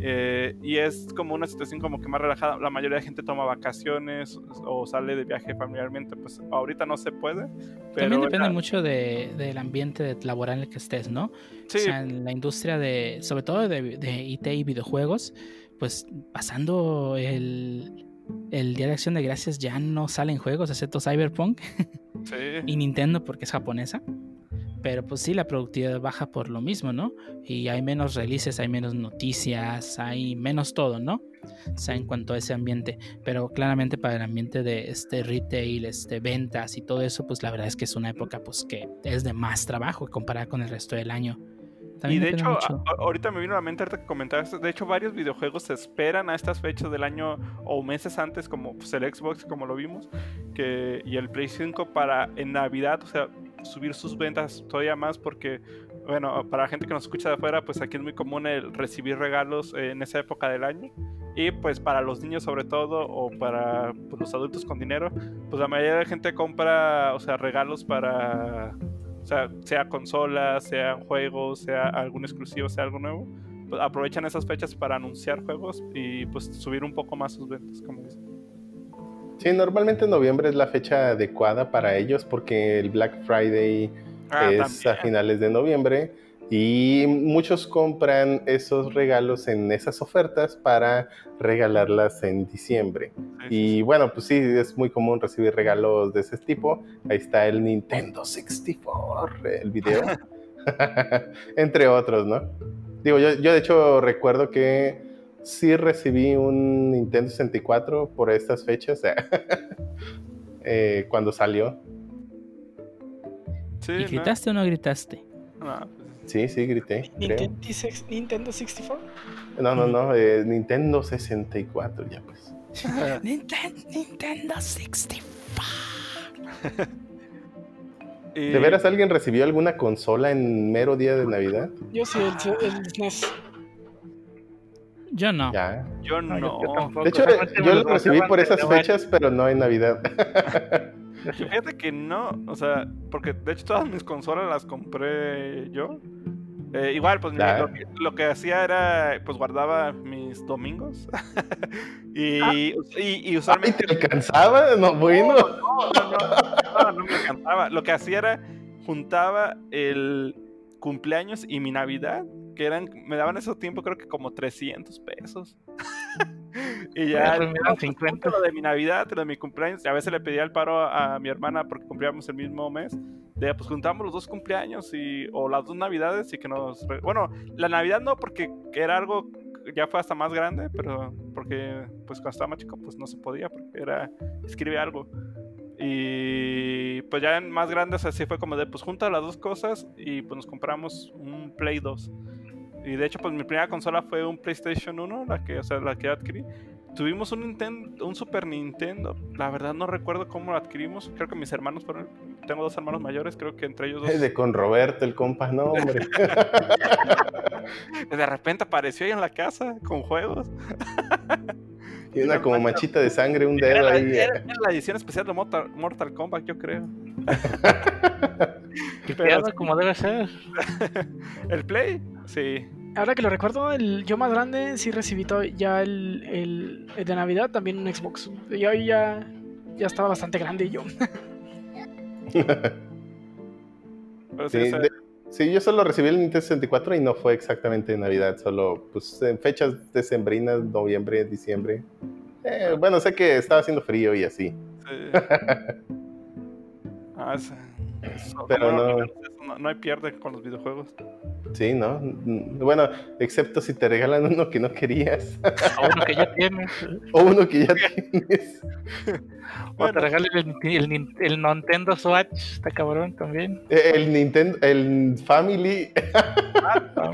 eh, 0.03 0.55
y 0.63 0.77
es 0.77 1.07
como 1.15 1.35
una 1.35 1.45
situación 1.45 1.79
como 1.79 1.99
que 1.99 2.07
más 2.07 2.21
relajada. 2.21 2.57
La 2.57 2.69
mayoría 2.71 2.97
de 2.97 3.03
gente 3.03 3.21
toma 3.23 3.45
vacaciones 3.45 4.39
o 4.63 4.85
sale 4.87 5.15
de 5.15 5.25
viaje 5.25 5.53
familiarmente. 5.53 6.15
Pues 6.15 6.41
ahorita 6.51 6.85
no 6.87 6.97
se 6.97 7.11
puede. 7.11 7.47
Pero 7.93 8.09
También 8.09 8.21
depende 8.21 8.49
mucho 8.49 8.81
de- 8.81 9.31
del 9.37 9.57
ambiente 9.59 10.17
laboral 10.23 10.57
en 10.57 10.63
el 10.63 10.69
que 10.69 10.77
estés, 10.77 11.09
¿no? 11.11 11.31
Sí, 11.67 11.77
O 11.77 11.81
sea, 11.81 12.01
en 12.01 12.23
la 12.23 12.31
industria 12.31 12.79
de, 12.79 13.19
sobre 13.21 13.43
todo 13.43 13.67
de, 13.67 13.97
de 13.97 14.23
IT 14.23 14.47
y 14.47 14.63
videojuegos, 14.63 15.33
pues 15.81 16.05
pasando 16.31 17.17
el, 17.17 18.05
el 18.51 18.75
Día 18.75 18.85
de 18.85 18.93
Acción 18.93 19.15
de 19.15 19.23
Gracias 19.23 19.57
ya 19.57 19.79
no 19.79 20.07
salen 20.07 20.37
juegos, 20.37 20.69
excepto 20.69 20.99
Cyberpunk 20.99 21.59
sí. 22.23 22.35
y 22.67 22.75
Nintendo 22.75 23.25
porque 23.25 23.45
es 23.45 23.51
japonesa. 23.51 24.03
Pero 24.83 25.07
pues 25.07 25.21
sí, 25.21 25.33
la 25.33 25.47
productividad 25.47 25.99
baja 25.99 26.27
por 26.27 26.49
lo 26.49 26.61
mismo, 26.61 26.93
¿no? 26.93 27.13
Y 27.43 27.67
hay 27.67 27.81
menos 27.81 28.13
releases, 28.13 28.59
hay 28.59 28.67
menos 28.67 28.93
noticias, 28.93 29.97
hay 29.97 30.35
menos 30.35 30.75
todo, 30.75 30.99
¿no? 30.99 31.19
O 31.73 31.77
sea, 31.79 31.95
en 31.95 32.05
cuanto 32.05 32.35
a 32.35 32.37
ese 32.37 32.53
ambiente. 32.53 32.99
Pero 33.23 33.49
claramente 33.49 33.97
para 33.97 34.17
el 34.17 34.21
ambiente 34.21 34.61
de 34.61 34.91
este 34.91 35.23
retail, 35.23 35.85
este 35.85 36.19
ventas 36.19 36.77
y 36.77 36.83
todo 36.83 37.01
eso, 37.01 37.25
pues 37.25 37.41
la 37.41 37.49
verdad 37.49 37.65
es 37.65 37.75
que 37.75 37.85
es 37.85 37.95
una 37.95 38.11
época 38.11 38.43
pues 38.43 38.65
que 38.69 38.87
es 39.03 39.23
de 39.23 39.33
más 39.33 39.65
trabajo 39.65 40.07
comparada 40.07 40.45
con 40.45 40.61
el 40.61 40.69
resto 40.69 40.95
del 40.95 41.09
año. 41.09 41.39
Y 42.09 42.19
También 42.19 42.23
de 42.23 42.31
depende 42.31 42.51
hecho, 42.51 42.73
mucho. 42.73 42.83
ahorita 42.97 43.31
me 43.31 43.41
vino 43.41 43.53
a 43.53 43.57
la 43.57 43.61
mente 43.61 43.83
ahorita 43.83 44.01
que 44.01 44.05
comentaste, 44.05 44.57
de 44.57 44.69
hecho 44.69 44.85
varios 44.85 45.13
videojuegos 45.13 45.63
se 45.63 45.73
esperan 45.73 46.29
a 46.29 46.35
estas 46.35 46.59
fechas 46.59 46.89
del 46.91 47.03
año 47.03 47.37
o 47.63 47.83
meses 47.83 48.17
antes, 48.17 48.49
como 48.49 48.75
pues, 48.75 48.91
el 48.93 49.03
Xbox, 49.13 49.45
como 49.45 49.65
lo 49.65 49.75
vimos, 49.75 50.09
que, 50.55 51.01
y 51.05 51.17
el 51.17 51.29
Play 51.29 51.47
5 51.47 51.93
para 51.93 52.29
en 52.35 52.53
Navidad, 52.53 53.01
o 53.03 53.07
sea, 53.07 53.29
subir 53.63 53.93
sus 53.93 54.17
ventas 54.17 54.65
todavía 54.67 54.95
más 54.95 55.17
porque, 55.17 55.61
bueno, 56.07 56.49
para 56.49 56.63
la 56.63 56.69
gente 56.69 56.87
que 56.87 56.93
nos 56.93 57.03
escucha 57.03 57.29
de 57.29 57.35
afuera, 57.35 57.63
pues 57.63 57.81
aquí 57.81 57.97
es 57.97 58.03
muy 58.03 58.13
común 58.13 58.47
el 58.47 58.73
recibir 58.73 59.17
regalos 59.17 59.73
en 59.75 60.01
esa 60.01 60.19
época 60.19 60.49
del 60.49 60.63
año. 60.63 60.91
Y 61.35 61.51
pues 61.51 61.79
para 61.79 62.01
los 62.01 62.21
niños 62.21 62.43
sobre 62.43 62.65
todo, 62.65 63.07
o 63.07 63.29
para 63.29 63.93
pues, 64.09 64.19
los 64.19 64.33
adultos 64.33 64.65
con 64.65 64.79
dinero, 64.79 65.11
pues 65.49 65.59
la 65.59 65.67
mayoría 65.67 65.93
de 65.93 65.99
la 65.99 66.05
gente 66.05 66.33
compra, 66.33 67.13
o 67.15 67.19
sea, 67.19 67.37
regalos 67.37 67.85
para 67.85 68.75
o 69.21 69.25
sea, 69.25 69.49
sea 69.63 69.87
consolas, 69.87 70.63
sean 70.65 71.01
juegos, 71.01 71.61
sea 71.61 71.89
algún 71.89 72.23
exclusivo, 72.23 72.67
sea 72.69 72.83
algo 72.85 72.99
nuevo, 72.99 73.27
pues 73.69 73.81
aprovechan 73.81 74.25
esas 74.25 74.45
fechas 74.45 74.75
para 74.75 74.95
anunciar 74.95 75.43
juegos 75.43 75.83
y 75.93 76.25
pues 76.27 76.45
subir 76.45 76.83
un 76.83 76.93
poco 76.93 77.15
más 77.15 77.33
sus 77.33 77.47
ventas, 77.49 77.81
como 77.81 78.01
dicen. 78.01 78.21
Sí, 79.37 79.51
normalmente 79.53 80.07
noviembre 80.07 80.49
es 80.49 80.55
la 80.55 80.67
fecha 80.67 81.09
adecuada 81.09 81.71
para 81.71 81.95
ellos 81.95 82.25
porque 82.25 82.79
el 82.79 82.89
Black 82.91 83.23
Friday 83.23 83.89
Ah, 84.31 84.49
es 84.49 84.81
también. 84.81 84.87
a 84.87 85.01
finales 85.01 85.39
de 85.41 85.49
noviembre 85.49 86.11
y 86.51 87.05
muchos 87.07 87.65
compran 87.65 88.43
esos 88.45 88.93
regalos 88.93 89.47
en 89.47 89.71
esas 89.71 90.01
ofertas 90.01 90.57
para 90.57 91.07
regalarlas 91.39 92.21
en 92.23 92.45
diciembre. 92.45 93.13
Y 93.49 93.81
bueno, 93.83 94.11
pues 94.11 94.25
sí, 94.25 94.35
es 94.35 94.77
muy 94.77 94.89
común 94.89 95.21
recibir 95.21 95.55
regalos 95.55 96.13
de 96.13 96.19
ese 96.19 96.37
tipo. 96.37 96.83
Ahí 97.09 97.17
está 97.17 97.47
el 97.47 97.63
Nintendo 97.63 98.25
64, 98.25 99.49
el 99.49 99.71
video. 99.71 100.01
Entre 101.55 101.87
otros, 101.87 102.27
¿no? 102.27 102.41
Digo, 103.01 103.17
yo, 103.17 103.33
yo 103.35 103.53
de 103.53 103.57
hecho 103.57 104.01
recuerdo 104.01 104.51
que 104.51 105.01
sí 105.43 105.77
recibí 105.77 106.35
un 106.35 106.91
Nintendo 106.91 107.31
64 107.31 108.09
por 108.09 108.29
estas 108.29 108.65
fechas, 108.65 109.01
eh, 110.65 111.05
cuando 111.07 111.31
salió. 111.31 111.79
sí, 113.79 113.93
¿Y 113.93 114.01
no, 114.01 114.07
gritaste 114.09 114.49
o 114.49 114.53
no 114.53 114.65
gritaste? 114.65 115.23
no, 115.57 116.00
Sí, 116.31 116.47
sí, 116.47 116.65
grité. 116.65 117.11
Nintendo, 117.17 117.57
sex- 117.73 118.05
Nintendo 118.09 118.51
64. 118.53 119.05
No, 119.59 119.75
no, 119.75 119.85
no, 119.87 120.15
eh, 120.15 120.43
Nintendo 120.45 121.03
64, 121.03 122.07
ya 122.09 122.21
pues. 122.21 122.53
Ninten- 123.21 123.85
Nintendo 123.89 124.53
64. 124.55 125.25
y- 128.35 128.49
¿De 128.51 128.59
veras 128.59 128.85
alguien 128.85 129.09
recibió 129.09 129.43
alguna 129.43 129.75
consola 129.75 130.31
en 130.31 130.71
mero 130.71 130.95
día 130.95 131.17
de 131.17 131.25
Navidad? 131.25 131.69
Yo 131.91 132.05
sí, 132.05 132.19
el, 132.19 132.65
el 132.65 132.85
SNES. 132.95 133.25
Yo 135.11 135.33
no. 135.33 135.51
Ya. 135.51 135.85
Yo 136.01 136.21
No, 136.21 136.39
no. 136.39 136.61
yo- 136.61 136.67
yo 136.67 136.73
tampoco. 136.73 137.03
De 137.03 137.09
hecho, 137.09 137.25
yo 137.61 137.75
lo 137.75 137.83
recibí 137.83 138.21
por 138.21 138.39
esas 138.39 138.65
fechas, 138.65 139.05
pero 139.11 139.29
no 139.29 139.49
en 139.49 139.59
Navidad. 139.59 140.01
Fíjate 141.33 141.77
que 141.77 141.91
no, 141.91 142.31
o 142.47 142.55
sea, 142.55 142.87
porque 143.09 143.33
de 143.33 143.51
hecho 143.53 143.65
todas 143.65 143.89
mis 143.89 144.03
consolas 144.03 144.49
las 144.49 144.65
compré 144.65 145.69
yo. 145.71 145.99
Eh, 146.73 146.93
igual, 146.93 147.19
pues 147.19 147.33
lo, 147.33 147.73
que, 147.73 147.85
lo 147.99 148.15
que 148.15 148.23
hacía 148.25 148.63
era, 148.63 149.21
pues 149.25 149.37
guardaba 149.37 149.91
mis 149.91 150.45
domingos. 150.45 151.07
y, 152.15 152.37
y, 152.39 152.73
y 152.97 153.27
Ay, 153.27 153.37
usualmente... 153.37 153.85
¿te 153.85 153.93
alcanzaba? 153.93 154.75
No, 154.77 154.95
bueno. 154.95 155.35
No, 155.35 155.91
no, 155.93 156.11
no, 156.11 156.83
no, 156.83 156.91
no 156.93 157.03
me 157.03 157.13
encantaba. 157.13 157.69
Lo 157.69 157.83
que 157.83 157.91
hacía 157.91 158.19
era 158.19 158.41
juntaba 158.85 159.57
el 159.71 160.35
cumpleaños 160.79 161.45
y 161.47 161.59
mi 161.59 161.71
Navidad, 161.71 162.25
que 162.55 162.65
eran, 162.65 162.89
me 163.05 163.15
daban 163.15 163.37
ese 163.37 163.53
tiempo 163.55 163.83
creo 163.83 163.97
que 163.97 164.07
como 164.07 164.31
300 164.31 164.99
pesos. 164.99 165.57
y 166.95 167.09
ya, 167.09 167.33
Ah, 167.33 167.37
pues 167.37 167.49
me 167.49 167.59
dan 167.59 167.63
no, 167.63 167.69
pues, 167.71 167.81
50. 167.81 168.09
junto 168.11 168.29
lo 168.29 168.41
de 168.41 168.51
mi 168.51 168.61
Navidad, 168.61 169.07
lo 169.09 169.21
de 169.21 169.25
mi 169.25 169.37
cumpleaños, 169.37 169.83
y 169.85 169.87
a 169.87 169.93
veces 169.93 170.11
le 170.11 170.19
pedía 170.19 170.43
el 170.43 170.51
paro 170.51 170.79
a, 170.79 171.15
a 171.15 171.19
mi 171.19 171.29
hermana 171.29 171.63
porque 171.67 171.85
cumplíamos 171.85 172.27
el 172.29 172.35
mismo 172.35 172.69
mes. 172.69 172.97
De, 173.35 173.53
pues 173.55 173.67
juntamos 173.67 174.05
los 174.05 174.13
dos 174.13 174.27
cumpleaños 174.27 174.93
y, 174.93 175.27
o 175.33 175.49
las 175.49 175.65
dos 175.65 175.75
navidades 175.75 176.31
y 176.33 176.37
que 176.37 176.47
nos... 176.47 176.85
Bueno, 177.01 177.29
la 177.57 177.69
Navidad 177.69 177.99
no 177.99 178.15
porque 178.15 178.51
era 178.73 178.97
algo 178.97 179.31
ya 179.75 179.87
fue 179.87 179.99
hasta 179.99 180.15
más 180.15 180.33
grande, 180.33 180.69
pero 180.69 181.13
porque 181.33 181.85
pues 182.07 182.19
cuando 182.19 182.29
estaba 182.29 182.47
más 182.49 182.59
chico 182.59 182.77
pues 182.77 182.97
no 182.97 183.07
se 183.07 183.17
podía 183.17 183.49
porque 183.49 183.69
era 183.73 184.09
escribe 184.43 184.77
algo. 184.77 185.07
Y 185.79 187.01
pues 187.03 187.23
ya 187.23 187.37
en 187.37 187.49
más 187.49 187.69
grandes 187.69 188.05
así 188.05 188.25
fue 188.25 188.37
como 188.37 188.55
de 188.55 188.67
pues 188.67 188.83
junta 188.83 189.09
las 189.09 189.21
dos 189.21 189.37
cosas 189.37 189.87
y 189.97 190.21
pues 190.21 190.35
nos 190.35 190.45
compramos 190.45 191.11
un 191.15 191.55
Play 191.55 191.79
2. 191.79 192.11
Y 192.85 192.95
de 192.95 193.05
hecho, 193.05 193.19
pues 193.19 193.33
mi 193.33 193.43
primera 193.43 193.67
consola 193.67 194.01
fue 194.01 194.25
un 194.25 194.37
PlayStation 194.37 194.99
1, 194.99 195.25
la 195.27 195.43
que, 195.43 195.59
o 195.59 195.63
sea, 195.63 195.79
la 195.79 195.95
que 195.95 196.07
adquirí. 196.09 196.43
Tuvimos 196.95 197.31
un 197.31 197.39
Nintendo, 197.41 198.05
un 198.05 198.15
Super 198.15 198.45
Nintendo. 198.45 199.15
La 199.37 199.49
verdad 199.49 199.73
no 199.73 199.87
recuerdo 199.87 200.27
cómo 200.27 200.51
lo 200.51 200.57
adquirimos. 200.57 201.09
Creo 201.15 201.29
que 201.29 201.35
mis 201.35 201.53
hermanos 201.53 201.85
fueron. 201.85 202.09
Tengo 202.47 202.63
dos 202.63 202.75
hermanos 202.75 202.99
mayores, 203.01 203.37
creo 203.37 203.55
que 203.55 203.65
entre 203.65 203.87
ellos 203.87 204.01
dos. 204.01 204.19
De 204.19 204.33
con 204.33 204.53
Roberto, 204.53 205.05
el 205.05 205.15
compa, 205.15 205.51
no, 205.53 205.65
hombre. 205.71 206.05
De 208.09 208.25
repente 208.25 208.63
apareció 208.65 209.05
ahí 209.05 209.11
en 209.13 209.21
la 209.21 209.29
casa 209.29 209.75
con 209.85 210.01
juegos. 210.01 210.49
Y 212.13 212.23
una 212.23 212.41
como 212.41 212.59
manchita 212.59 212.99
de 212.99 213.09
sangre, 213.09 213.45
un 213.45 213.55
dedo 213.55 213.87
Era 213.87 213.91
ahí. 213.91 214.11
era- 214.17 214.39
era 214.39 214.53
la 214.65 214.71
edición 214.73 214.97
especial 214.97 215.25
de 215.25 215.31
Mortal, 215.31 215.69
Mortal 215.69 216.13
Kombat, 216.13 216.43
yo 216.43 216.57
creo. 216.57 216.85
Tipeado 219.05 219.53
como 219.55 219.75
debe 219.77 219.93
ser. 219.95 220.27
¿El 221.49 221.63
Play? 221.65 222.01
Sí. 222.33 222.65
Ahora 222.95 223.13
que 223.15 223.21
lo 223.21 223.29
recuerdo, 223.29 223.71
el, 223.71 224.03
yo 224.05 224.15
más 224.17 224.31
grande 224.31 224.77
sí 224.77 224.91
recibí 224.91 225.25
todo- 225.25 225.43
ya 225.43 225.81
el, 225.81 226.23
el- 226.29 226.87
el 226.97 227.05
de 227.05 227.15
Navidad, 227.15 227.49
también 227.51 227.77
un 227.77 227.93
Xbox. 227.93 228.29
Yo 228.49 228.69
ahí 228.69 228.85
ya, 228.85 229.25
ya 229.77 229.87
estaba 229.87 230.09
bastante 230.09 230.37
grande 230.39 230.69
yo. 230.69 230.83
Pero 234.35 234.49
sí, 234.49 234.65
Sí, 234.65 234.71
de- 234.71 234.89
sí, 235.29 235.51
yo 235.51 235.59
solo 235.61 235.83
recibí 235.83 236.07
el 236.07 236.15
Nintendo 236.19 236.41
64 236.41 236.95
y 236.95 236.99
no 237.01 237.13
fue 237.13 237.33
exactamente 237.33 237.93
en 237.93 237.99
Navidad, 238.01 238.37
solo 238.37 238.87
pues 238.93 239.21
en 239.21 239.37
fechas 239.37 239.91
decembrinas, 239.93 240.63
noviembre, 240.63 241.25
diciembre. 241.25 241.83
Eh, 242.43 242.75
bueno, 242.79 242.99
sé 242.99 243.13
que 243.13 243.37
estaba 243.37 243.61
haciendo 243.61 243.81
frío 243.81 244.15
y 244.15 244.23
así. 244.23 244.49
sí. 244.49 244.55
Ah, 247.23 247.35
es- 247.35 247.53
Pero 248.47 248.71
no- 248.71 248.97
no, 249.45 249.57
no 249.59 249.69
hay 249.69 249.75
pierde 249.75 250.17
con 250.19 250.33
los 250.33 250.43
videojuegos. 250.43 250.87
Sí, 251.53 251.73
¿no? 251.73 251.99
Bueno, 252.01 252.89
excepto 253.19 253.59
si 253.61 253.73
te 253.73 253.89
regalan 253.89 254.25
uno 254.25 254.49
que 254.49 254.59
no 254.59 254.71
querías 254.71 255.37
A 255.43 255.87
uno 255.93 256.05
que 256.05 256.15
ya 256.15 256.33
tienes. 256.35 256.71
o 257.11 257.21
uno 257.23 257.47
que 257.47 257.65
ya 257.67 257.73
tienes. 257.75 258.61
O 259.71 259.73
Bueno. 259.75 259.93
te 259.93 259.99
regalen 259.99 260.29
el, 260.33 260.47
el, 260.75 260.89
Nin- 260.89 261.15
el 261.19 261.41
Nintendo 261.41 261.95
Swatch. 261.97 262.31
Está 262.53 262.71
cabrón 262.71 263.13
también. 263.15 263.61
Eh, 263.69 263.91
El 263.95 264.13
Nintendo, 264.13 264.57
el 264.61 265.15
Family. 265.25 265.91
Ah, 266.13 266.81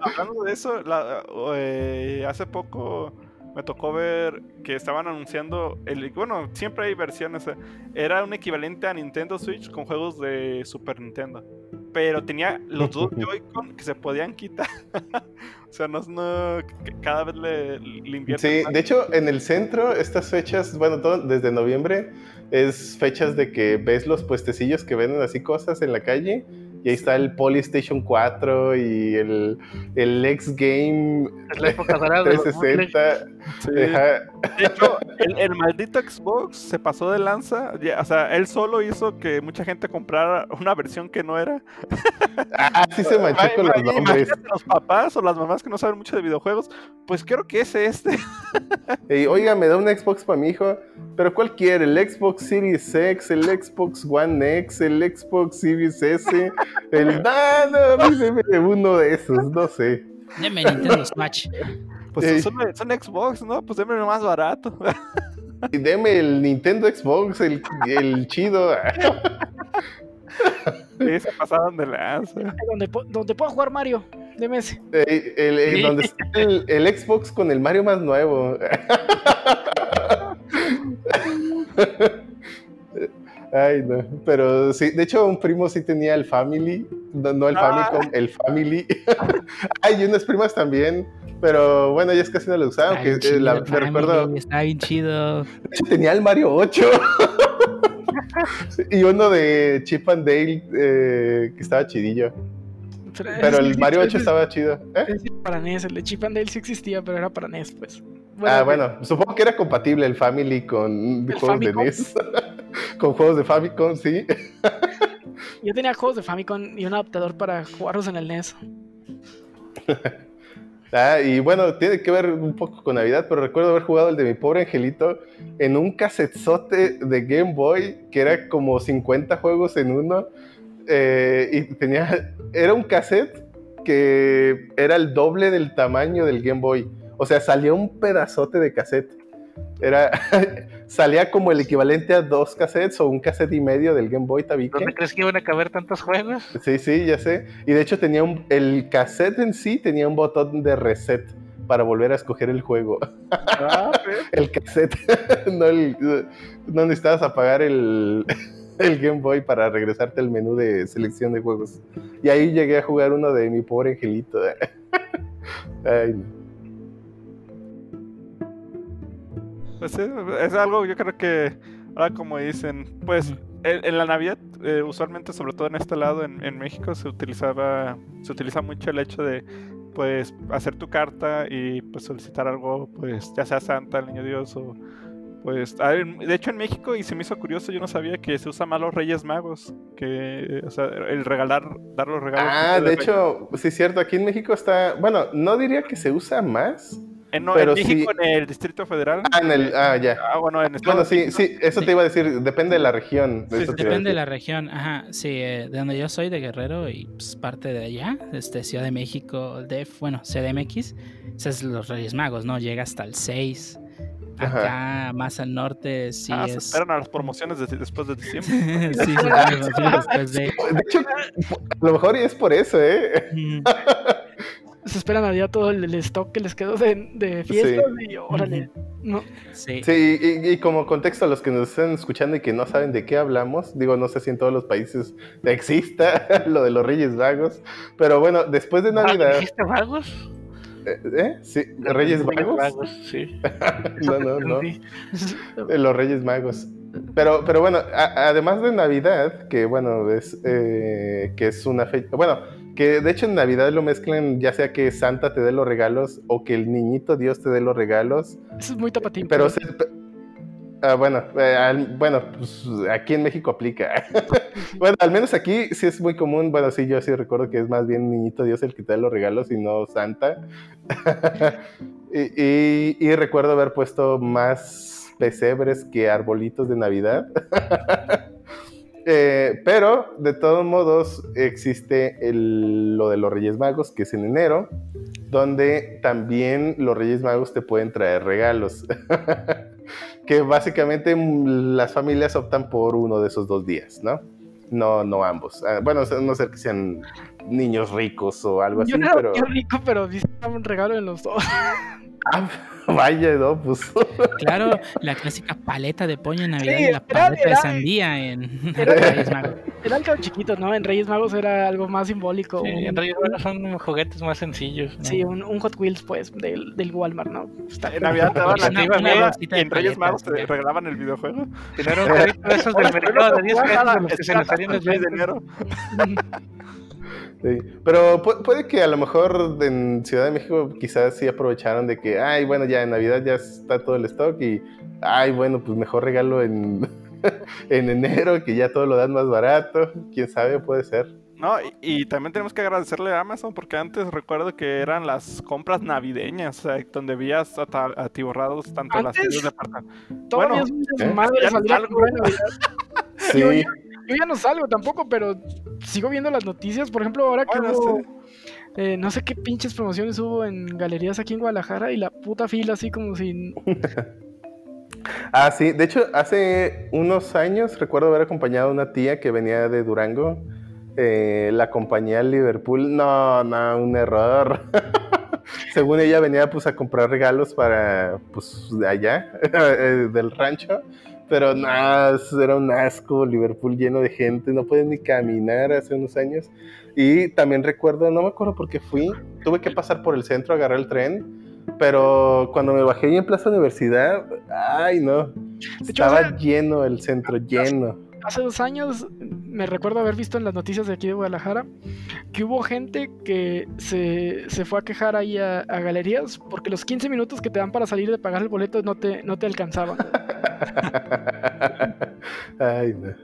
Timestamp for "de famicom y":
116.16-116.86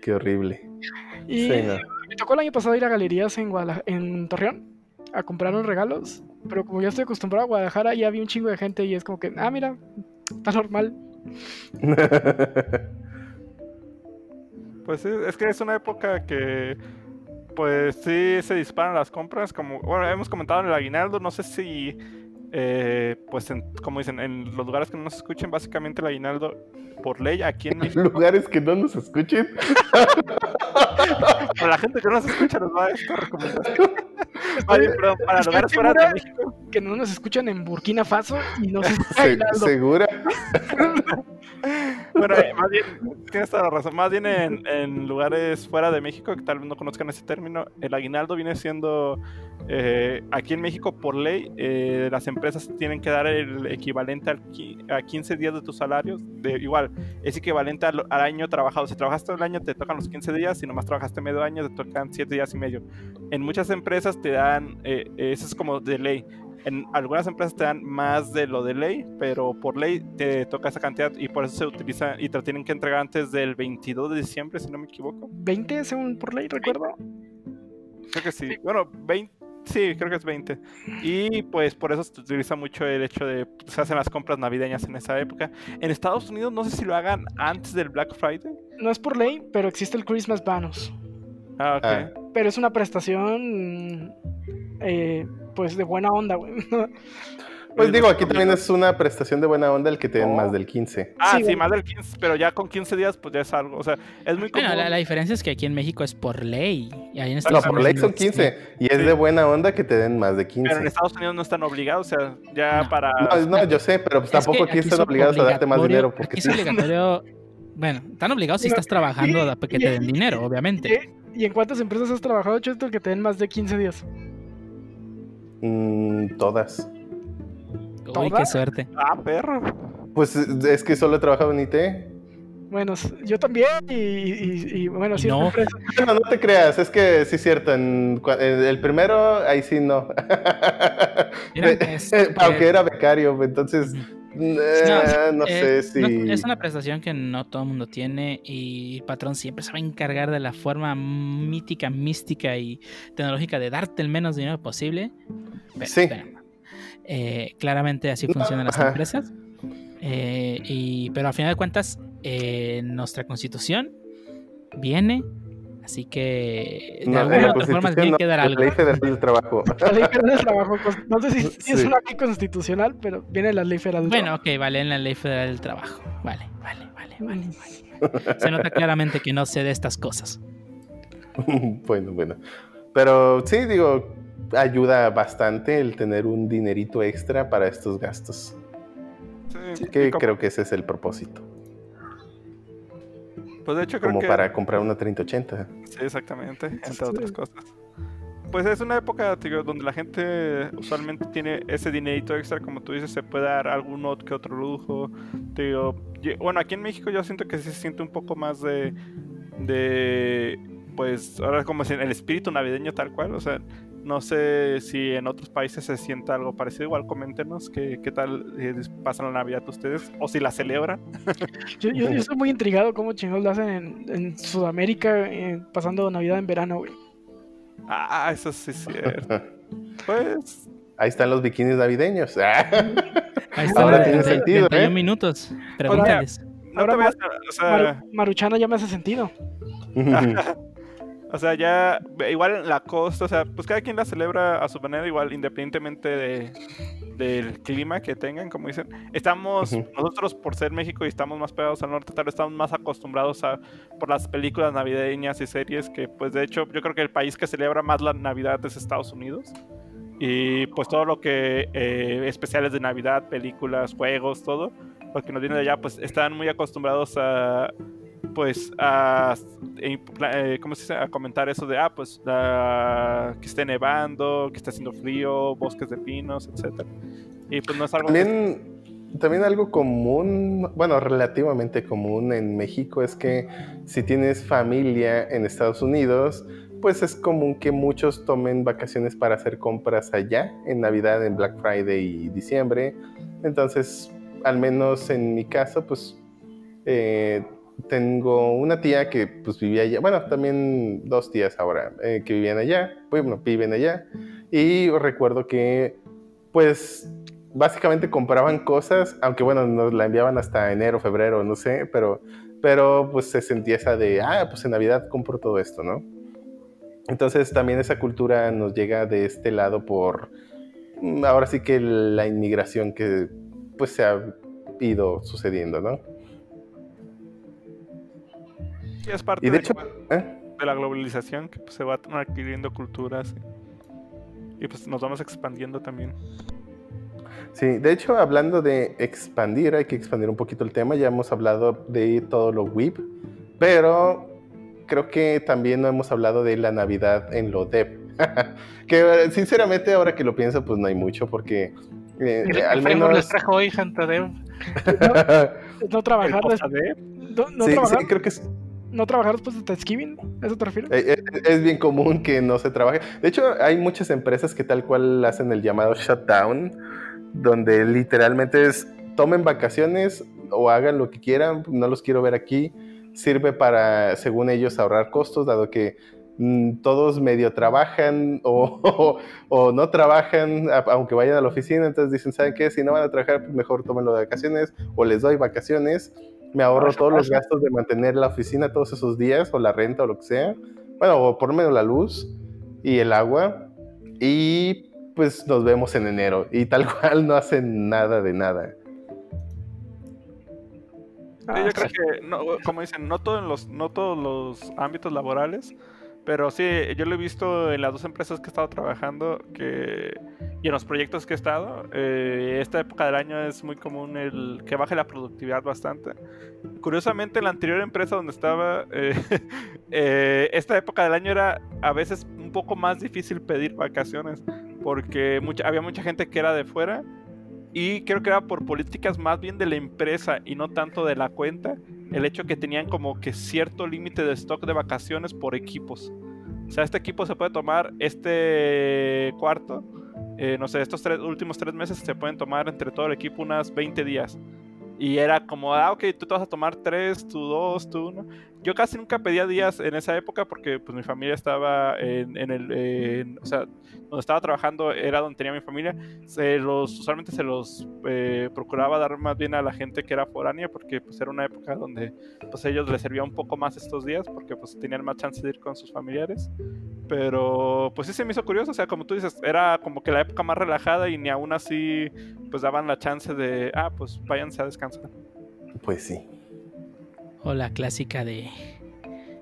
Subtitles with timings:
[0.00, 0.68] qué horrible.
[1.26, 1.74] Y Sí, no.
[2.08, 4.64] me tocó el año pasado ir a galerías en, Guadala- en Torreón
[5.12, 8.48] a comprar unos regalos, pero como ya estoy acostumbrado a Guadalajara, ya vi un chingo
[8.48, 9.76] de gente y es como que, ah, mira,
[10.30, 10.94] está normal.
[14.86, 16.78] Pues sí, es que es una época que,
[17.54, 19.52] pues sí, se disparan las compras.
[19.52, 21.98] Como, bueno, hemos comentado en el aguinaldo, no sé si,
[22.52, 26.56] eh, pues, en- como dicen, en los lugares que no nos escuchen, básicamente el aguinaldo,
[27.02, 29.48] por ley, aquí en México, Lugares que no nos escuchen.
[31.58, 33.90] para la gente que no nos escucha, nos va esta recomendación.
[34.68, 38.68] Oye, perdón, para lugares fuera de México, Que no nos escuchan en Burkina Faso y
[38.68, 39.66] no se Se- Aguinaldo.
[39.66, 40.06] ¿Segura?
[42.14, 42.84] bueno, eh, más bien,
[43.30, 46.68] tienes toda la razón, más bien en, en lugares fuera de México, que tal vez
[46.68, 49.20] no conozcan ese término, el aguinaldo viene siendo,
[49.68, 54.42] eh, aquí en México, por ley, eh, las empresas tienen que dar el equivalente al
[54.90, 56.90] a 15 días de tus salarios, de, igual,
[57.22, 58.86] es equivalente al, al año trabajado.
[58.86, 61.68] Si trabajaste todo el año, te tocan los 15 días, si nomás trabajaste medio año,
[61.68, 62.82] te tocan 7 días y medio.
[63.30, 66.24] En muchas empresas te dan, eh, eso es como de ley.
[66.64, 70.68] En algunas empresas te dan más de lo de ley, pero por ley te toca
[70.68, 74.10] esa cantidad y por eso se utiliza y te tienen que entregar antes del 22
[74.10, 75.28] de diciembre, si no me equivoco.
[75.30, 76.96] 20 según por ley, recuerdo.
[78.10, 78.56] Creo que sí.
[78.62, 79.32] Bueno, 20.
[79.66, 80.58] Sí, creo que es 20.
[81.02, 84.38] Y pues por eso se utiliza mucho el hecho de pues, se hacen las compras
[84.38, 85.50] navideñas en esa época.
[85.80, 88.52] En Estados Unidos no sé si lo hagan antes del Black Friday.
[88.78, 90.92] No es por ley, pero existe el Christmas Bonus.
[91.58, 91.84] Ah, ok.
[91.84, 92.10] Ah.
[92.34, 94.12] Pero es una prestación,
[94.80, 96.52] eh, pues, de buena onda, güey.
[97.76, 100.36] Pues digo, aquí también es una prestación de buena onda el que te den No.
[100.36, 101.14] más del 15.
[101.18, 103.76] Ah, Sí, más del 15, pero ya con 15 días, pues ya es algo.
[103.76, 104.66] O sea, es muy común.
[104.66, 106.88] Bueno, la, la diferencia es que aquí en México es por ley.
[107.12, 108.56] Y ahí en No, Estados por ley son es- 15.
[108.80, 109.04] Y es Sí.
[109.04, 110.86] de buena onda que te den más de Pero en 15.
[110.88, 112.88] Estados Unidos no están obligados, o sea, ya No.
[112.88, 113.12] para.
[113.12, 115.66] No, no, yo sé, pero pues Es tampoco que aquí están es obligados a darte
[115.66, 116.14] más dinero.
[116.14, 117.24] Porque Aquí es obligatorio.
[117.74, 121.10] Bueno, están obligados si estás trabajando a que te den dinero, obviamente.
[121.36, 124.04] ¿Y en cuántas empresas has trabajado, Chesto, que te den más de 15 días?
[125.60, 126.90] Mm, todas.
[128.18, 128.88] Uy, qué suerte.
[128.96, 129.60] Ah, perro.
[130.14, 131.74] Pues es que solo he trabajado en IT.
[132.70, 135.52] Bueno, yo también, y, y- y, bueno, sí, No.
[136.06, 137.72] No, no te creas, es que sí es cierto.
[137.74, 140.08] En, el primero, ahí sí no.
[141.54, 143.92] Mira, Eh, es- Aunque era becario, entonces.
[144.38, 146.00] Eh, no, sé eh, si.
[146.00, 149.72] no, es una prestación que no todo el mundo tiene y el patrón siempre se
[149.72, 152.80] va a encargar de la forma mítica, mística y
[153.14, 155.12] tecnológica de darte el menos dinero posible.
[155.74, 156.06] Pero, Sí.
[156.08, 156.24] pero,
[157.04, 158.88] eh, claramente así funcionan las ajá.
[158.88, 159.32] empresas.
[160.00, 161.98] Y, pero al final de cuentas,
[162.82, 163.90] nuestra constitución
[164.78, 165.22] viene,
[165.86, 168.60] así que de No, alguna la otra forma tiene no, que dar la algo.
[168.62, 169.64] Ley Federal del Trabajo.
[169.80, 170.76] La ley federal del trabajo,
[171.08, 174.24] no sé si, si es una ley constitucional, pero viene la ley federal del Bueno,
[174.24, 174.42] trabajo.
[174.54, 176.02] ok, vale, en la ley federal del trabajo.
[176.22, 177.40] Vale, vale, vale, vale.
[177.48, 178.38] vale.
[178.40, 180.38] Se nota claramente que no sé de estas cosas.
[181.86, 182.36] bueno, bueno.
[182.92, 184.14] Pero sí, digo,
[184.56, 188.56] ayuda bastante el tener un dinerito extra para estos gastos.
[189.74, 191.42] Sí, Que creo que ese es el propósito.
[193.66, 194.26] Pues de hecho, creo Como que.
[194.28, 195.68] para comprar una 3080.
[195.84, 197.04] Sí, exactamente, entre Sí.
[197.04, 197.54] otras cosas.
[198.52, 202.92] Pues es una época digo, donde la gente usualmente tiene ese dinerito extra, como tú
[202.92, 205.10] dices, se puede dar algún ot- que otro lujo.
[205.54, 205.96] Digo,
[206.38, 208.94] bueno, aquí en México yo siento que sí se siente un poco más de,
[209.58, 210.58] de
[210.96, 213.60] pues ahora como si el espíritu navideño tal cual, o sea,
[214.06, 218.54] no sé si en otros países se sienta algo parecido, igual coméntenos qué, qué tal
[218.58, 221.00] eh, pasan la Navidad ustedes, o si la celebran.
[221.80, 226.10] Yo, yo, yo estoy muy intrigado cómo chingados lo hacen en, en Sudamérica eh, pasando
[226.10, 226.92] Navidad en verano, güey.
[227.88, 229.42] Ah, eso sí es cierto.
[230.06, 232.36] Pues Ahí están los bikinis navideños.
[233.56, 234.90] Ahí está, Ahora tiene 30 sentido, 31 ¿eh?
[234.94, 235.52] minutos.
[235.76, 236.40] Pregúntales.
[236.72, 237.16] no Ahora te ma- veas,
[237.48, 239.30] o sea, Maru- Maruchana ya me hace sentido.
[241.36, 244.68] O sea, ya, igual en la costa, o sea, pues cada quien la celebra a
[244.70, 246.52] su manera, igual independientemente de,
[247.14, 248.88] del clima que tengan, como dicen.
[249.12, 252.72] Estamos, nosotros por ser México y estamos más pegados al norte, tal vez estamos más
[252.72, 253.60] acostumbrados a,
[254.00, 257.36] por las películas navideñas y series, que pues de hecho yo creo que el país
[257.36, 259.52] que celebra más la Navidad es Estados Unidos.
[260.18, 264.72] Y pues todo lo que, eh, especiales de Navidad, películas, juegos, todo,
[265.14, 267.68] lo que nos viene de allá, pues están muy acostumbrados a,
[268.34, 269.34] pues a,
[269.78, 269.98] eh,
[270.34, 270.94] eh, ¿cómo se dice?
[270.94, 275.88] a comentar eso de, ah, pues la- que esté nevando, que esté haciendo frío, bosques
[275.88, 276.88] de pinos, etcétera.
[277.50, 278.60] Y pues no es algo También,
[279.20, 283.48] también algo común, bueno, relativamente común en México es que
[283.86, 286.44] si tienes familia en Estados Unidos,
[286.82, 291.58] pues es común que muchos tomen vacaciones para hacer compras allá en Navidad, en Black
[291.60, 292.94] Friday y diciembre.
[293.42, 294.12] Entonces,
[294.44, 296.18] al menos en mi caso, pues
[296.84, 297.42] eh,
[297.88, 302.58] tengo una tía que pues vivía allá, bueno, también dos tías ahora eh, que vivían
[302.58, 304.06] allá, bueno, viven allá.
[304.50, 305.96] Y recuerdo que
[306.52, 307.08] pues
[307.54, 312.20] básicamente compraban cosas, aunque bueno, nos la enviaban hasta enero, febrero, no sé, pero,
[312.60, 316.02] pero pues se sentía esa de, ah, pues en Navidad compro todo esto, ¿no?
[317.08, 320.28] Entonces también esa cultura nos llega de este lado por,
[321.00, 323.28] mm, ahora sí que la inmigración que
[323.78, 324.34] pues se ha
[324.80, 326.00] ido sucediendo, ¿no?
[329.06, 329.74] Sí es parte Y de de, hecho,
[330.10, 330.24] ¿eh?
[330.58, 333.34] de la globalización, que pues, se van adquiriendo culturas.
[334.60, 336.12] Y, y, pues nos vamos expandiendo también.
[337.52, 340.94] Sí, de hecho, hablando de expandir, hay que expandir un poquito el tema.
[340.94, 342.98] Ya hemos hablado de todo lo WIP,
[343.58, 344.28] pero
[344.86, 347.98] creo que también no hemos hablado de la Navidad en lo dev.
[348.88, 351.72] que sinceramente, ahora que lo pienso, pues no hay mucho, porque
[352.20, 353.12] eh, El, al menos.
[353.12, 354.30] les trajo hoy Santa Dev.
[355.90, 358.42] No trabajar, no, no sí, trabajar, sí, creo que es,
[358.96, 360.90] no trabajar después de Thanksgiving, ¿a ¿eso te refieres?
[360.90, 363.00] eh, eh, es bien común que no se trabaje.
[363.20, 366.72] De hecho, hay muchas empresas que tal cual hacen el llamado shutdown,
[367.34, 372.72] donde literalmente es tomen vacaciones o hagan lo que quieran, no los quiero ver aquí.
[373.14, 375.96] Sirve para, según ellos, ahorrar costos, dado que
[376.38, 379.18] mm, todos medio trabajan o,
[379.74, 381.86] no trabajan, aunque vayan a la oficina.
[381.86, 382.70] Entonces dicen, ¿saben qué?
[382.70, 386.12] Si no van a trabajar, pues mejor tómenlo de vacaciones o les doy vacaciones.
[386.54, 390.04] Me ahorro todos los gastos de mantener la oficina todos esos días o la renta
[390.04, 390.54] o lo que sea.
[390.98, 392.26] Bueno, o por lo menos la luz
[392.82, 393.68] y el agua.
[394.20, 396.46] Y pues nos vemos en enero.
[396.52, 398.74] Y tal cual no hacen nada de nada.
[401.40, 405.76] Sí, yo creo que, no, como dicen, no, todos los, no todos los ámbitos laborales,
[406.26, 406.64] pero sí,
[406.96, 410.12] yo lo he visto en las dos empresas que he estado trabajando que,
[410.60, 411.88] y en los proyectos que he estado.
[411.92, 416.10] eh, esta época del año es muy común el que baje la productividad bastante.
[416.80, 419.14] Curiosamente, en la anterior empresa donde estaba, eh,
[419.92, 424.42] eh, esta época del año era a veces un poco más difícil pedir vacaciones
[424.82, 427.04] porque mucha, había mucha gente que era de fuera
[427.72, 431.14] y creo que era por políticas más bien de la empresa y no tanto de
[431.14, 431.76] la cuenta,
[432.12, 436.12] el hecho que tenían como que cierto límite de stock de vacaciones por equipos.
[436.68, 439.84] O sea, este equipo se puede tomar este cuarto,
[440.38, 443.42] eh, no sé, estos tres, últimos tres meses se pueden tomar entre todo el equipo
[443.42, 444.38] unas 20 días.
[444.98, 448.26] Y era como, ah, ok, tú te vas a tomar tres, tú dos, tú uno.
[448.66, 453.38] Yo casi nunca pedía días en esa época porque pues mi familia estaba en, el,
[453.40, 455.94] o sea, donde estaba trabajando era donde tenía mi familia.
[456.26, 460.26] Se los, usualmente se los eh, procuraba dar más bien a la gente que era
[460.26, 462.12] foránea porque pues era una época donde
[462.50, 465.50] pues ellos les servía un poco más estos días porque pues tenían más chance de
[465.50, 466.50] ir con sus familiares.
[467.08, 470.10] Pero pues sí se me hizo curioso, o sea, como tú dices, era como que
[470.10, 472.10] la época más relajada y ni aún así
[472.50, 475.08] pues daban la chance de, ah, pues váyanse a descansar.
[475.84, 476.28] Pues sí.
[477.42, 478.48] O la clásica de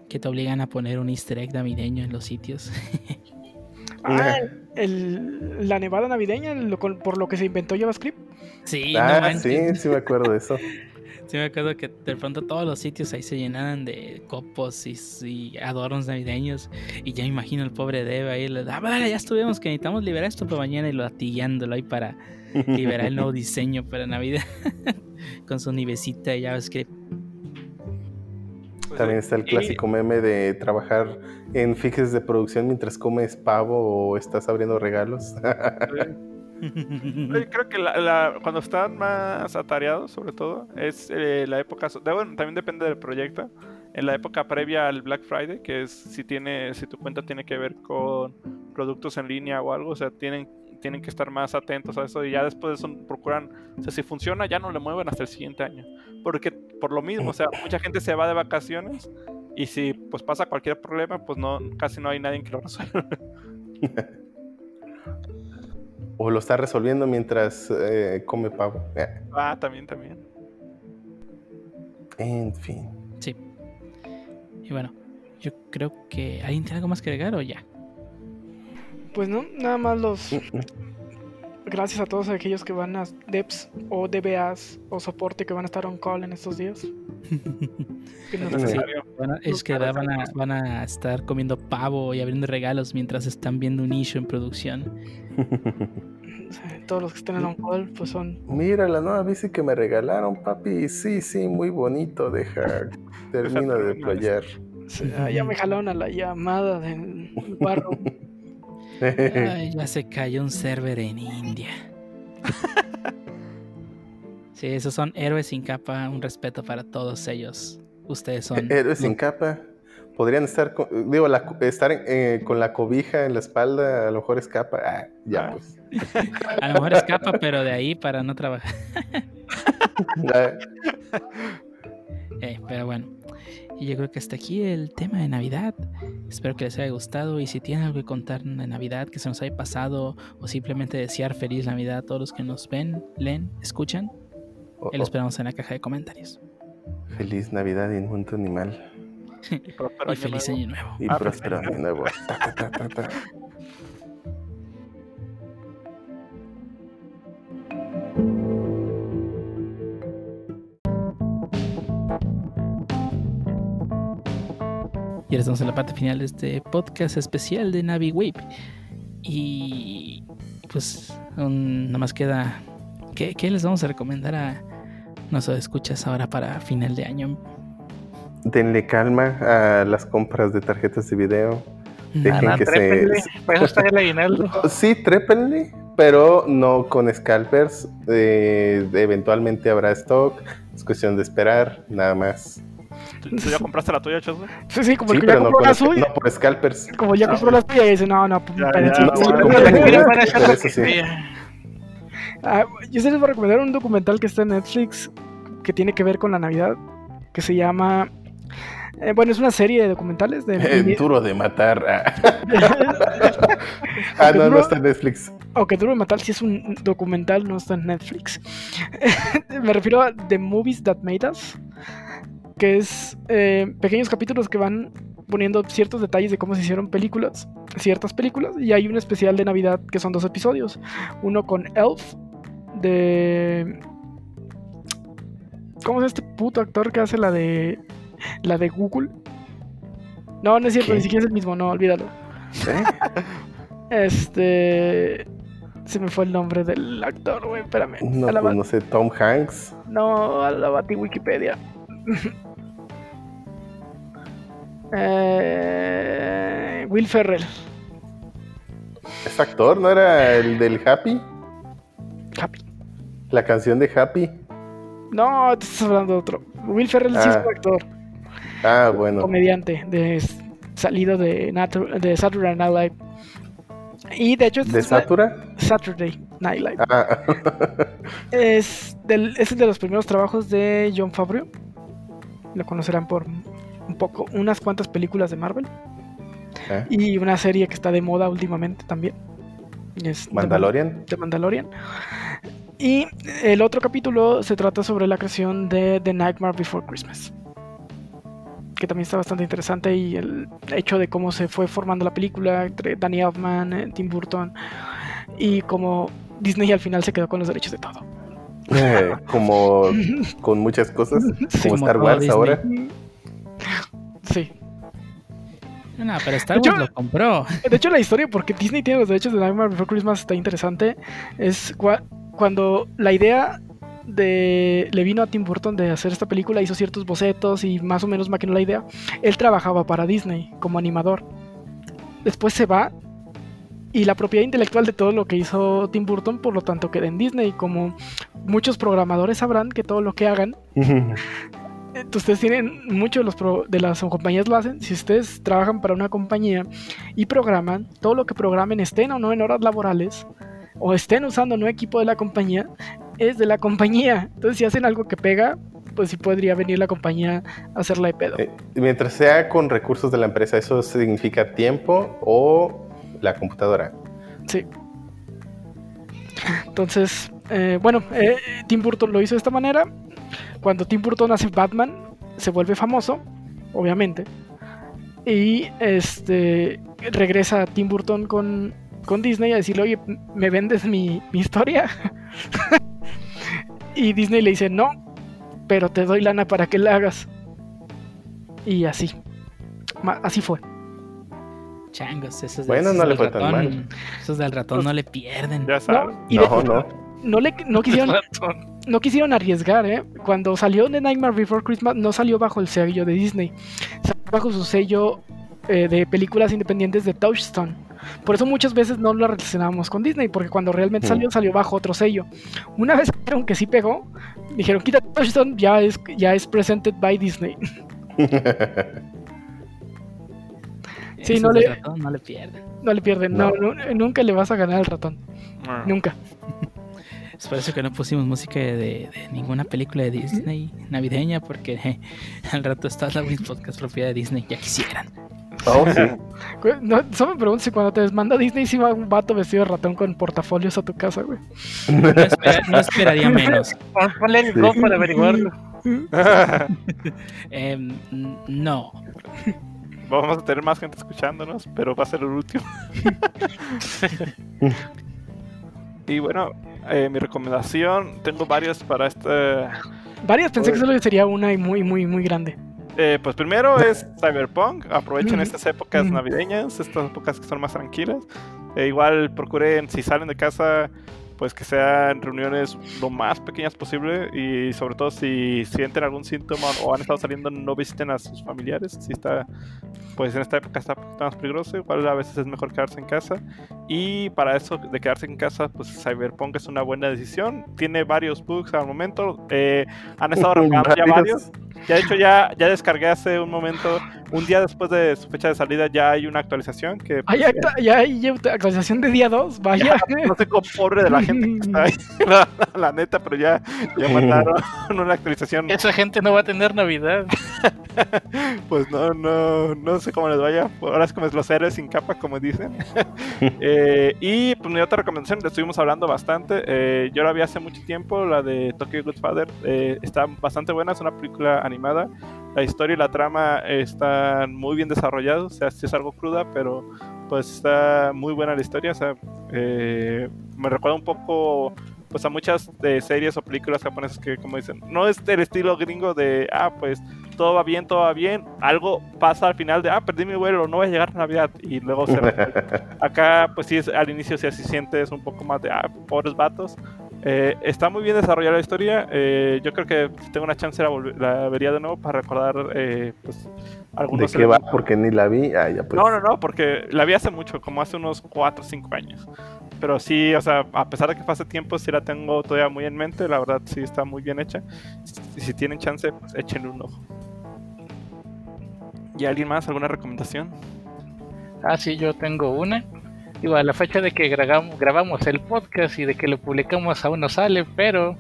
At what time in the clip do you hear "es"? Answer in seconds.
40.76-41.11, 45.82-45.90, 89.42-89.62, 126.94-127.02, 190.74-190.85, 209.32-209.38, 216.32-216.42, 222.76-223.16, 236.01-236.06, 240.68-240.74, 241.20-241.26, 259.27-259.39, 267.28-267.36, 278.31-278.97, 279.39-279.56, 290.02-290.32, 321.39-321.74, 353.18-353.38, 415.81-415.98, 416.35-416.47, 427.44-427.48, 463.81-464.06, 482.39-482.47, 486.56-486.66, 511.05-511.12, 520.92-521.01, 525.86-525.95, 535.09-535.24, 543.78-543.89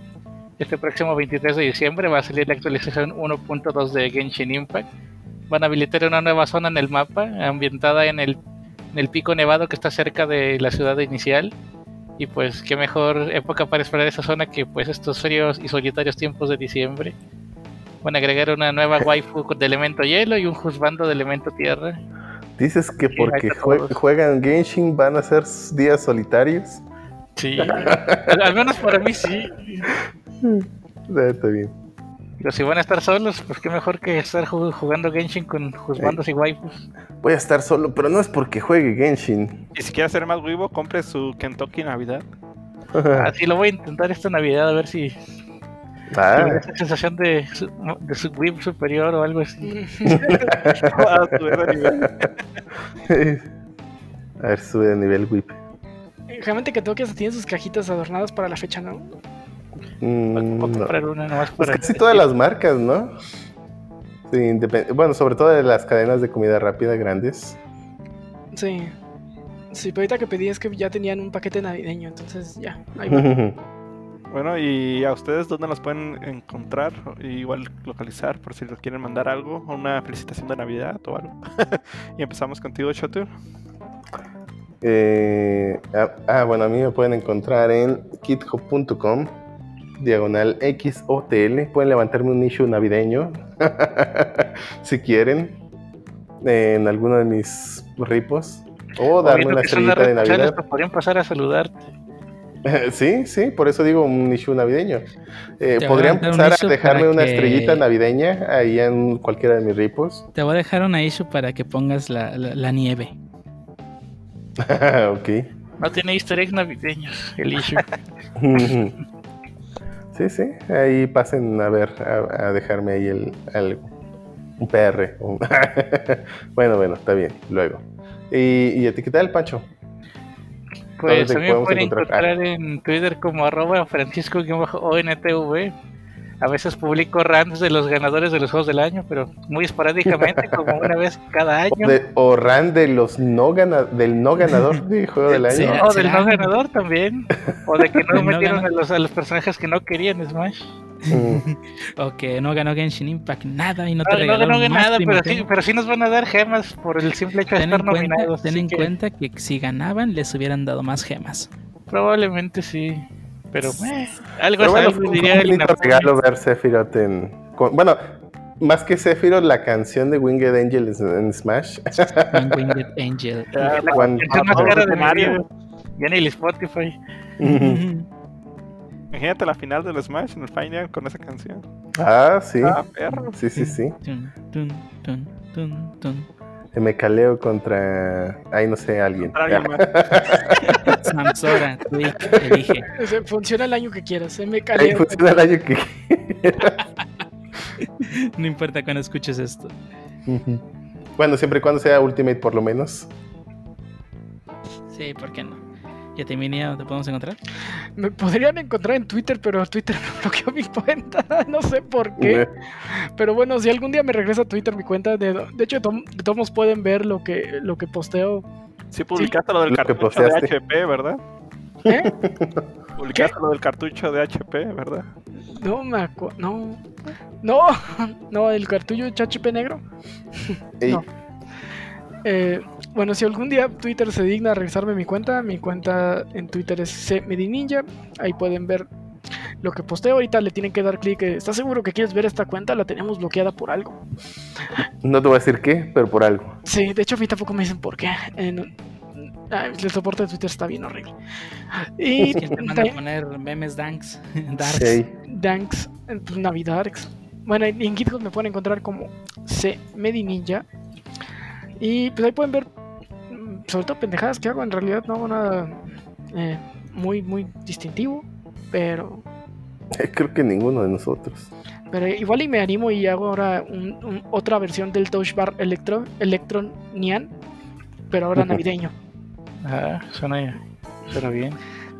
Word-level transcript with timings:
este 0.58 0.76
próximo 0.76 1.16
23 1.16 1.56
de 1.56 1.62
diciembre 1.62 2.08
va 2.08 2.18
a 2.18 2.22
salir 2.22 2.46
la 2.46 2.52
actualización 2.52 3.10
1.2 3.12 3.92
de 3.92 4.10
Genshin 4.10 4.54
Impact. 4.54 4.86
Van 5.48 5.62
a 5.62 5.66
habilitar 5.66 6.04
una 6.04 6.20
nueva 6.20 6.46
zona 6.46 6.68
en 6.68 6.76
el 6.76 6.90
mapa, 6.90 7.26
ambientada 7.40 8.04
en 8.04 8.20
el, 8.20 8.36
el 8.96 9.08
pico 9.08 9.34
nevado 9.34 9.66
que 9.66 9.76
está 9.76 9.90
cerca 9.90 10.26
de 10.26 10.60
la 10.60 10.70
ciudad 10.70 10.98
inicial. 10.98 11.54
Y 12.18 12.26
pues 12.26 12.60
qué 12.60 12.76
mejor 12.76 13.30
época 13.32 13.64
para 13.64 13.82
explorar 13.82 14.06
esa 14.06 14.22
zona 14.22 14.44
que 14.44 14.66
pues 14.66 14.88
estos 14.88 15.22
fríos 15.22 15.58
y 15.58 15.68
solitarios 15.68 16.16
tiempos 16.16 16.50
de 16.50 16.58
diciembre. 16.58 17.14
Van 18.02 18.14
a 18.14 18.18
agregar 18.18 18.50
una 18.50 18.72
nueva 18.72 18.98
waifu 18.98 19.54
de 19.54 19.64
elemento 19.64 20.02
hielo 20.02 20.36
y 20.36 20.44
un 20.44 20.52
juzbando 20.52 21.06
de 21.06 21.14
elemento 21.14 21.50
tierra. 21.50 21.98
Dices 22.58 22.90
que 22.90 23.08
Sí, 23.08 23.14
porque 23.18 23.48
jue- 23.50 23.92
juegan 23.92 24.42
Genshin 24.42 24.96
van 24.96 25.16
a 25.16 25.22
ser 25.22 25.44
días 25.72 26.02
solitarios. 26.02 26.80
Sí, 27.36 27.58
al, 28.28 28.42
al 28.42 28.54
menos 28.54 28.76
para 28.76 28.98
mí 28.98 29.12
sí. 29.12 29.48
Ah, 30.44 31.28
Está 31.30 31.48
bien. 31.48 31.70
Pero 32.38 32.52
si 32.52 32.62
van 32.62 32.76
a 32.78 32.80
estar 32.82 33.00
solos, 33.00 33.42
pues 33.46 33.58
qué 33.58 33.70
mejor 33.70 33.98
que 34.00 34.18
estar 34.18 34.44
ju- 34.44 34.70
jugando 34.72 35.10
Genshin 35.10 35.44
con 35.44 35.72
juzbandos 35.72 36.28
y 36.28 36.32
waifus. 36.34 36.90
Voy 37.22 37.32
a 37.32 37.36
estar 37.36 37.62
solo, 37.62 37.94
pero 37.94 38.08
no 38.08 38.20
es 38.20 38.28
porque 38.28 38.60
juegue 38.60 38.94
Genshin. 38.96 39.66
Y 39.74 39.82
si 39.82 39.92
quiere 39.92 40.08
ser 40.10 40.26
más 40.26 40.42
vivo, 40.42 40.68
compre 40.68 41.02
su 41.02 41.34
Kentucky 41.38 41.82
Navidad. 41.84 42.22
Así 43.24 43.46
lo 43.46 43.56
voy 43.56 43.68
a 43.68 43.70
intentar 43.72 44.10
esta 44.12 44.30
Navidad 44.30 44.68
a 44.68 44.72
ver 44.72 44.86
si 44.86 45.10
Ah, 46.18 46.36
tengo 46.44 46.56
esa 46.58 46.74
sensación 46.76 47.16
de, 47.16 47.46
de 48.00 48.14
su 48.14 48.28
whip 48.36 48.60
superior 48.60 49.14
o 49.14 49.22
algo 49.22 49.40
así. 49.40 49.86
Ah, 50.98 51.26
ese 51.30 51.74
nivel. 51.74 52.04
a 54.42 54.46
ver, 54.46 54.60
sube 54.60 54.86
de 54.88 54.96
nivel 54.96 55.26
whip. 55.30 55.50
Realmente 56.44 56.72
que 56.72 56.82
Tokio 56.82 57.06
tiene 57.14 57.32
sus 57.32 57.46
cajitas 57.46 57.88
adornadas 57.90 58.32
para 58.32 58.48
la 58.48 58.56
fecha, 58.56 58.80
¿no? 58.80 59.00
Mm, 60.00 60.58
no. 60.58 60.68
comprar 60.68 61.04
una 61.04 61.26
nomás 61.28 61.50
Pues 61.52 61.68
para. 61.68 61.78
casi 61.78 61.94
todas 61.94 62.16
las 62.16 62.32
marcas, 62.34 62.76
¿no? 62.76 63.10
Sí, 64.30 64.38
independ- 64.38 64.92
bueno, 64.94 65.14
sobre 65.14 65.34
todo 65.36 65.48
de 65.50 65.62
las 65.62 65.84
cadenas 65.86 66.20
de 66.20 66.28
comida 66.30 66.58
rápida 66.58 66.96
grandes. 66.96 67.56
Sí. 68.54 68.88
Sí, 69.72 69.90
pero 69.90 70.02
ahorita 70.02 70.18
que 70.18 70.26
pedí 70.26 70.48
es 70.48 70.58
que 70.58 70.74
ya 70.74 70.88
tenían 70.90 71.20
un 71.20 71.30
paquete 71.32 71.60
navideño, 71.62 72.08
entonces 72.08 72.56
ya, 72.60 72.78
ahí 72.98 73.08
va. 73.08 73.52
Bueno, 74.34 74.58
y 74.58 75.04
a 75.04 75.12
ustedes, 75.12 75.46
¿dónde 75.46 75.68
los 75.68 75.78
pueden 75.78 76.18
encontrar? 76.24 76.92
Igual 77.20 77.70
localizar, 77.84 78.40
por 78.40 78.52
si 78.52 78.64
les 78.64 78.80
quieren 78.80 79.00
mandar 79.00 79.28
algo, 79.28 79.64
una 79.68 80.02
felicitación 80.02 80.48
de 80.48 80.56
Navidad 80.56 81.00
o 81.06 81.16
algo. 81.16 81.40
y 82.18 82.22
empezamos 82.24 82.60
contigo, 82.60 82.90
Shotu. 82.90 83.28
Eh, 84.82 85.80
ah, 85.94 86.16
ah, 86.26 86.42
bueno, 86.42 86.64
a 86.64 86.68
mí 86.68 86.80
me 86.80 86.90
pueden 86.90 87.12
encontrar 87.12 87.70
en 87.70 88.02
github.com, 88.24 89.28
diagonal 90.00 90.58
XOTL. 90.60 91.70
Pueden 91.72 91.90
levantarme 91.90 92.32
un 92.32 92.42
issue 92.42 92.66
navideño, 92.66 93.30
si 94.82 94.98
quieren, 94.98 95.56
en 96.44 96.88
alguno 96.88 97.18
de 97.18 97.24
mis 97.24 97.84
ripos. 97.98 98.64
O 98.98 99.22
darme 99.22 99.46
una 99.46 99.60
estrellita 99.60 100.08
de 100.08 100.14
Navidad. 100.14 100.54
pues 100.56 100.66
podrían 100.66 100.90
pasar 100.90 101.18
a 101.18 101.22
saludarte. 101.22 102.03
Sí, 102.92 103.26
sí, 103.26 103.50
por 103.50 103.68
eso 103.68 103.84
digo 103.84 104.02
un 104.04 104.32
issue 104.32 104.54
navideño. 104.54 105.00
Eh, 105.60 105.78
a 105.84 105.86
Podrían 105.88 106.16
un 106.24 106.40
a 106.40 106.48
dejarme 106.68 107.08
una 107.08 107.24
que- 107.24 107.30
estrellita 107.32 107.76
navideña 107.76 108.46
ahí 108.48 108.80
en 108.80 109.18
cualquiera 109.18 109.56
de 109.56 109.64
mis 109.64 109.76
ripos. 109.76 110.26
Te 110.32 110.42
voy 110.42 110.54
a 110.54 110.56
dejar 110.58 110.82
una 110.82 111.02
issue 111.02 111.28
para 111.28 111.52
que 111.52 111.64
pongas 111.64 112.08
la, 112.08 112.36
la- 112.38 112.54
la 112.54 112.72
nieve. 112.72 113.10
ok. 115.10 115.28
No 115.80 115.90
tiene 115.90 116.12
easter 116.14 116.38
eggs 116.38 116.52
navideños, 116.52 117.34
el 117.36 117.52
issue. 117.52 117.78
Sí, 120.16 120.28
sí, 120.30 120.44
ahí 120.72 121.08
pasen 121.08 121.60
a 121.60 121.68
ver, 121.68 121.90
a, 122.00 122.46
a 122.46 122.52
dejarme 122.52 122.92
ahí 122.92 123.06
el, 123.08 123.32
el- 123.52 123.78
un 124.60 124.68
PR. 124.68 125.16
un- 125.18 125.38
bueno, 126.54 126.76
bueno, 126.76 126.94
está 126.94 127.14
bien, 127.14 127.32
luego. 127.50 127.80
¿Y, 128.30 128.74
y 128.76 128.86
a 128.86 128.94
ti 128.94 129.02
qué 129.02 129.10
tal, 129.10 129.30
Pancho? 129.32 129.60
Pues 130.98 131.30
a 131.30 131.38
mí 131.38 131.46
me 131.48 131.54
pueden 131.54 131.80
encontrar? 131.80 132.24
encontrar 132.24 132.46
en 132.46 132.80
Twitter 132.80 133.16
como 133.20 133.44
arroba 133.44 133.84
francisco-ontv. 133.86 135.72
A 136.44 136.50
veces 136.50 136.76
publico 136.76 137.24
rants 137.24 137.58
de 137.58 137.70
los 137.70 137.88
ganadores 137.88 138.30
de 138.30 138.38
los 138.38 138.50
juegos 138.50 138.66
del 138.66 138.78
año, 138.78 139.04
pero 139.08 139.30
muy 139.48 139.64
esporádicamente, 139.64 140.48
como 140.54 140.74
una 140.78 140.94
vez 140.96 141.18
cada 141.32 141.56
O, 141.56 141.62
año. 141.62 141.88
de, 141.88 142.06
o 142.14 142.36
ran 142.36 142.74
de 142.74 142.88
los 142.88 143.18
no 143.18 143.54
gana, 143.54 143.84
del 143.84 144.20
no 144.22 144.36
ganador 144.36 144.82
de 144.86 145.06
juego 145.06 145.30
del 145.30 145.50
Sí. 145.52 145.64
año. 145.64 145.82
O 145.84 145.94
del 145.94 146.12
no 146.12 146.24
ganador 146.24 146.68
también. 146.68 147.26
O 147.66 147.78
de 147.78 147.88
que 147.90 148.04
no 148.04 148.14
no 148.16 148.22
metieron 148.24 148.64
a 148.64 148.68
los, 148.68 148.90
a 148.90 148.98
los 148.98 149.10
personajes 149.10 149.56
que 149.56 149.66
no 149.68 149.80
querían 149.80 150.22
Smash. 150.28 150.60
Mm, 151.06 151.38
O 151.98 152.16
que 152.16 152.40
no 152.42 152.54
ganó 152.54 152.74
Genshin 152.74 153.08
Impact 153.08 153.44
nada 153.46 153.88
y 153.88 153.94
no 153.94 154.04
te 154.04 154.10
No, 154.12 154.16
no 154.18 154.20
regalaron 154.22 154.60
ganó 154.60 154.74
nada, 154.74 154.98
pero 154.98 155.20
sí, 155.24 155.44
pero 155.48 155.62
sí 155.62 155.72
nos 155.72 155.86
van 155.86 156.02
a 156.02 156.08
dar 156.10 156.26
gemas 156.26 156.74
por 156.74 157.02
el 157.02 157.14
simple 157.14 157.42
hecho 157.42 157.54
de 157.54 157.62
Ten 157.62 157.72
estar 157.72 157.84
cuenta, 157.88 158.08
nominados. 158.16 158.42
ten 158.42 158.56
en 158.58 158.68
que 158.68 158.76
cuenta 158.76 159.08
que 159.10 159.30
si 159.36 159.58
ganaban 159.58 160.14
les 160.14 160.34
hubieran 160.34 160.66
dado 160.66 160.82
más 160.82 161.04
gemas. 161.04 161.48
Probablemente 161.86 162.60
sí. 162.62 163.02
Pero 163.54 163.70
eh, 163.86 164.08
algo 164.42 164.58
Pero 164.58 164.64
es 164.66 164.70
bueno, 164.72 164.88
algo, 164.88 165.08
un 165.08 165.12
diría 165.14 165.42
Inafune. 165.46 165.66
regalo 165.80 166.20
ver 166.20 166.36
Sephiroth 166.36 166.94
en... 166.96 167.30
con- 167.56 167.74
bueno, 167.74 167.96
más 168.60 168.84
que 168.84 168.96
Sephiroth, 168.96 169.42
la 169.44 169.62
canción 169.64 170.10
de 170.10 170.18
Winged 170.18 170.54
Angel 170.54 170.88
en, 170.88 171.18
en 171.24 171.32
Smash. 171.32 171.78
Winged 172.56 172.86
Angel. 173.00 173.46
Ya, 173.52 173.80
La 173.80 173.92
canción 173.96 174.46
más 174.46 174.56
Ah, 174.58 174.64
cara 174.68 174.84
de 174.86 174.96
Mario. 174.96 175.28
Mario. 175.30 175.48
Ya 175.98 176.08
ni 176.08 176.18
el 176.18 176.26
Spotify. 176.26 176.98
Imagínate 179.08 179.46
la 179.46 179.54
final 179.54 179.84
del 179.84 180.02
Smash 180.02 180.36
en 180.36 180.42
el 180.42 180.48
Final 180.48 180.90
con 180.90 181.06
esa 181.06 181.18
canción. 181.18 181.62
ah, 181.98 182.40
sí. 182.42 182.60
Ah, 182.64 182.84
perro. 182.92 183.30
Sí, 183.34 183.48
sí, 183.48 183.64
sí. 183.64 183.92
Tun, 184.04 184.32
tun, 184.52 184.68
tun, 185.04 185.28
tun, 185.54 186.00
tun. 186.00 186.26
Me 186.74 186.96
caleo 186.96 187.38
contra... 187.38 188.36
Ay, 188.50 188.66
no 188.66 188.76
sé, 188.76 189.00
alguien. 189.00 189.32
Samsora, 191.02 191.78
Twitch, 191.88 192.32
elige. 192.42 192.82
Funciona 193.26 193.64
el 193.66 193.72
año 193.72 193.90
que 193.90 194.02
quieras, 194.02 194.32
se 194.32 194.44
me 194.46 194.60
caleo. 194.60 194.96
funciona 194.98 195.30
el 195.30 195.40
año 195.40 195.58
que... 195.60 195.78
No 198.38 198.46
importa 198.46 198.82
cuando 198.82 199.00
escuches 199.00 199.38
esto. 199.38 199.68
bueno, 201.16 201.36
siempre 201.36 201.58
y 201.58 201.62
cuando 201.62 201.80
sea 201.80 202.00
Ultimate 202.00 202.36
por 202.36 202.54
lo 202.54 202.62
menos. 202.62 203.08
Sí, 204.96 205.12
¿por 205.14 205.32
qué 205.32 205.42
no? 205.44 205.63
¿Y 206.16 206.22
a 206.22 206.24
ti, 206.24 206.36
Minia, 206.36 206.68
dónde 206.68 206.84
te 206.84 206.88
podemos 206.88 207.08
encontrar? 207.08 207.36
Me 207.96 208.10
podrían 208.10 208.56
encontrar 208.58 208.96
en 208.96 209.06
Twitter, 209.06 209.40
pero 209.40 209.64
Twitter 209.66 209.96
me 210.14 210.20
bloqueó 210.22 210.52
mi 210.52 210.62
cuenta. 210.62 211.24
no 211.48 211.60
sé 211.62 211.82
por 211.82 212.14
qué. 212.18 212.48
Pero 213.16 213.34
bueno, 213.34 213.58
si 213.58 213.68
algún 213.70 213.90
día 213.90 214.02
me 214.02 214.12
regresa 214.12 214.42
a 214.42 214.44
Twitter 214.44 214.76
mi 214.76 214.84
cuenta, 214.84 215.16
de, 215.16 215.32
de 215.32 215.64
hecho, 215.64 215.76
de, 215.76 215.80
tom- 215.80 216.04
de 216.04 216.22
todos 216.22 216.36
modos 216.36 216.50
pueden 216.52 216.82
ver 216.82 217.04
lo 217.04 217.24
que, 217.24 217.58
lo 217.62 217.76
que 217.76 217.86
posteo. 217.88 218.42
Sí, 218.90 219.02
publicaste 219.02 219.52
lo 219.52 219.62
del 219.62 219.70
Lo 219.70 219.76
que 219.76 219.82
cartucho 219.84 220.22
de. 220.22 220.36
HP, 220.38 220.86
¿verdad? 220.86 221.16
¿Eh? 221.84 222.12
Publicaste 222.96 223.40
lo 223.40 223.48
del 223.48 223.60
cartucho 223.60 224.12
de 224.12 224.22
HP, 224.22 224.66
¿verdad? 224.66 225.04
No 225.62 225.82
me 225.82 226.00
acuerdo. 226.02 226.38
No. 226.38 226.76
No, 227.42 227.58
no, 228.30 228.50
el 228.52 228.68
cartucho 228.68 229.04
HP 229.06 229.50
negro. 229.52 229.80
Ey, 230.80 230.92
No. 230.92 231.04
Eh, 232.26 232.60
bueno, 232.94 233.14
si 233.14 233.24
algún 233.24 233.48
día 233.48 233.68
Twitter 233.68 234.10
se 234.12 234.22
digna 234.22 234.52
a 234.52 234.54
regresarme 234.54 234.94
mi 234.94 235.04
cuenta, 235.04 235.42
mi 235.42 235.58
cuenta 235.58 236.24
en 236.34 236.48
Twitter 236.48 236.80
es 236.80 237.06
cmedininja. 237.08 237.84
Ahí 238.18 238.32
pueden 238.32 238.66
ver 238.66 238.86
lo 239.62 239.72
que 239.72 239.82
posteo. 239.82 240.14
Ahorita 240.14 240.40
le 240.40 240.50
tienen 240.50 240.72
que 240.72 240.82
dar 240.82 240.98
clic. 241.00 241.22
eh, 241.22 241.36
¿Estás 241.36 241.56
seguro 241.56 241.82
que 241.82 241.92
quieres 241.92 242.14
ver 242.14 242.26
esta 242.26 242.44
cuenta? 242.44 242.74
La 242.74 242.84
tenemos 242.84 243.18
bloqueada 243.18 243.52
por 243.52 243.70
algo. 243.70 244.06
No 245.02 245.20
te 245.20 245.28
voy 245.28 245.36
a 245.36 245.38
decir 245.38 245.60
qué, 245.60 245.90
pero 245.92 246.08
por 246.08 246.22
algo. 246.24 246.58
Sí, 246.64 246.92
de 246.92 247.02
hecho 247.02 247.16
a 247.16 247.18
mí 247.18 247.26
tampoco 247.26 247.52
me 247.52 247.62
dicen 247.64 247.78
por 247.78 247.96
qué. 247.96 248.10
Eh, 248.36 248.54
el 249.50 249.90
soporte 249.90 250.22
de 250.24 250.28
Twitter 250.28 250.50
está 250.50 250.66
bien 250.66 250.84
horrible. 250.84 251.14
Y 251.98 252.30
Es 252.30 252.36
que 252.40 252.48
te 252.48 252.62
manda 252.62 252.82
a 252.82 252.94
poner 252.94 253.38
memes 253.38 253.76
danks. 253.76 254.20
darks. 254.56 255.04
Danks, 255.28 255.90
pues, 256.06 256.36
Navidarks. 256.38 257.08
Bueno, 257.46 257.66
en 257.66 257.96
GitHub 257.96 258.22
me 258.22 258.30
pueden 258.30 258.50
encontrar 258.50 258.80
como 258.82 259.08
cmedininja. 259.94 260.64
Y 261.80 262.10
pues 262.10 262.24
ahí 262.26 262.32
pueden 262.32 262.52
ver, 262.52 262.66
sobre 263.66 263.86
todo 263.86 263.98
pendejadas 264.00 264.38
que 264.40 264.48
hago. 264.48 264.62
En 264.62 264.70
realidad 264.70 265.04
no 265.06 265.14
hago 265.14 265.28
nada 265.28 265.68
eh, 266.34 266.58
muy, 266.92 267.22
muy 267.22 267.46
distintivo. 267.64 268.22
Pero, 268.70 269.22
creo 270.12 270.34
que 270.34 270.42
ninguno 270.42 270.82
de 270.82 270.88
nosotros. 270.88 271.48
pero 271.92 272.08
igual 272.08 272.42
y 272.42 272.48
me 272.48 272.58
animo 272.60 272.90
y 272.90 273.06
hago 273.06 273.28
ahora 273.28 273.64
un- 273.68 274.04
un- 274.04 274.22
otra 274.32 274.58
versión 274.58 274.90
del 274.92 275.10
Touch 275.10 275.34
Bar 275.34 275.54
Electro, 275.58 276.04
Electron 276.18 276.72
Nian. 276.94 277.28
Pero 278.10 278.26
ahora 278.26 278.44
navideño. 278.46 278.90
Ah, 279.64 280.00
suena, 280.10 280.60
suena 281.10 281.30
bien. 281.30 281.54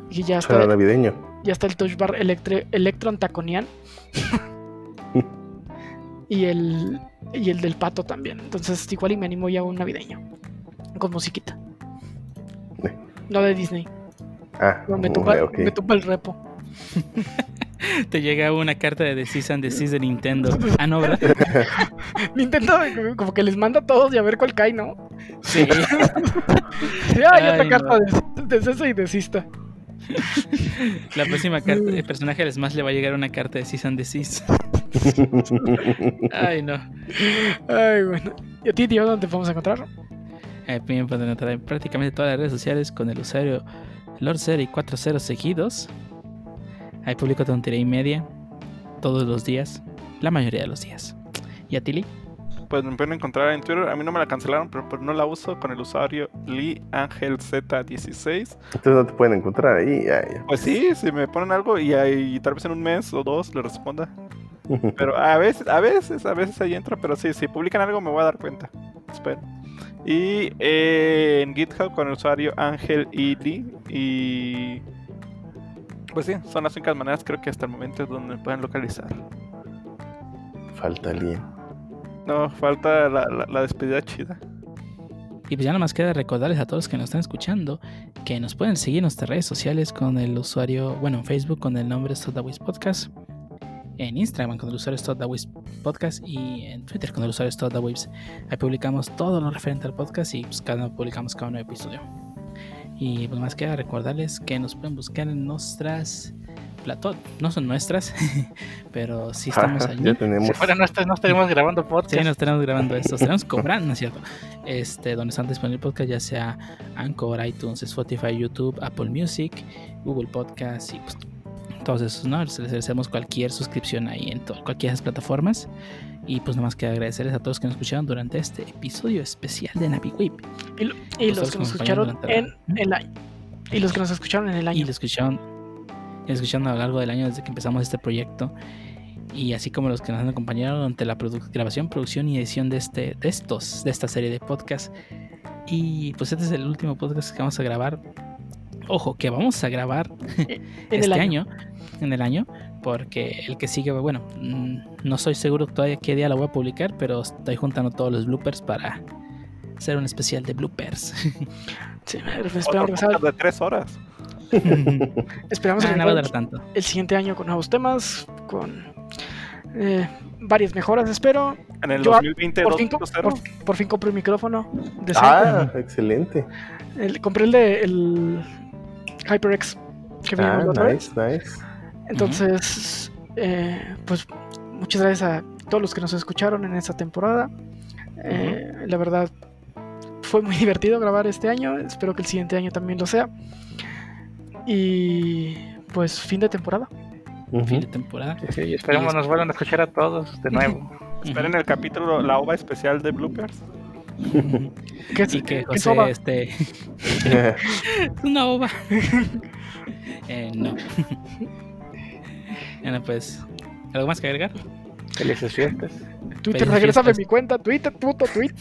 Y 0.09 0.23
ya 0.23 0.39
está, 0.39 0.65
navideño. 0.67 1.13
ya 1.43 1.53
está 1.53 1.65
el 1.67 1.75
Touch 1.77 1.95
Bar 1.97 2.15
Electre- 2.15 2.67
Electron 2.71 3.17
Taconian. 3.17 3.65
y 6.29 6.45
el 6.45 6.99
y 7.33 7.49
el 7.49 7.61
del 7.61 7.75
pato 7.75 8.03
también. 8.03 8.39
Entonces 8.39 8.91
igual 8.91 9.11
y 9.13 9.17
me 9.17 9.25
animo 9.25 9.49
ya 9.49 9.61
a 9.61 9.63
un 9.63 9.75
navideño. 9.75 10.19
Con 10.97 11.11
musiquita. 11.11 11.57
No 13.29 13.41
de 13.41 13.55
Disney. 13.55 13.87
Ah, 14.59 14.83
No, 14.87 14.97
me, 14.97 15.09
tumba, 15.09 15.43
ok. 15.43 15.57
me 15.57 15.71
tumba 15.71 15.95
el 15.95 16.03
repo. 16.03 16.35
Te 18.09 18.21
llega 18.21 18.51
una 18.51 18.75
carta 18.75 19.03
de 19.03 19.25
Cease 19.25 19.53
and 19.53 19.63
Desist 19.63 19.91
de 19.93 19.99
Nintendo. 19.99 20.57
Ah, 20.79 20.87
no, 20.87 20.99
¿verdad? 21.01 21.19
Nintendo 22.35 22.73
como 23.15 23.33
que 23.33 23.43
les 23.43 23.55
manda 23.57 23.79
a 23.81 23.85
todos 23.85 24.13
y 24.13 24.17
a 24.17 24.21
ver 24.21 24.37
cuál 24.37 24.53
cae, 24.53 24.73
¿no? 24.73 25.09
Sí. 25.43 25.67
Ya, 27.17 27.29
hay 27.33 27.47
otra 27.49 27.61
Ay, 27.63 27.69
carta 27.69 27.99
de, 28.47 28.89
y 28.89 28.93
desista. 28.93 29.45
La 31.15 31.25
próxima 31.25 31.61
carta, 31.61 31.89
el 31.89 32.03
personaje 32.03 32.43
del 32.43 32.53
Smash 32.53 32.75
le 32.75 32.83
va 32.83 32.89
a 32.89 32.93
llegar 32.93 33.13
una 33.13 33.29
carta 33.29 33.59
de 33.59 33.65
Cease 33.65 33.87
and 33.87 33.97
Desist. 33.97 34.47
Ay, 36.31 36.61
no. 36.61 36.73
Ay, 37.67 38.03
bueno. 38.03 38.35
¿Y 38.63 38.69
a 38.69 38.73
ti, 38.73 38.87
tío, 38.87 39.05
dónde 39.05 39.25
te 39.25 39.31
podemos 39.31 39.49
encontrar? 39.49 39.85
Eh, 40.67 40.81
me 40.87 41.05
pueden 41.05 41.23
encontrar 41.23 41.51
en 41.51 41.61
prácticamente 41.61 42.15
todas 42.15 42.31
las 42.31 42.39
redes 42.39 42.51
sociales 42.51 42.91
con 42.91 43.09
el 43.09 43.19
usuario 43.19 43.63
LordSer 44.19 44.59
y 44.59 44.67
40 44.67 45.19
seguidos. 45.19 45.89
Ahí 47.05 47.15
publico 47.15 47.45
tontería 47.45 47.79
y 47.79 47.85
media 47.85 48.25
todos 49.01 49.23
los 49.23 49.45
días, 49.45 49.83
la 50.21 50.31
mayoría 50.31 50.61
de 50.61 50.67
los 50.67 50.81
días. 50.81 51.15
¿Y 51.69 51.75
a 51.75 51.81
Tilly? 51.81 52.05
Pues 52.69 52.83
me 52.83 52.95
pueden 52.95 53.13
encontrar 53.13 53.53
en 53.53 53.61
Twitter. 53.61 53.87
A 53.87 53.95
mí 53.95 54.03
no 54.03 54.11
me 54.11 54.17
la 54.17 54.25
cancelaron, 54.25 54.69
pero, 54.69 54.89
pero 54.89 55.03
no 55.03 55.13
la 55.13 55.25
uso 55.25 55.59
con 55.59 55.71
el 55.71 55.79
usuario 55.79 56.29
LeeAngelZ16. 56.47 58.57
Entonces 58.73 58.93
no 58.93 59.05
te 59.05 59.13
pueden 59.13 59.37
encontrar 59.37 59.77
ahí. 59.77 60.05
ya, 60.05 60.27
ya. 60.27 60.43
Pues 60.47 60.61
sí, 60.61 60.95
si 60.95 61.11
me 61.11 61.27
ponen 61.27 61.51
algo 61.51 61.77
y, 61.77 61.93
ahí, 61.93 62.39
tal 62.39 62.55
vez 62.55 62.65
en 62.65 62.71
un 62.71 62.81
mes 62.81 63.13
o 63.13 63.23
dos 63.23 63.53
le 63.53 63.61
responda. 63.61 64.09
Pero 64.97 65.15
a 65.15 65.37
veces, 65.37 65.67
a 65.67 65.79
veces, 65.79 66.25
a 66.25 66.33
veces 66.33 66.59
ahí 66.59 66.73
entra, 66.73 66.97
pero 66.97 67.15
sí, 67.15 67.31
si 67.35 67.47
publican 67.47 67.81
algo 67.81 68.01
me 68.01 68.09
voy 68.09 68.21
a 68.21 68.25
dar 68.25 68.39
cuenta. 68.39 68.67
Espero. 69.13 69.39
Y 70.05 70.51
eh, 70.59 71.41
en 71.43 71.55
GitHub 71.55 71.91
con 71.93 72.07
el 72.07 72.13
usuario 72.13 72.53
Ángel 72.57 73.07
y 73.11 73.35
Lee. 73.37 73.65
Y 73.89 74.81
pues 76.13 76.27
sí, 76.27 76.33
son 76.45 76.63
las 76.63 76.75
únicas 76.75 76.95
maneras 76.95 77.23
creo 77.25 77.41
que 77.41 77.49
hasta 77.49 77.65
el 77.65 77.71
momento 77.71 78.05
donde 78.05 78.35
me 78.35 78.43
pueden 78.43 78.61
localizar. 78.61 79.07
Falta 80.75 81.09
alguien. 81.09 81.41
No, 82.27 82.49
falta 82.49 83.09
la, 83.09 83.25
la- 83.25 83.45
la 83.49 83.61
despedida 83.61 84.01
chida. 84.01 84.39
Y 85.49 85.55
pues 85.55 85.65
ya 85.65 85.73
nomás 85.73 85.93
queda 85.93 86.11
recordarles 86.13 86.59
a 86.59 86.65
todos 86.65 86.87
que 86.89 86.97
nos 86.97 87.05
están 87.05 87.19
escuchando 87.19 87.79
que 88.25 88.39
nos 88.39 88.55
pueden 88.55 88.75
seguir 88.75 88.99
en 88.99 89.03
nuestras 89.03 89.29
redes 89.29 89.45
sociales 89.45 89.93
con 89.93 90.17
el 90.17 90.35
usuario, 90.37 90.95
bueno, 90.95 91.19
en 91.19 91.25
Facebook 91.25 91.59
con 91.59 91.77
el 91.77 91.87
nombre 91.87 92.15
Stodawis 92.15 92.57
Podcast, 92.57 93.11
en 93.97 94.17
Instagram 94.17 94.57
con 94.57 94.69
el 94.69 94.75
usuario 94.75 94.97
Stodawis 94.97 95.47
Podcast 95.83 96.21
y 96.25 96.65
en 96.65 96.85
Twitter 96.85 97.11
con 97.13 97.23
el 97.23 97.29
usuario 97.29 97.51
Stodawis. 97.51 98.09
Ahí 98.49 98.57
publicamos 98.57 99.15
todo 99.15 99.39
lo 99.41 99.49
referente 99.51 99.87
al 99.87 99.93
podcast 99.93 100.33
y 100.35 100.43
pues 100.43 100.61
cada 100.61 100.89
publicamos 100.89 101.35
cada 101.35 101.51
nuevo 101.51 101.69
episodio. 101.69 102.01
Y 102.97 103.27
pues 103.27 103.39
más 103.39 103.55
queda 103.55 103.75
recordarles 103.75 104.39
que 104.39 104.57
nos 104.59 104.75
pueden 104.75 104.95
buscar 104.95 105.27
en 105.27 105.45
nuestras 105.45 106.33
plataformas, 106.85 107.23
no 107.41 107.51
son 107.51 107.67
nuestras, 107.67 108.13
pero 108.93 109.33
sí 109.33 109.49
estamos 109.49 109.83
Ajá, 109.83 109.93
allí. 109.93 110.03
ya 110.03 110.13
tenemos. 110.13 110.47
Si 110.47 110.53
fuera 110.53 110.75
nuestra, 110.75 111.03
no 111.05 111.15
estaríamos 111.15 111.49
grabando 111.49 111.81
Sí, 111.81 111.87
podcast. 111.89 112.23
nos 112.23 112.37
tenemos 112.37 112.61
grabando 112.61 112.95
esto, 112.97 113.17
tenemos 113.17 113.43
cobrando, 113.43 113.87
¿no 113.87 113.93
es 113.93 113.99
cierto? 113.99 114.19
Este, 114.65 115.15
donde 115.15 115.31
están 115.31 115.47
disponibles 115.47 115.81
podcast, 115.81 116.09
ya 116.09 116.19
sea 116.19 116.57
Anchor, 116.95 117.43
iTunes, 117.45 117.81
Spotify, 117.83 118.37
YouTube, 118.37 118.77
Apple 118.81 119.09
Music, 119.09 119.51
Google 120.05 120.27
Podcast 120.27 120.93
y 120.93 120.99
pues, 120.99 121.17
todos 121.85 122.01
esos, 122.01 122.25
¿no? 122.25 122.43
Les 122.43 122.59
agradecemos 122.59 123.07
cualquier 123.07 123.51
suscripción 123.51 124.09
ahí 124.09 124.29
en 124.31 124.39
cualquiera 124.39 124.91
de 124.91 124.95
esas 124.95 125.01
plataformas. 125.01 125.69
Y 126.27 126.41
pues 126.41 126.57
nada 126.57 126.65
más 126.67 126.75
que 126.75 126.87
agradecerles 126.87 127.33
a 127.35 127.39
todos 127.39 127.59
que 127.59 127.67
nos 127.67 127.75
escucharon 127.75 128.05
durante 128.05 128.37
este 128.39 128.63
episodio 128.63 129.21
especial 129.21 129.71
de 129.75 129.87
NaviWip. 129.87 130.33
Y, 130.79 130.83
lo- 130.85 130.95
y 131.19 131.27
Los 131.29 131.37
los 131.37 131.51
que 131.51 131.59
nos 131.59 131.71
escucharon 131.71 132.17
en 132.25 132.53
el 132.77 132.91
año. 132.93 133.13
Y 133.71 133.79
los 133.79 133.93
que 133.93 133.99
nos 133.99 134.11
escucharon 134.11 134.49
en 134.49 134.55
el 134.57 134.65
Y 134.65 134.67
año. 134.67 134.85
lo 134.85 134.91
escucharon, 134.91 135.39
y 136.25 136.27
lo 136.29 136.33
escucharon 136.33 136.67
a 136.67 136.73
lo 136.73 136.79
largo 136.79 136.99
del 136.99 137.09
año 137.11 137.27
desde 137.27 137.43
que 137.43 137.49
empezamos 137.49 137.81
este 137.83 137.97
proyecto. 137.99 138.51
Y 139.33 139.53
así 139.53 139.69
como 139.69 139.89
los 139.89 140.01
que 140.01 140.11
nos 140.11 140.21
han 140.21 140.29
acompañado 140.29 140.77
durante 140.77 141.05
la 141.05 141.17
produ- 141.17 141.47
grabación, 141.51 141.89
producción 141.89 142.27
y 142.29 142.37
edición 142.37 142.69
de, 142.69 142.77
este, 142.77 143.15
de 143.19 143.29
estos, 143.29 143.83
de 143.83 143.91
esta 143.91 144.07
serie 144.07 144.29
de 144.31 144.39
podcasts. 144.39 144.91
Y 145.67 146.13
pues 146.13 146.31
este 146.31 146.45
es 146.45 146.51
el 146.51 146.65
último 146.65 146.95
podcast 146.95 147.31
que 147.33 147.39
vamos 147.39 147.59
a 147.59 147.63
grabar. 147.63 147.99
Ojo, 148.87 149.15
que 149.17 149.29
vamos 149.29 149.63
a 149.63 149.69
grabar 149.69 150.09
En 150.37 150.61
este 150.91 151.05
el 151.05 151.13
año. 151.13 151.41
año. 151.41 151.47
en 152.01 152.13
el 152.13 152.21
año, 152.21 152.45
porque 152.83 153.45
el 153.47 153.57
que 153.57 153.67
sigue, 153.67 153.91
bueno, 153.91 154.21
mm, 154.39 154.77
no 155.03 155.17
soy 155.17 155.35
seguro 155.35 155.65
todavía 155.67 155.95
qué 155.97 156.15
día 156.15 156.29
lo 156.29 156.37
voy 156.37 156.47
a 156.47 156.51
publicar, 156.51 156.95
pero 156.97 157.21
estoy 157.21 157.55
juntando 157.55 157.89
todos 157.91 158.11
los 158.11 158.25
bloopers 158.25 158.61
para 158.61 159.01
hacer 159.77 159.97
un 159.97 160.05
especial 160.05 160.43
de 160.43 160.53
bloopers. 160.53 161.13
Sí, 162.05 162.19
esperamos 162.55 162.99
podcast 163.01 163.23
de 163.23 163.33
tres 163.33 163.61
horas. 163.61 163.97
esperamos 165.49 165.85
Ah, 165.85 165.95
no 165.95 166.05
va 166.05 166.11
a 166.11 166.13
regresar 166.13 166.13
durar 166.15 166.29
tanto. 166.29 166.61
el 166.75 166.83
siguiente 166.83 167.15
año 167.15 167.35
con 167.35 167.47
nuevos 167.47 167.67
temas, 167.69 168.27
con 168.47 168.83
eh, 169.73 170.07
varias 170.39 170.75
mejoras, 170.75 171.09
espero. 171.09 171.57
En 171.83 171.89
el 171.91 172.03
Yo, 172.03 172.11
2020 172.11 172.61
Por 172.63 172.77
fin, 172.77 172.87
co- 172.89 172.99
2.0. 172.99 173.21
por, 173.23 173.33
por 173.65 173.75
fin 173.75 173.87
compré 173.87 174.09
un 174.09 174.15
micrófono 174.17 174.69
decente. 175.01 175.19
Ah, 175.19 175.71
excelente. 175.75 176.45
El- 176.97 177.19
compré 177.21 177.45
el 177.45 177.51
de 177.51 177.81
el 177.81 178.39
HyperX 179.29 179.77
que 180.27 180.35
Ah, 180.41 180.59
la 180.63 180.69
otra 180.71 180.85
vez. 180.85 181.11
nice, 181.15 181.37
nice. 181.37 181.59
Entonces, 182.09 183.11
eh, 183.35 183.81
pues 184.05 184.27
muchas 184.73 185.01
gracias 185.01 185.29
a 185.29 185.43
todos 185.69 185.81
los 185.81 185.93
que 185.93 186.01
nos 186.01 186.13
escucharon 186.13 186.63
en 186.65 186.75
esta 186.75 186.95
temporada. 186.95 187.49
Eh, 188.23 188.85
La 188.87 188.97
verdad, 188.97 189.29
fue 190.21 190.41
muy 190.41 190.55
divertido 190.55 190.99
grabar 190.99 191.27
este 191.27 191.49
año. 191.49 191.77
Espero 191.79 192.13
que 192.15 192.21
el 192.21 192.27
siguiente 192.27 192.55
año 192.55 192.71
también 192.71 192.99
lo 192.99 193.05
sea. 193.05 193.29
Y 194.65 195.55
pues 195.93 196.19
fin 196.19 196.39
de 196.39 196.49
temporada. 196.49 196.87
Ujú. 197.51 197.65
Fin 197.65 197.79
de 197.81 197.87
temporada. 197.87 198.37
Sí, 198.49 198.61
y 198.61 198.73
esperemos 198.73 199.13
nos 199.13 199.27
vuelvan 199.27 199.49
a 199.49 199.51
escuchar 199.53 199.81
a 199.81 199.87
todos 199.87 200.41
de 200.41 200.51
nuevo. 200.51 200.91
Esperen 201.23 201.55
el 201.55 201.65
capítulo, 201.65 202.21
la 202.21 202.37
ova 202.37 202.53
especial 202.55 203.01
de 203.01 203.11
bloopers. 203.11 203.63
¿Qué, 205.15 205.23
y 205.23 205.41
que 205.41 205.41
qué 205.41 205.65
José 205.65 205.79
soba? 205.79 206.09
este 206.09 206.43
es 206.43 206.85
una 208.23 208.45
ova. 208.45 208.69
Eh, 210.27 210.51
no. 210.55 210.75
bueno, 212.81 213.03
pues, 213.03 213.43
¿algo 213.93 214.07
más 214.07 214.19
que 214.19 214.27
agregar? 214.27 214.51
Felices 215.15 215.53
fiestas. 215.53 215.91
Twitter, 216.41 216.67
fiestas. 216.67 217.17
mi 217.17 217.25
cuenta. 217.25 217.57
Twitter, 217.59 217.93
puto, 217.93 218.25
tweet. 218.33 218.51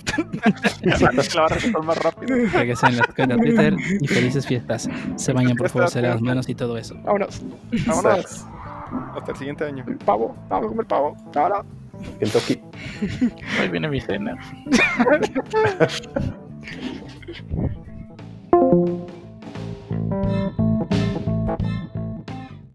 La 0.82 1.80
más 1.82 1.98
rápido. 1.98 2.36
Regresen 2.52 2.98
la 2.98 3.06
cuenta 3.06 3.36
de 3.36 3.42
Twitter 3.42 3.76
y 4.00 4.06
felices 4.06 4.46
fiestas. 4.46 4.88
Se 5.16 5.32
bañan, 5.32 5.56
por 5.56 5.70
favor, 5.70 5.88
se 5.88 6.02
las 6.02 6.20
manos 6.20 6.48
y 6.48 6.54
todo 6.54 6.76
eso. 6.76 6.94
Vámonos. 7.02 7.42
Vámonos. 7.86 8.46
Hasta 9.16 9.32
el 9.32 9.36
siguiente 9.36 9.64
año. 9.64 9.84
El 9.88 9.96
pavo. 9.96 10.36
Vamos 10.48 10.66
a 10.66 10.68
comer 10.68 10.86
pavo. 10.86 11.16
Ahora. 11.34 11.64
Kentucky. 12.18 12.60
Ahí 13.60 13.68
viene 13.68 13.88
mi 13.88 14.00
cena. 14.00 14.36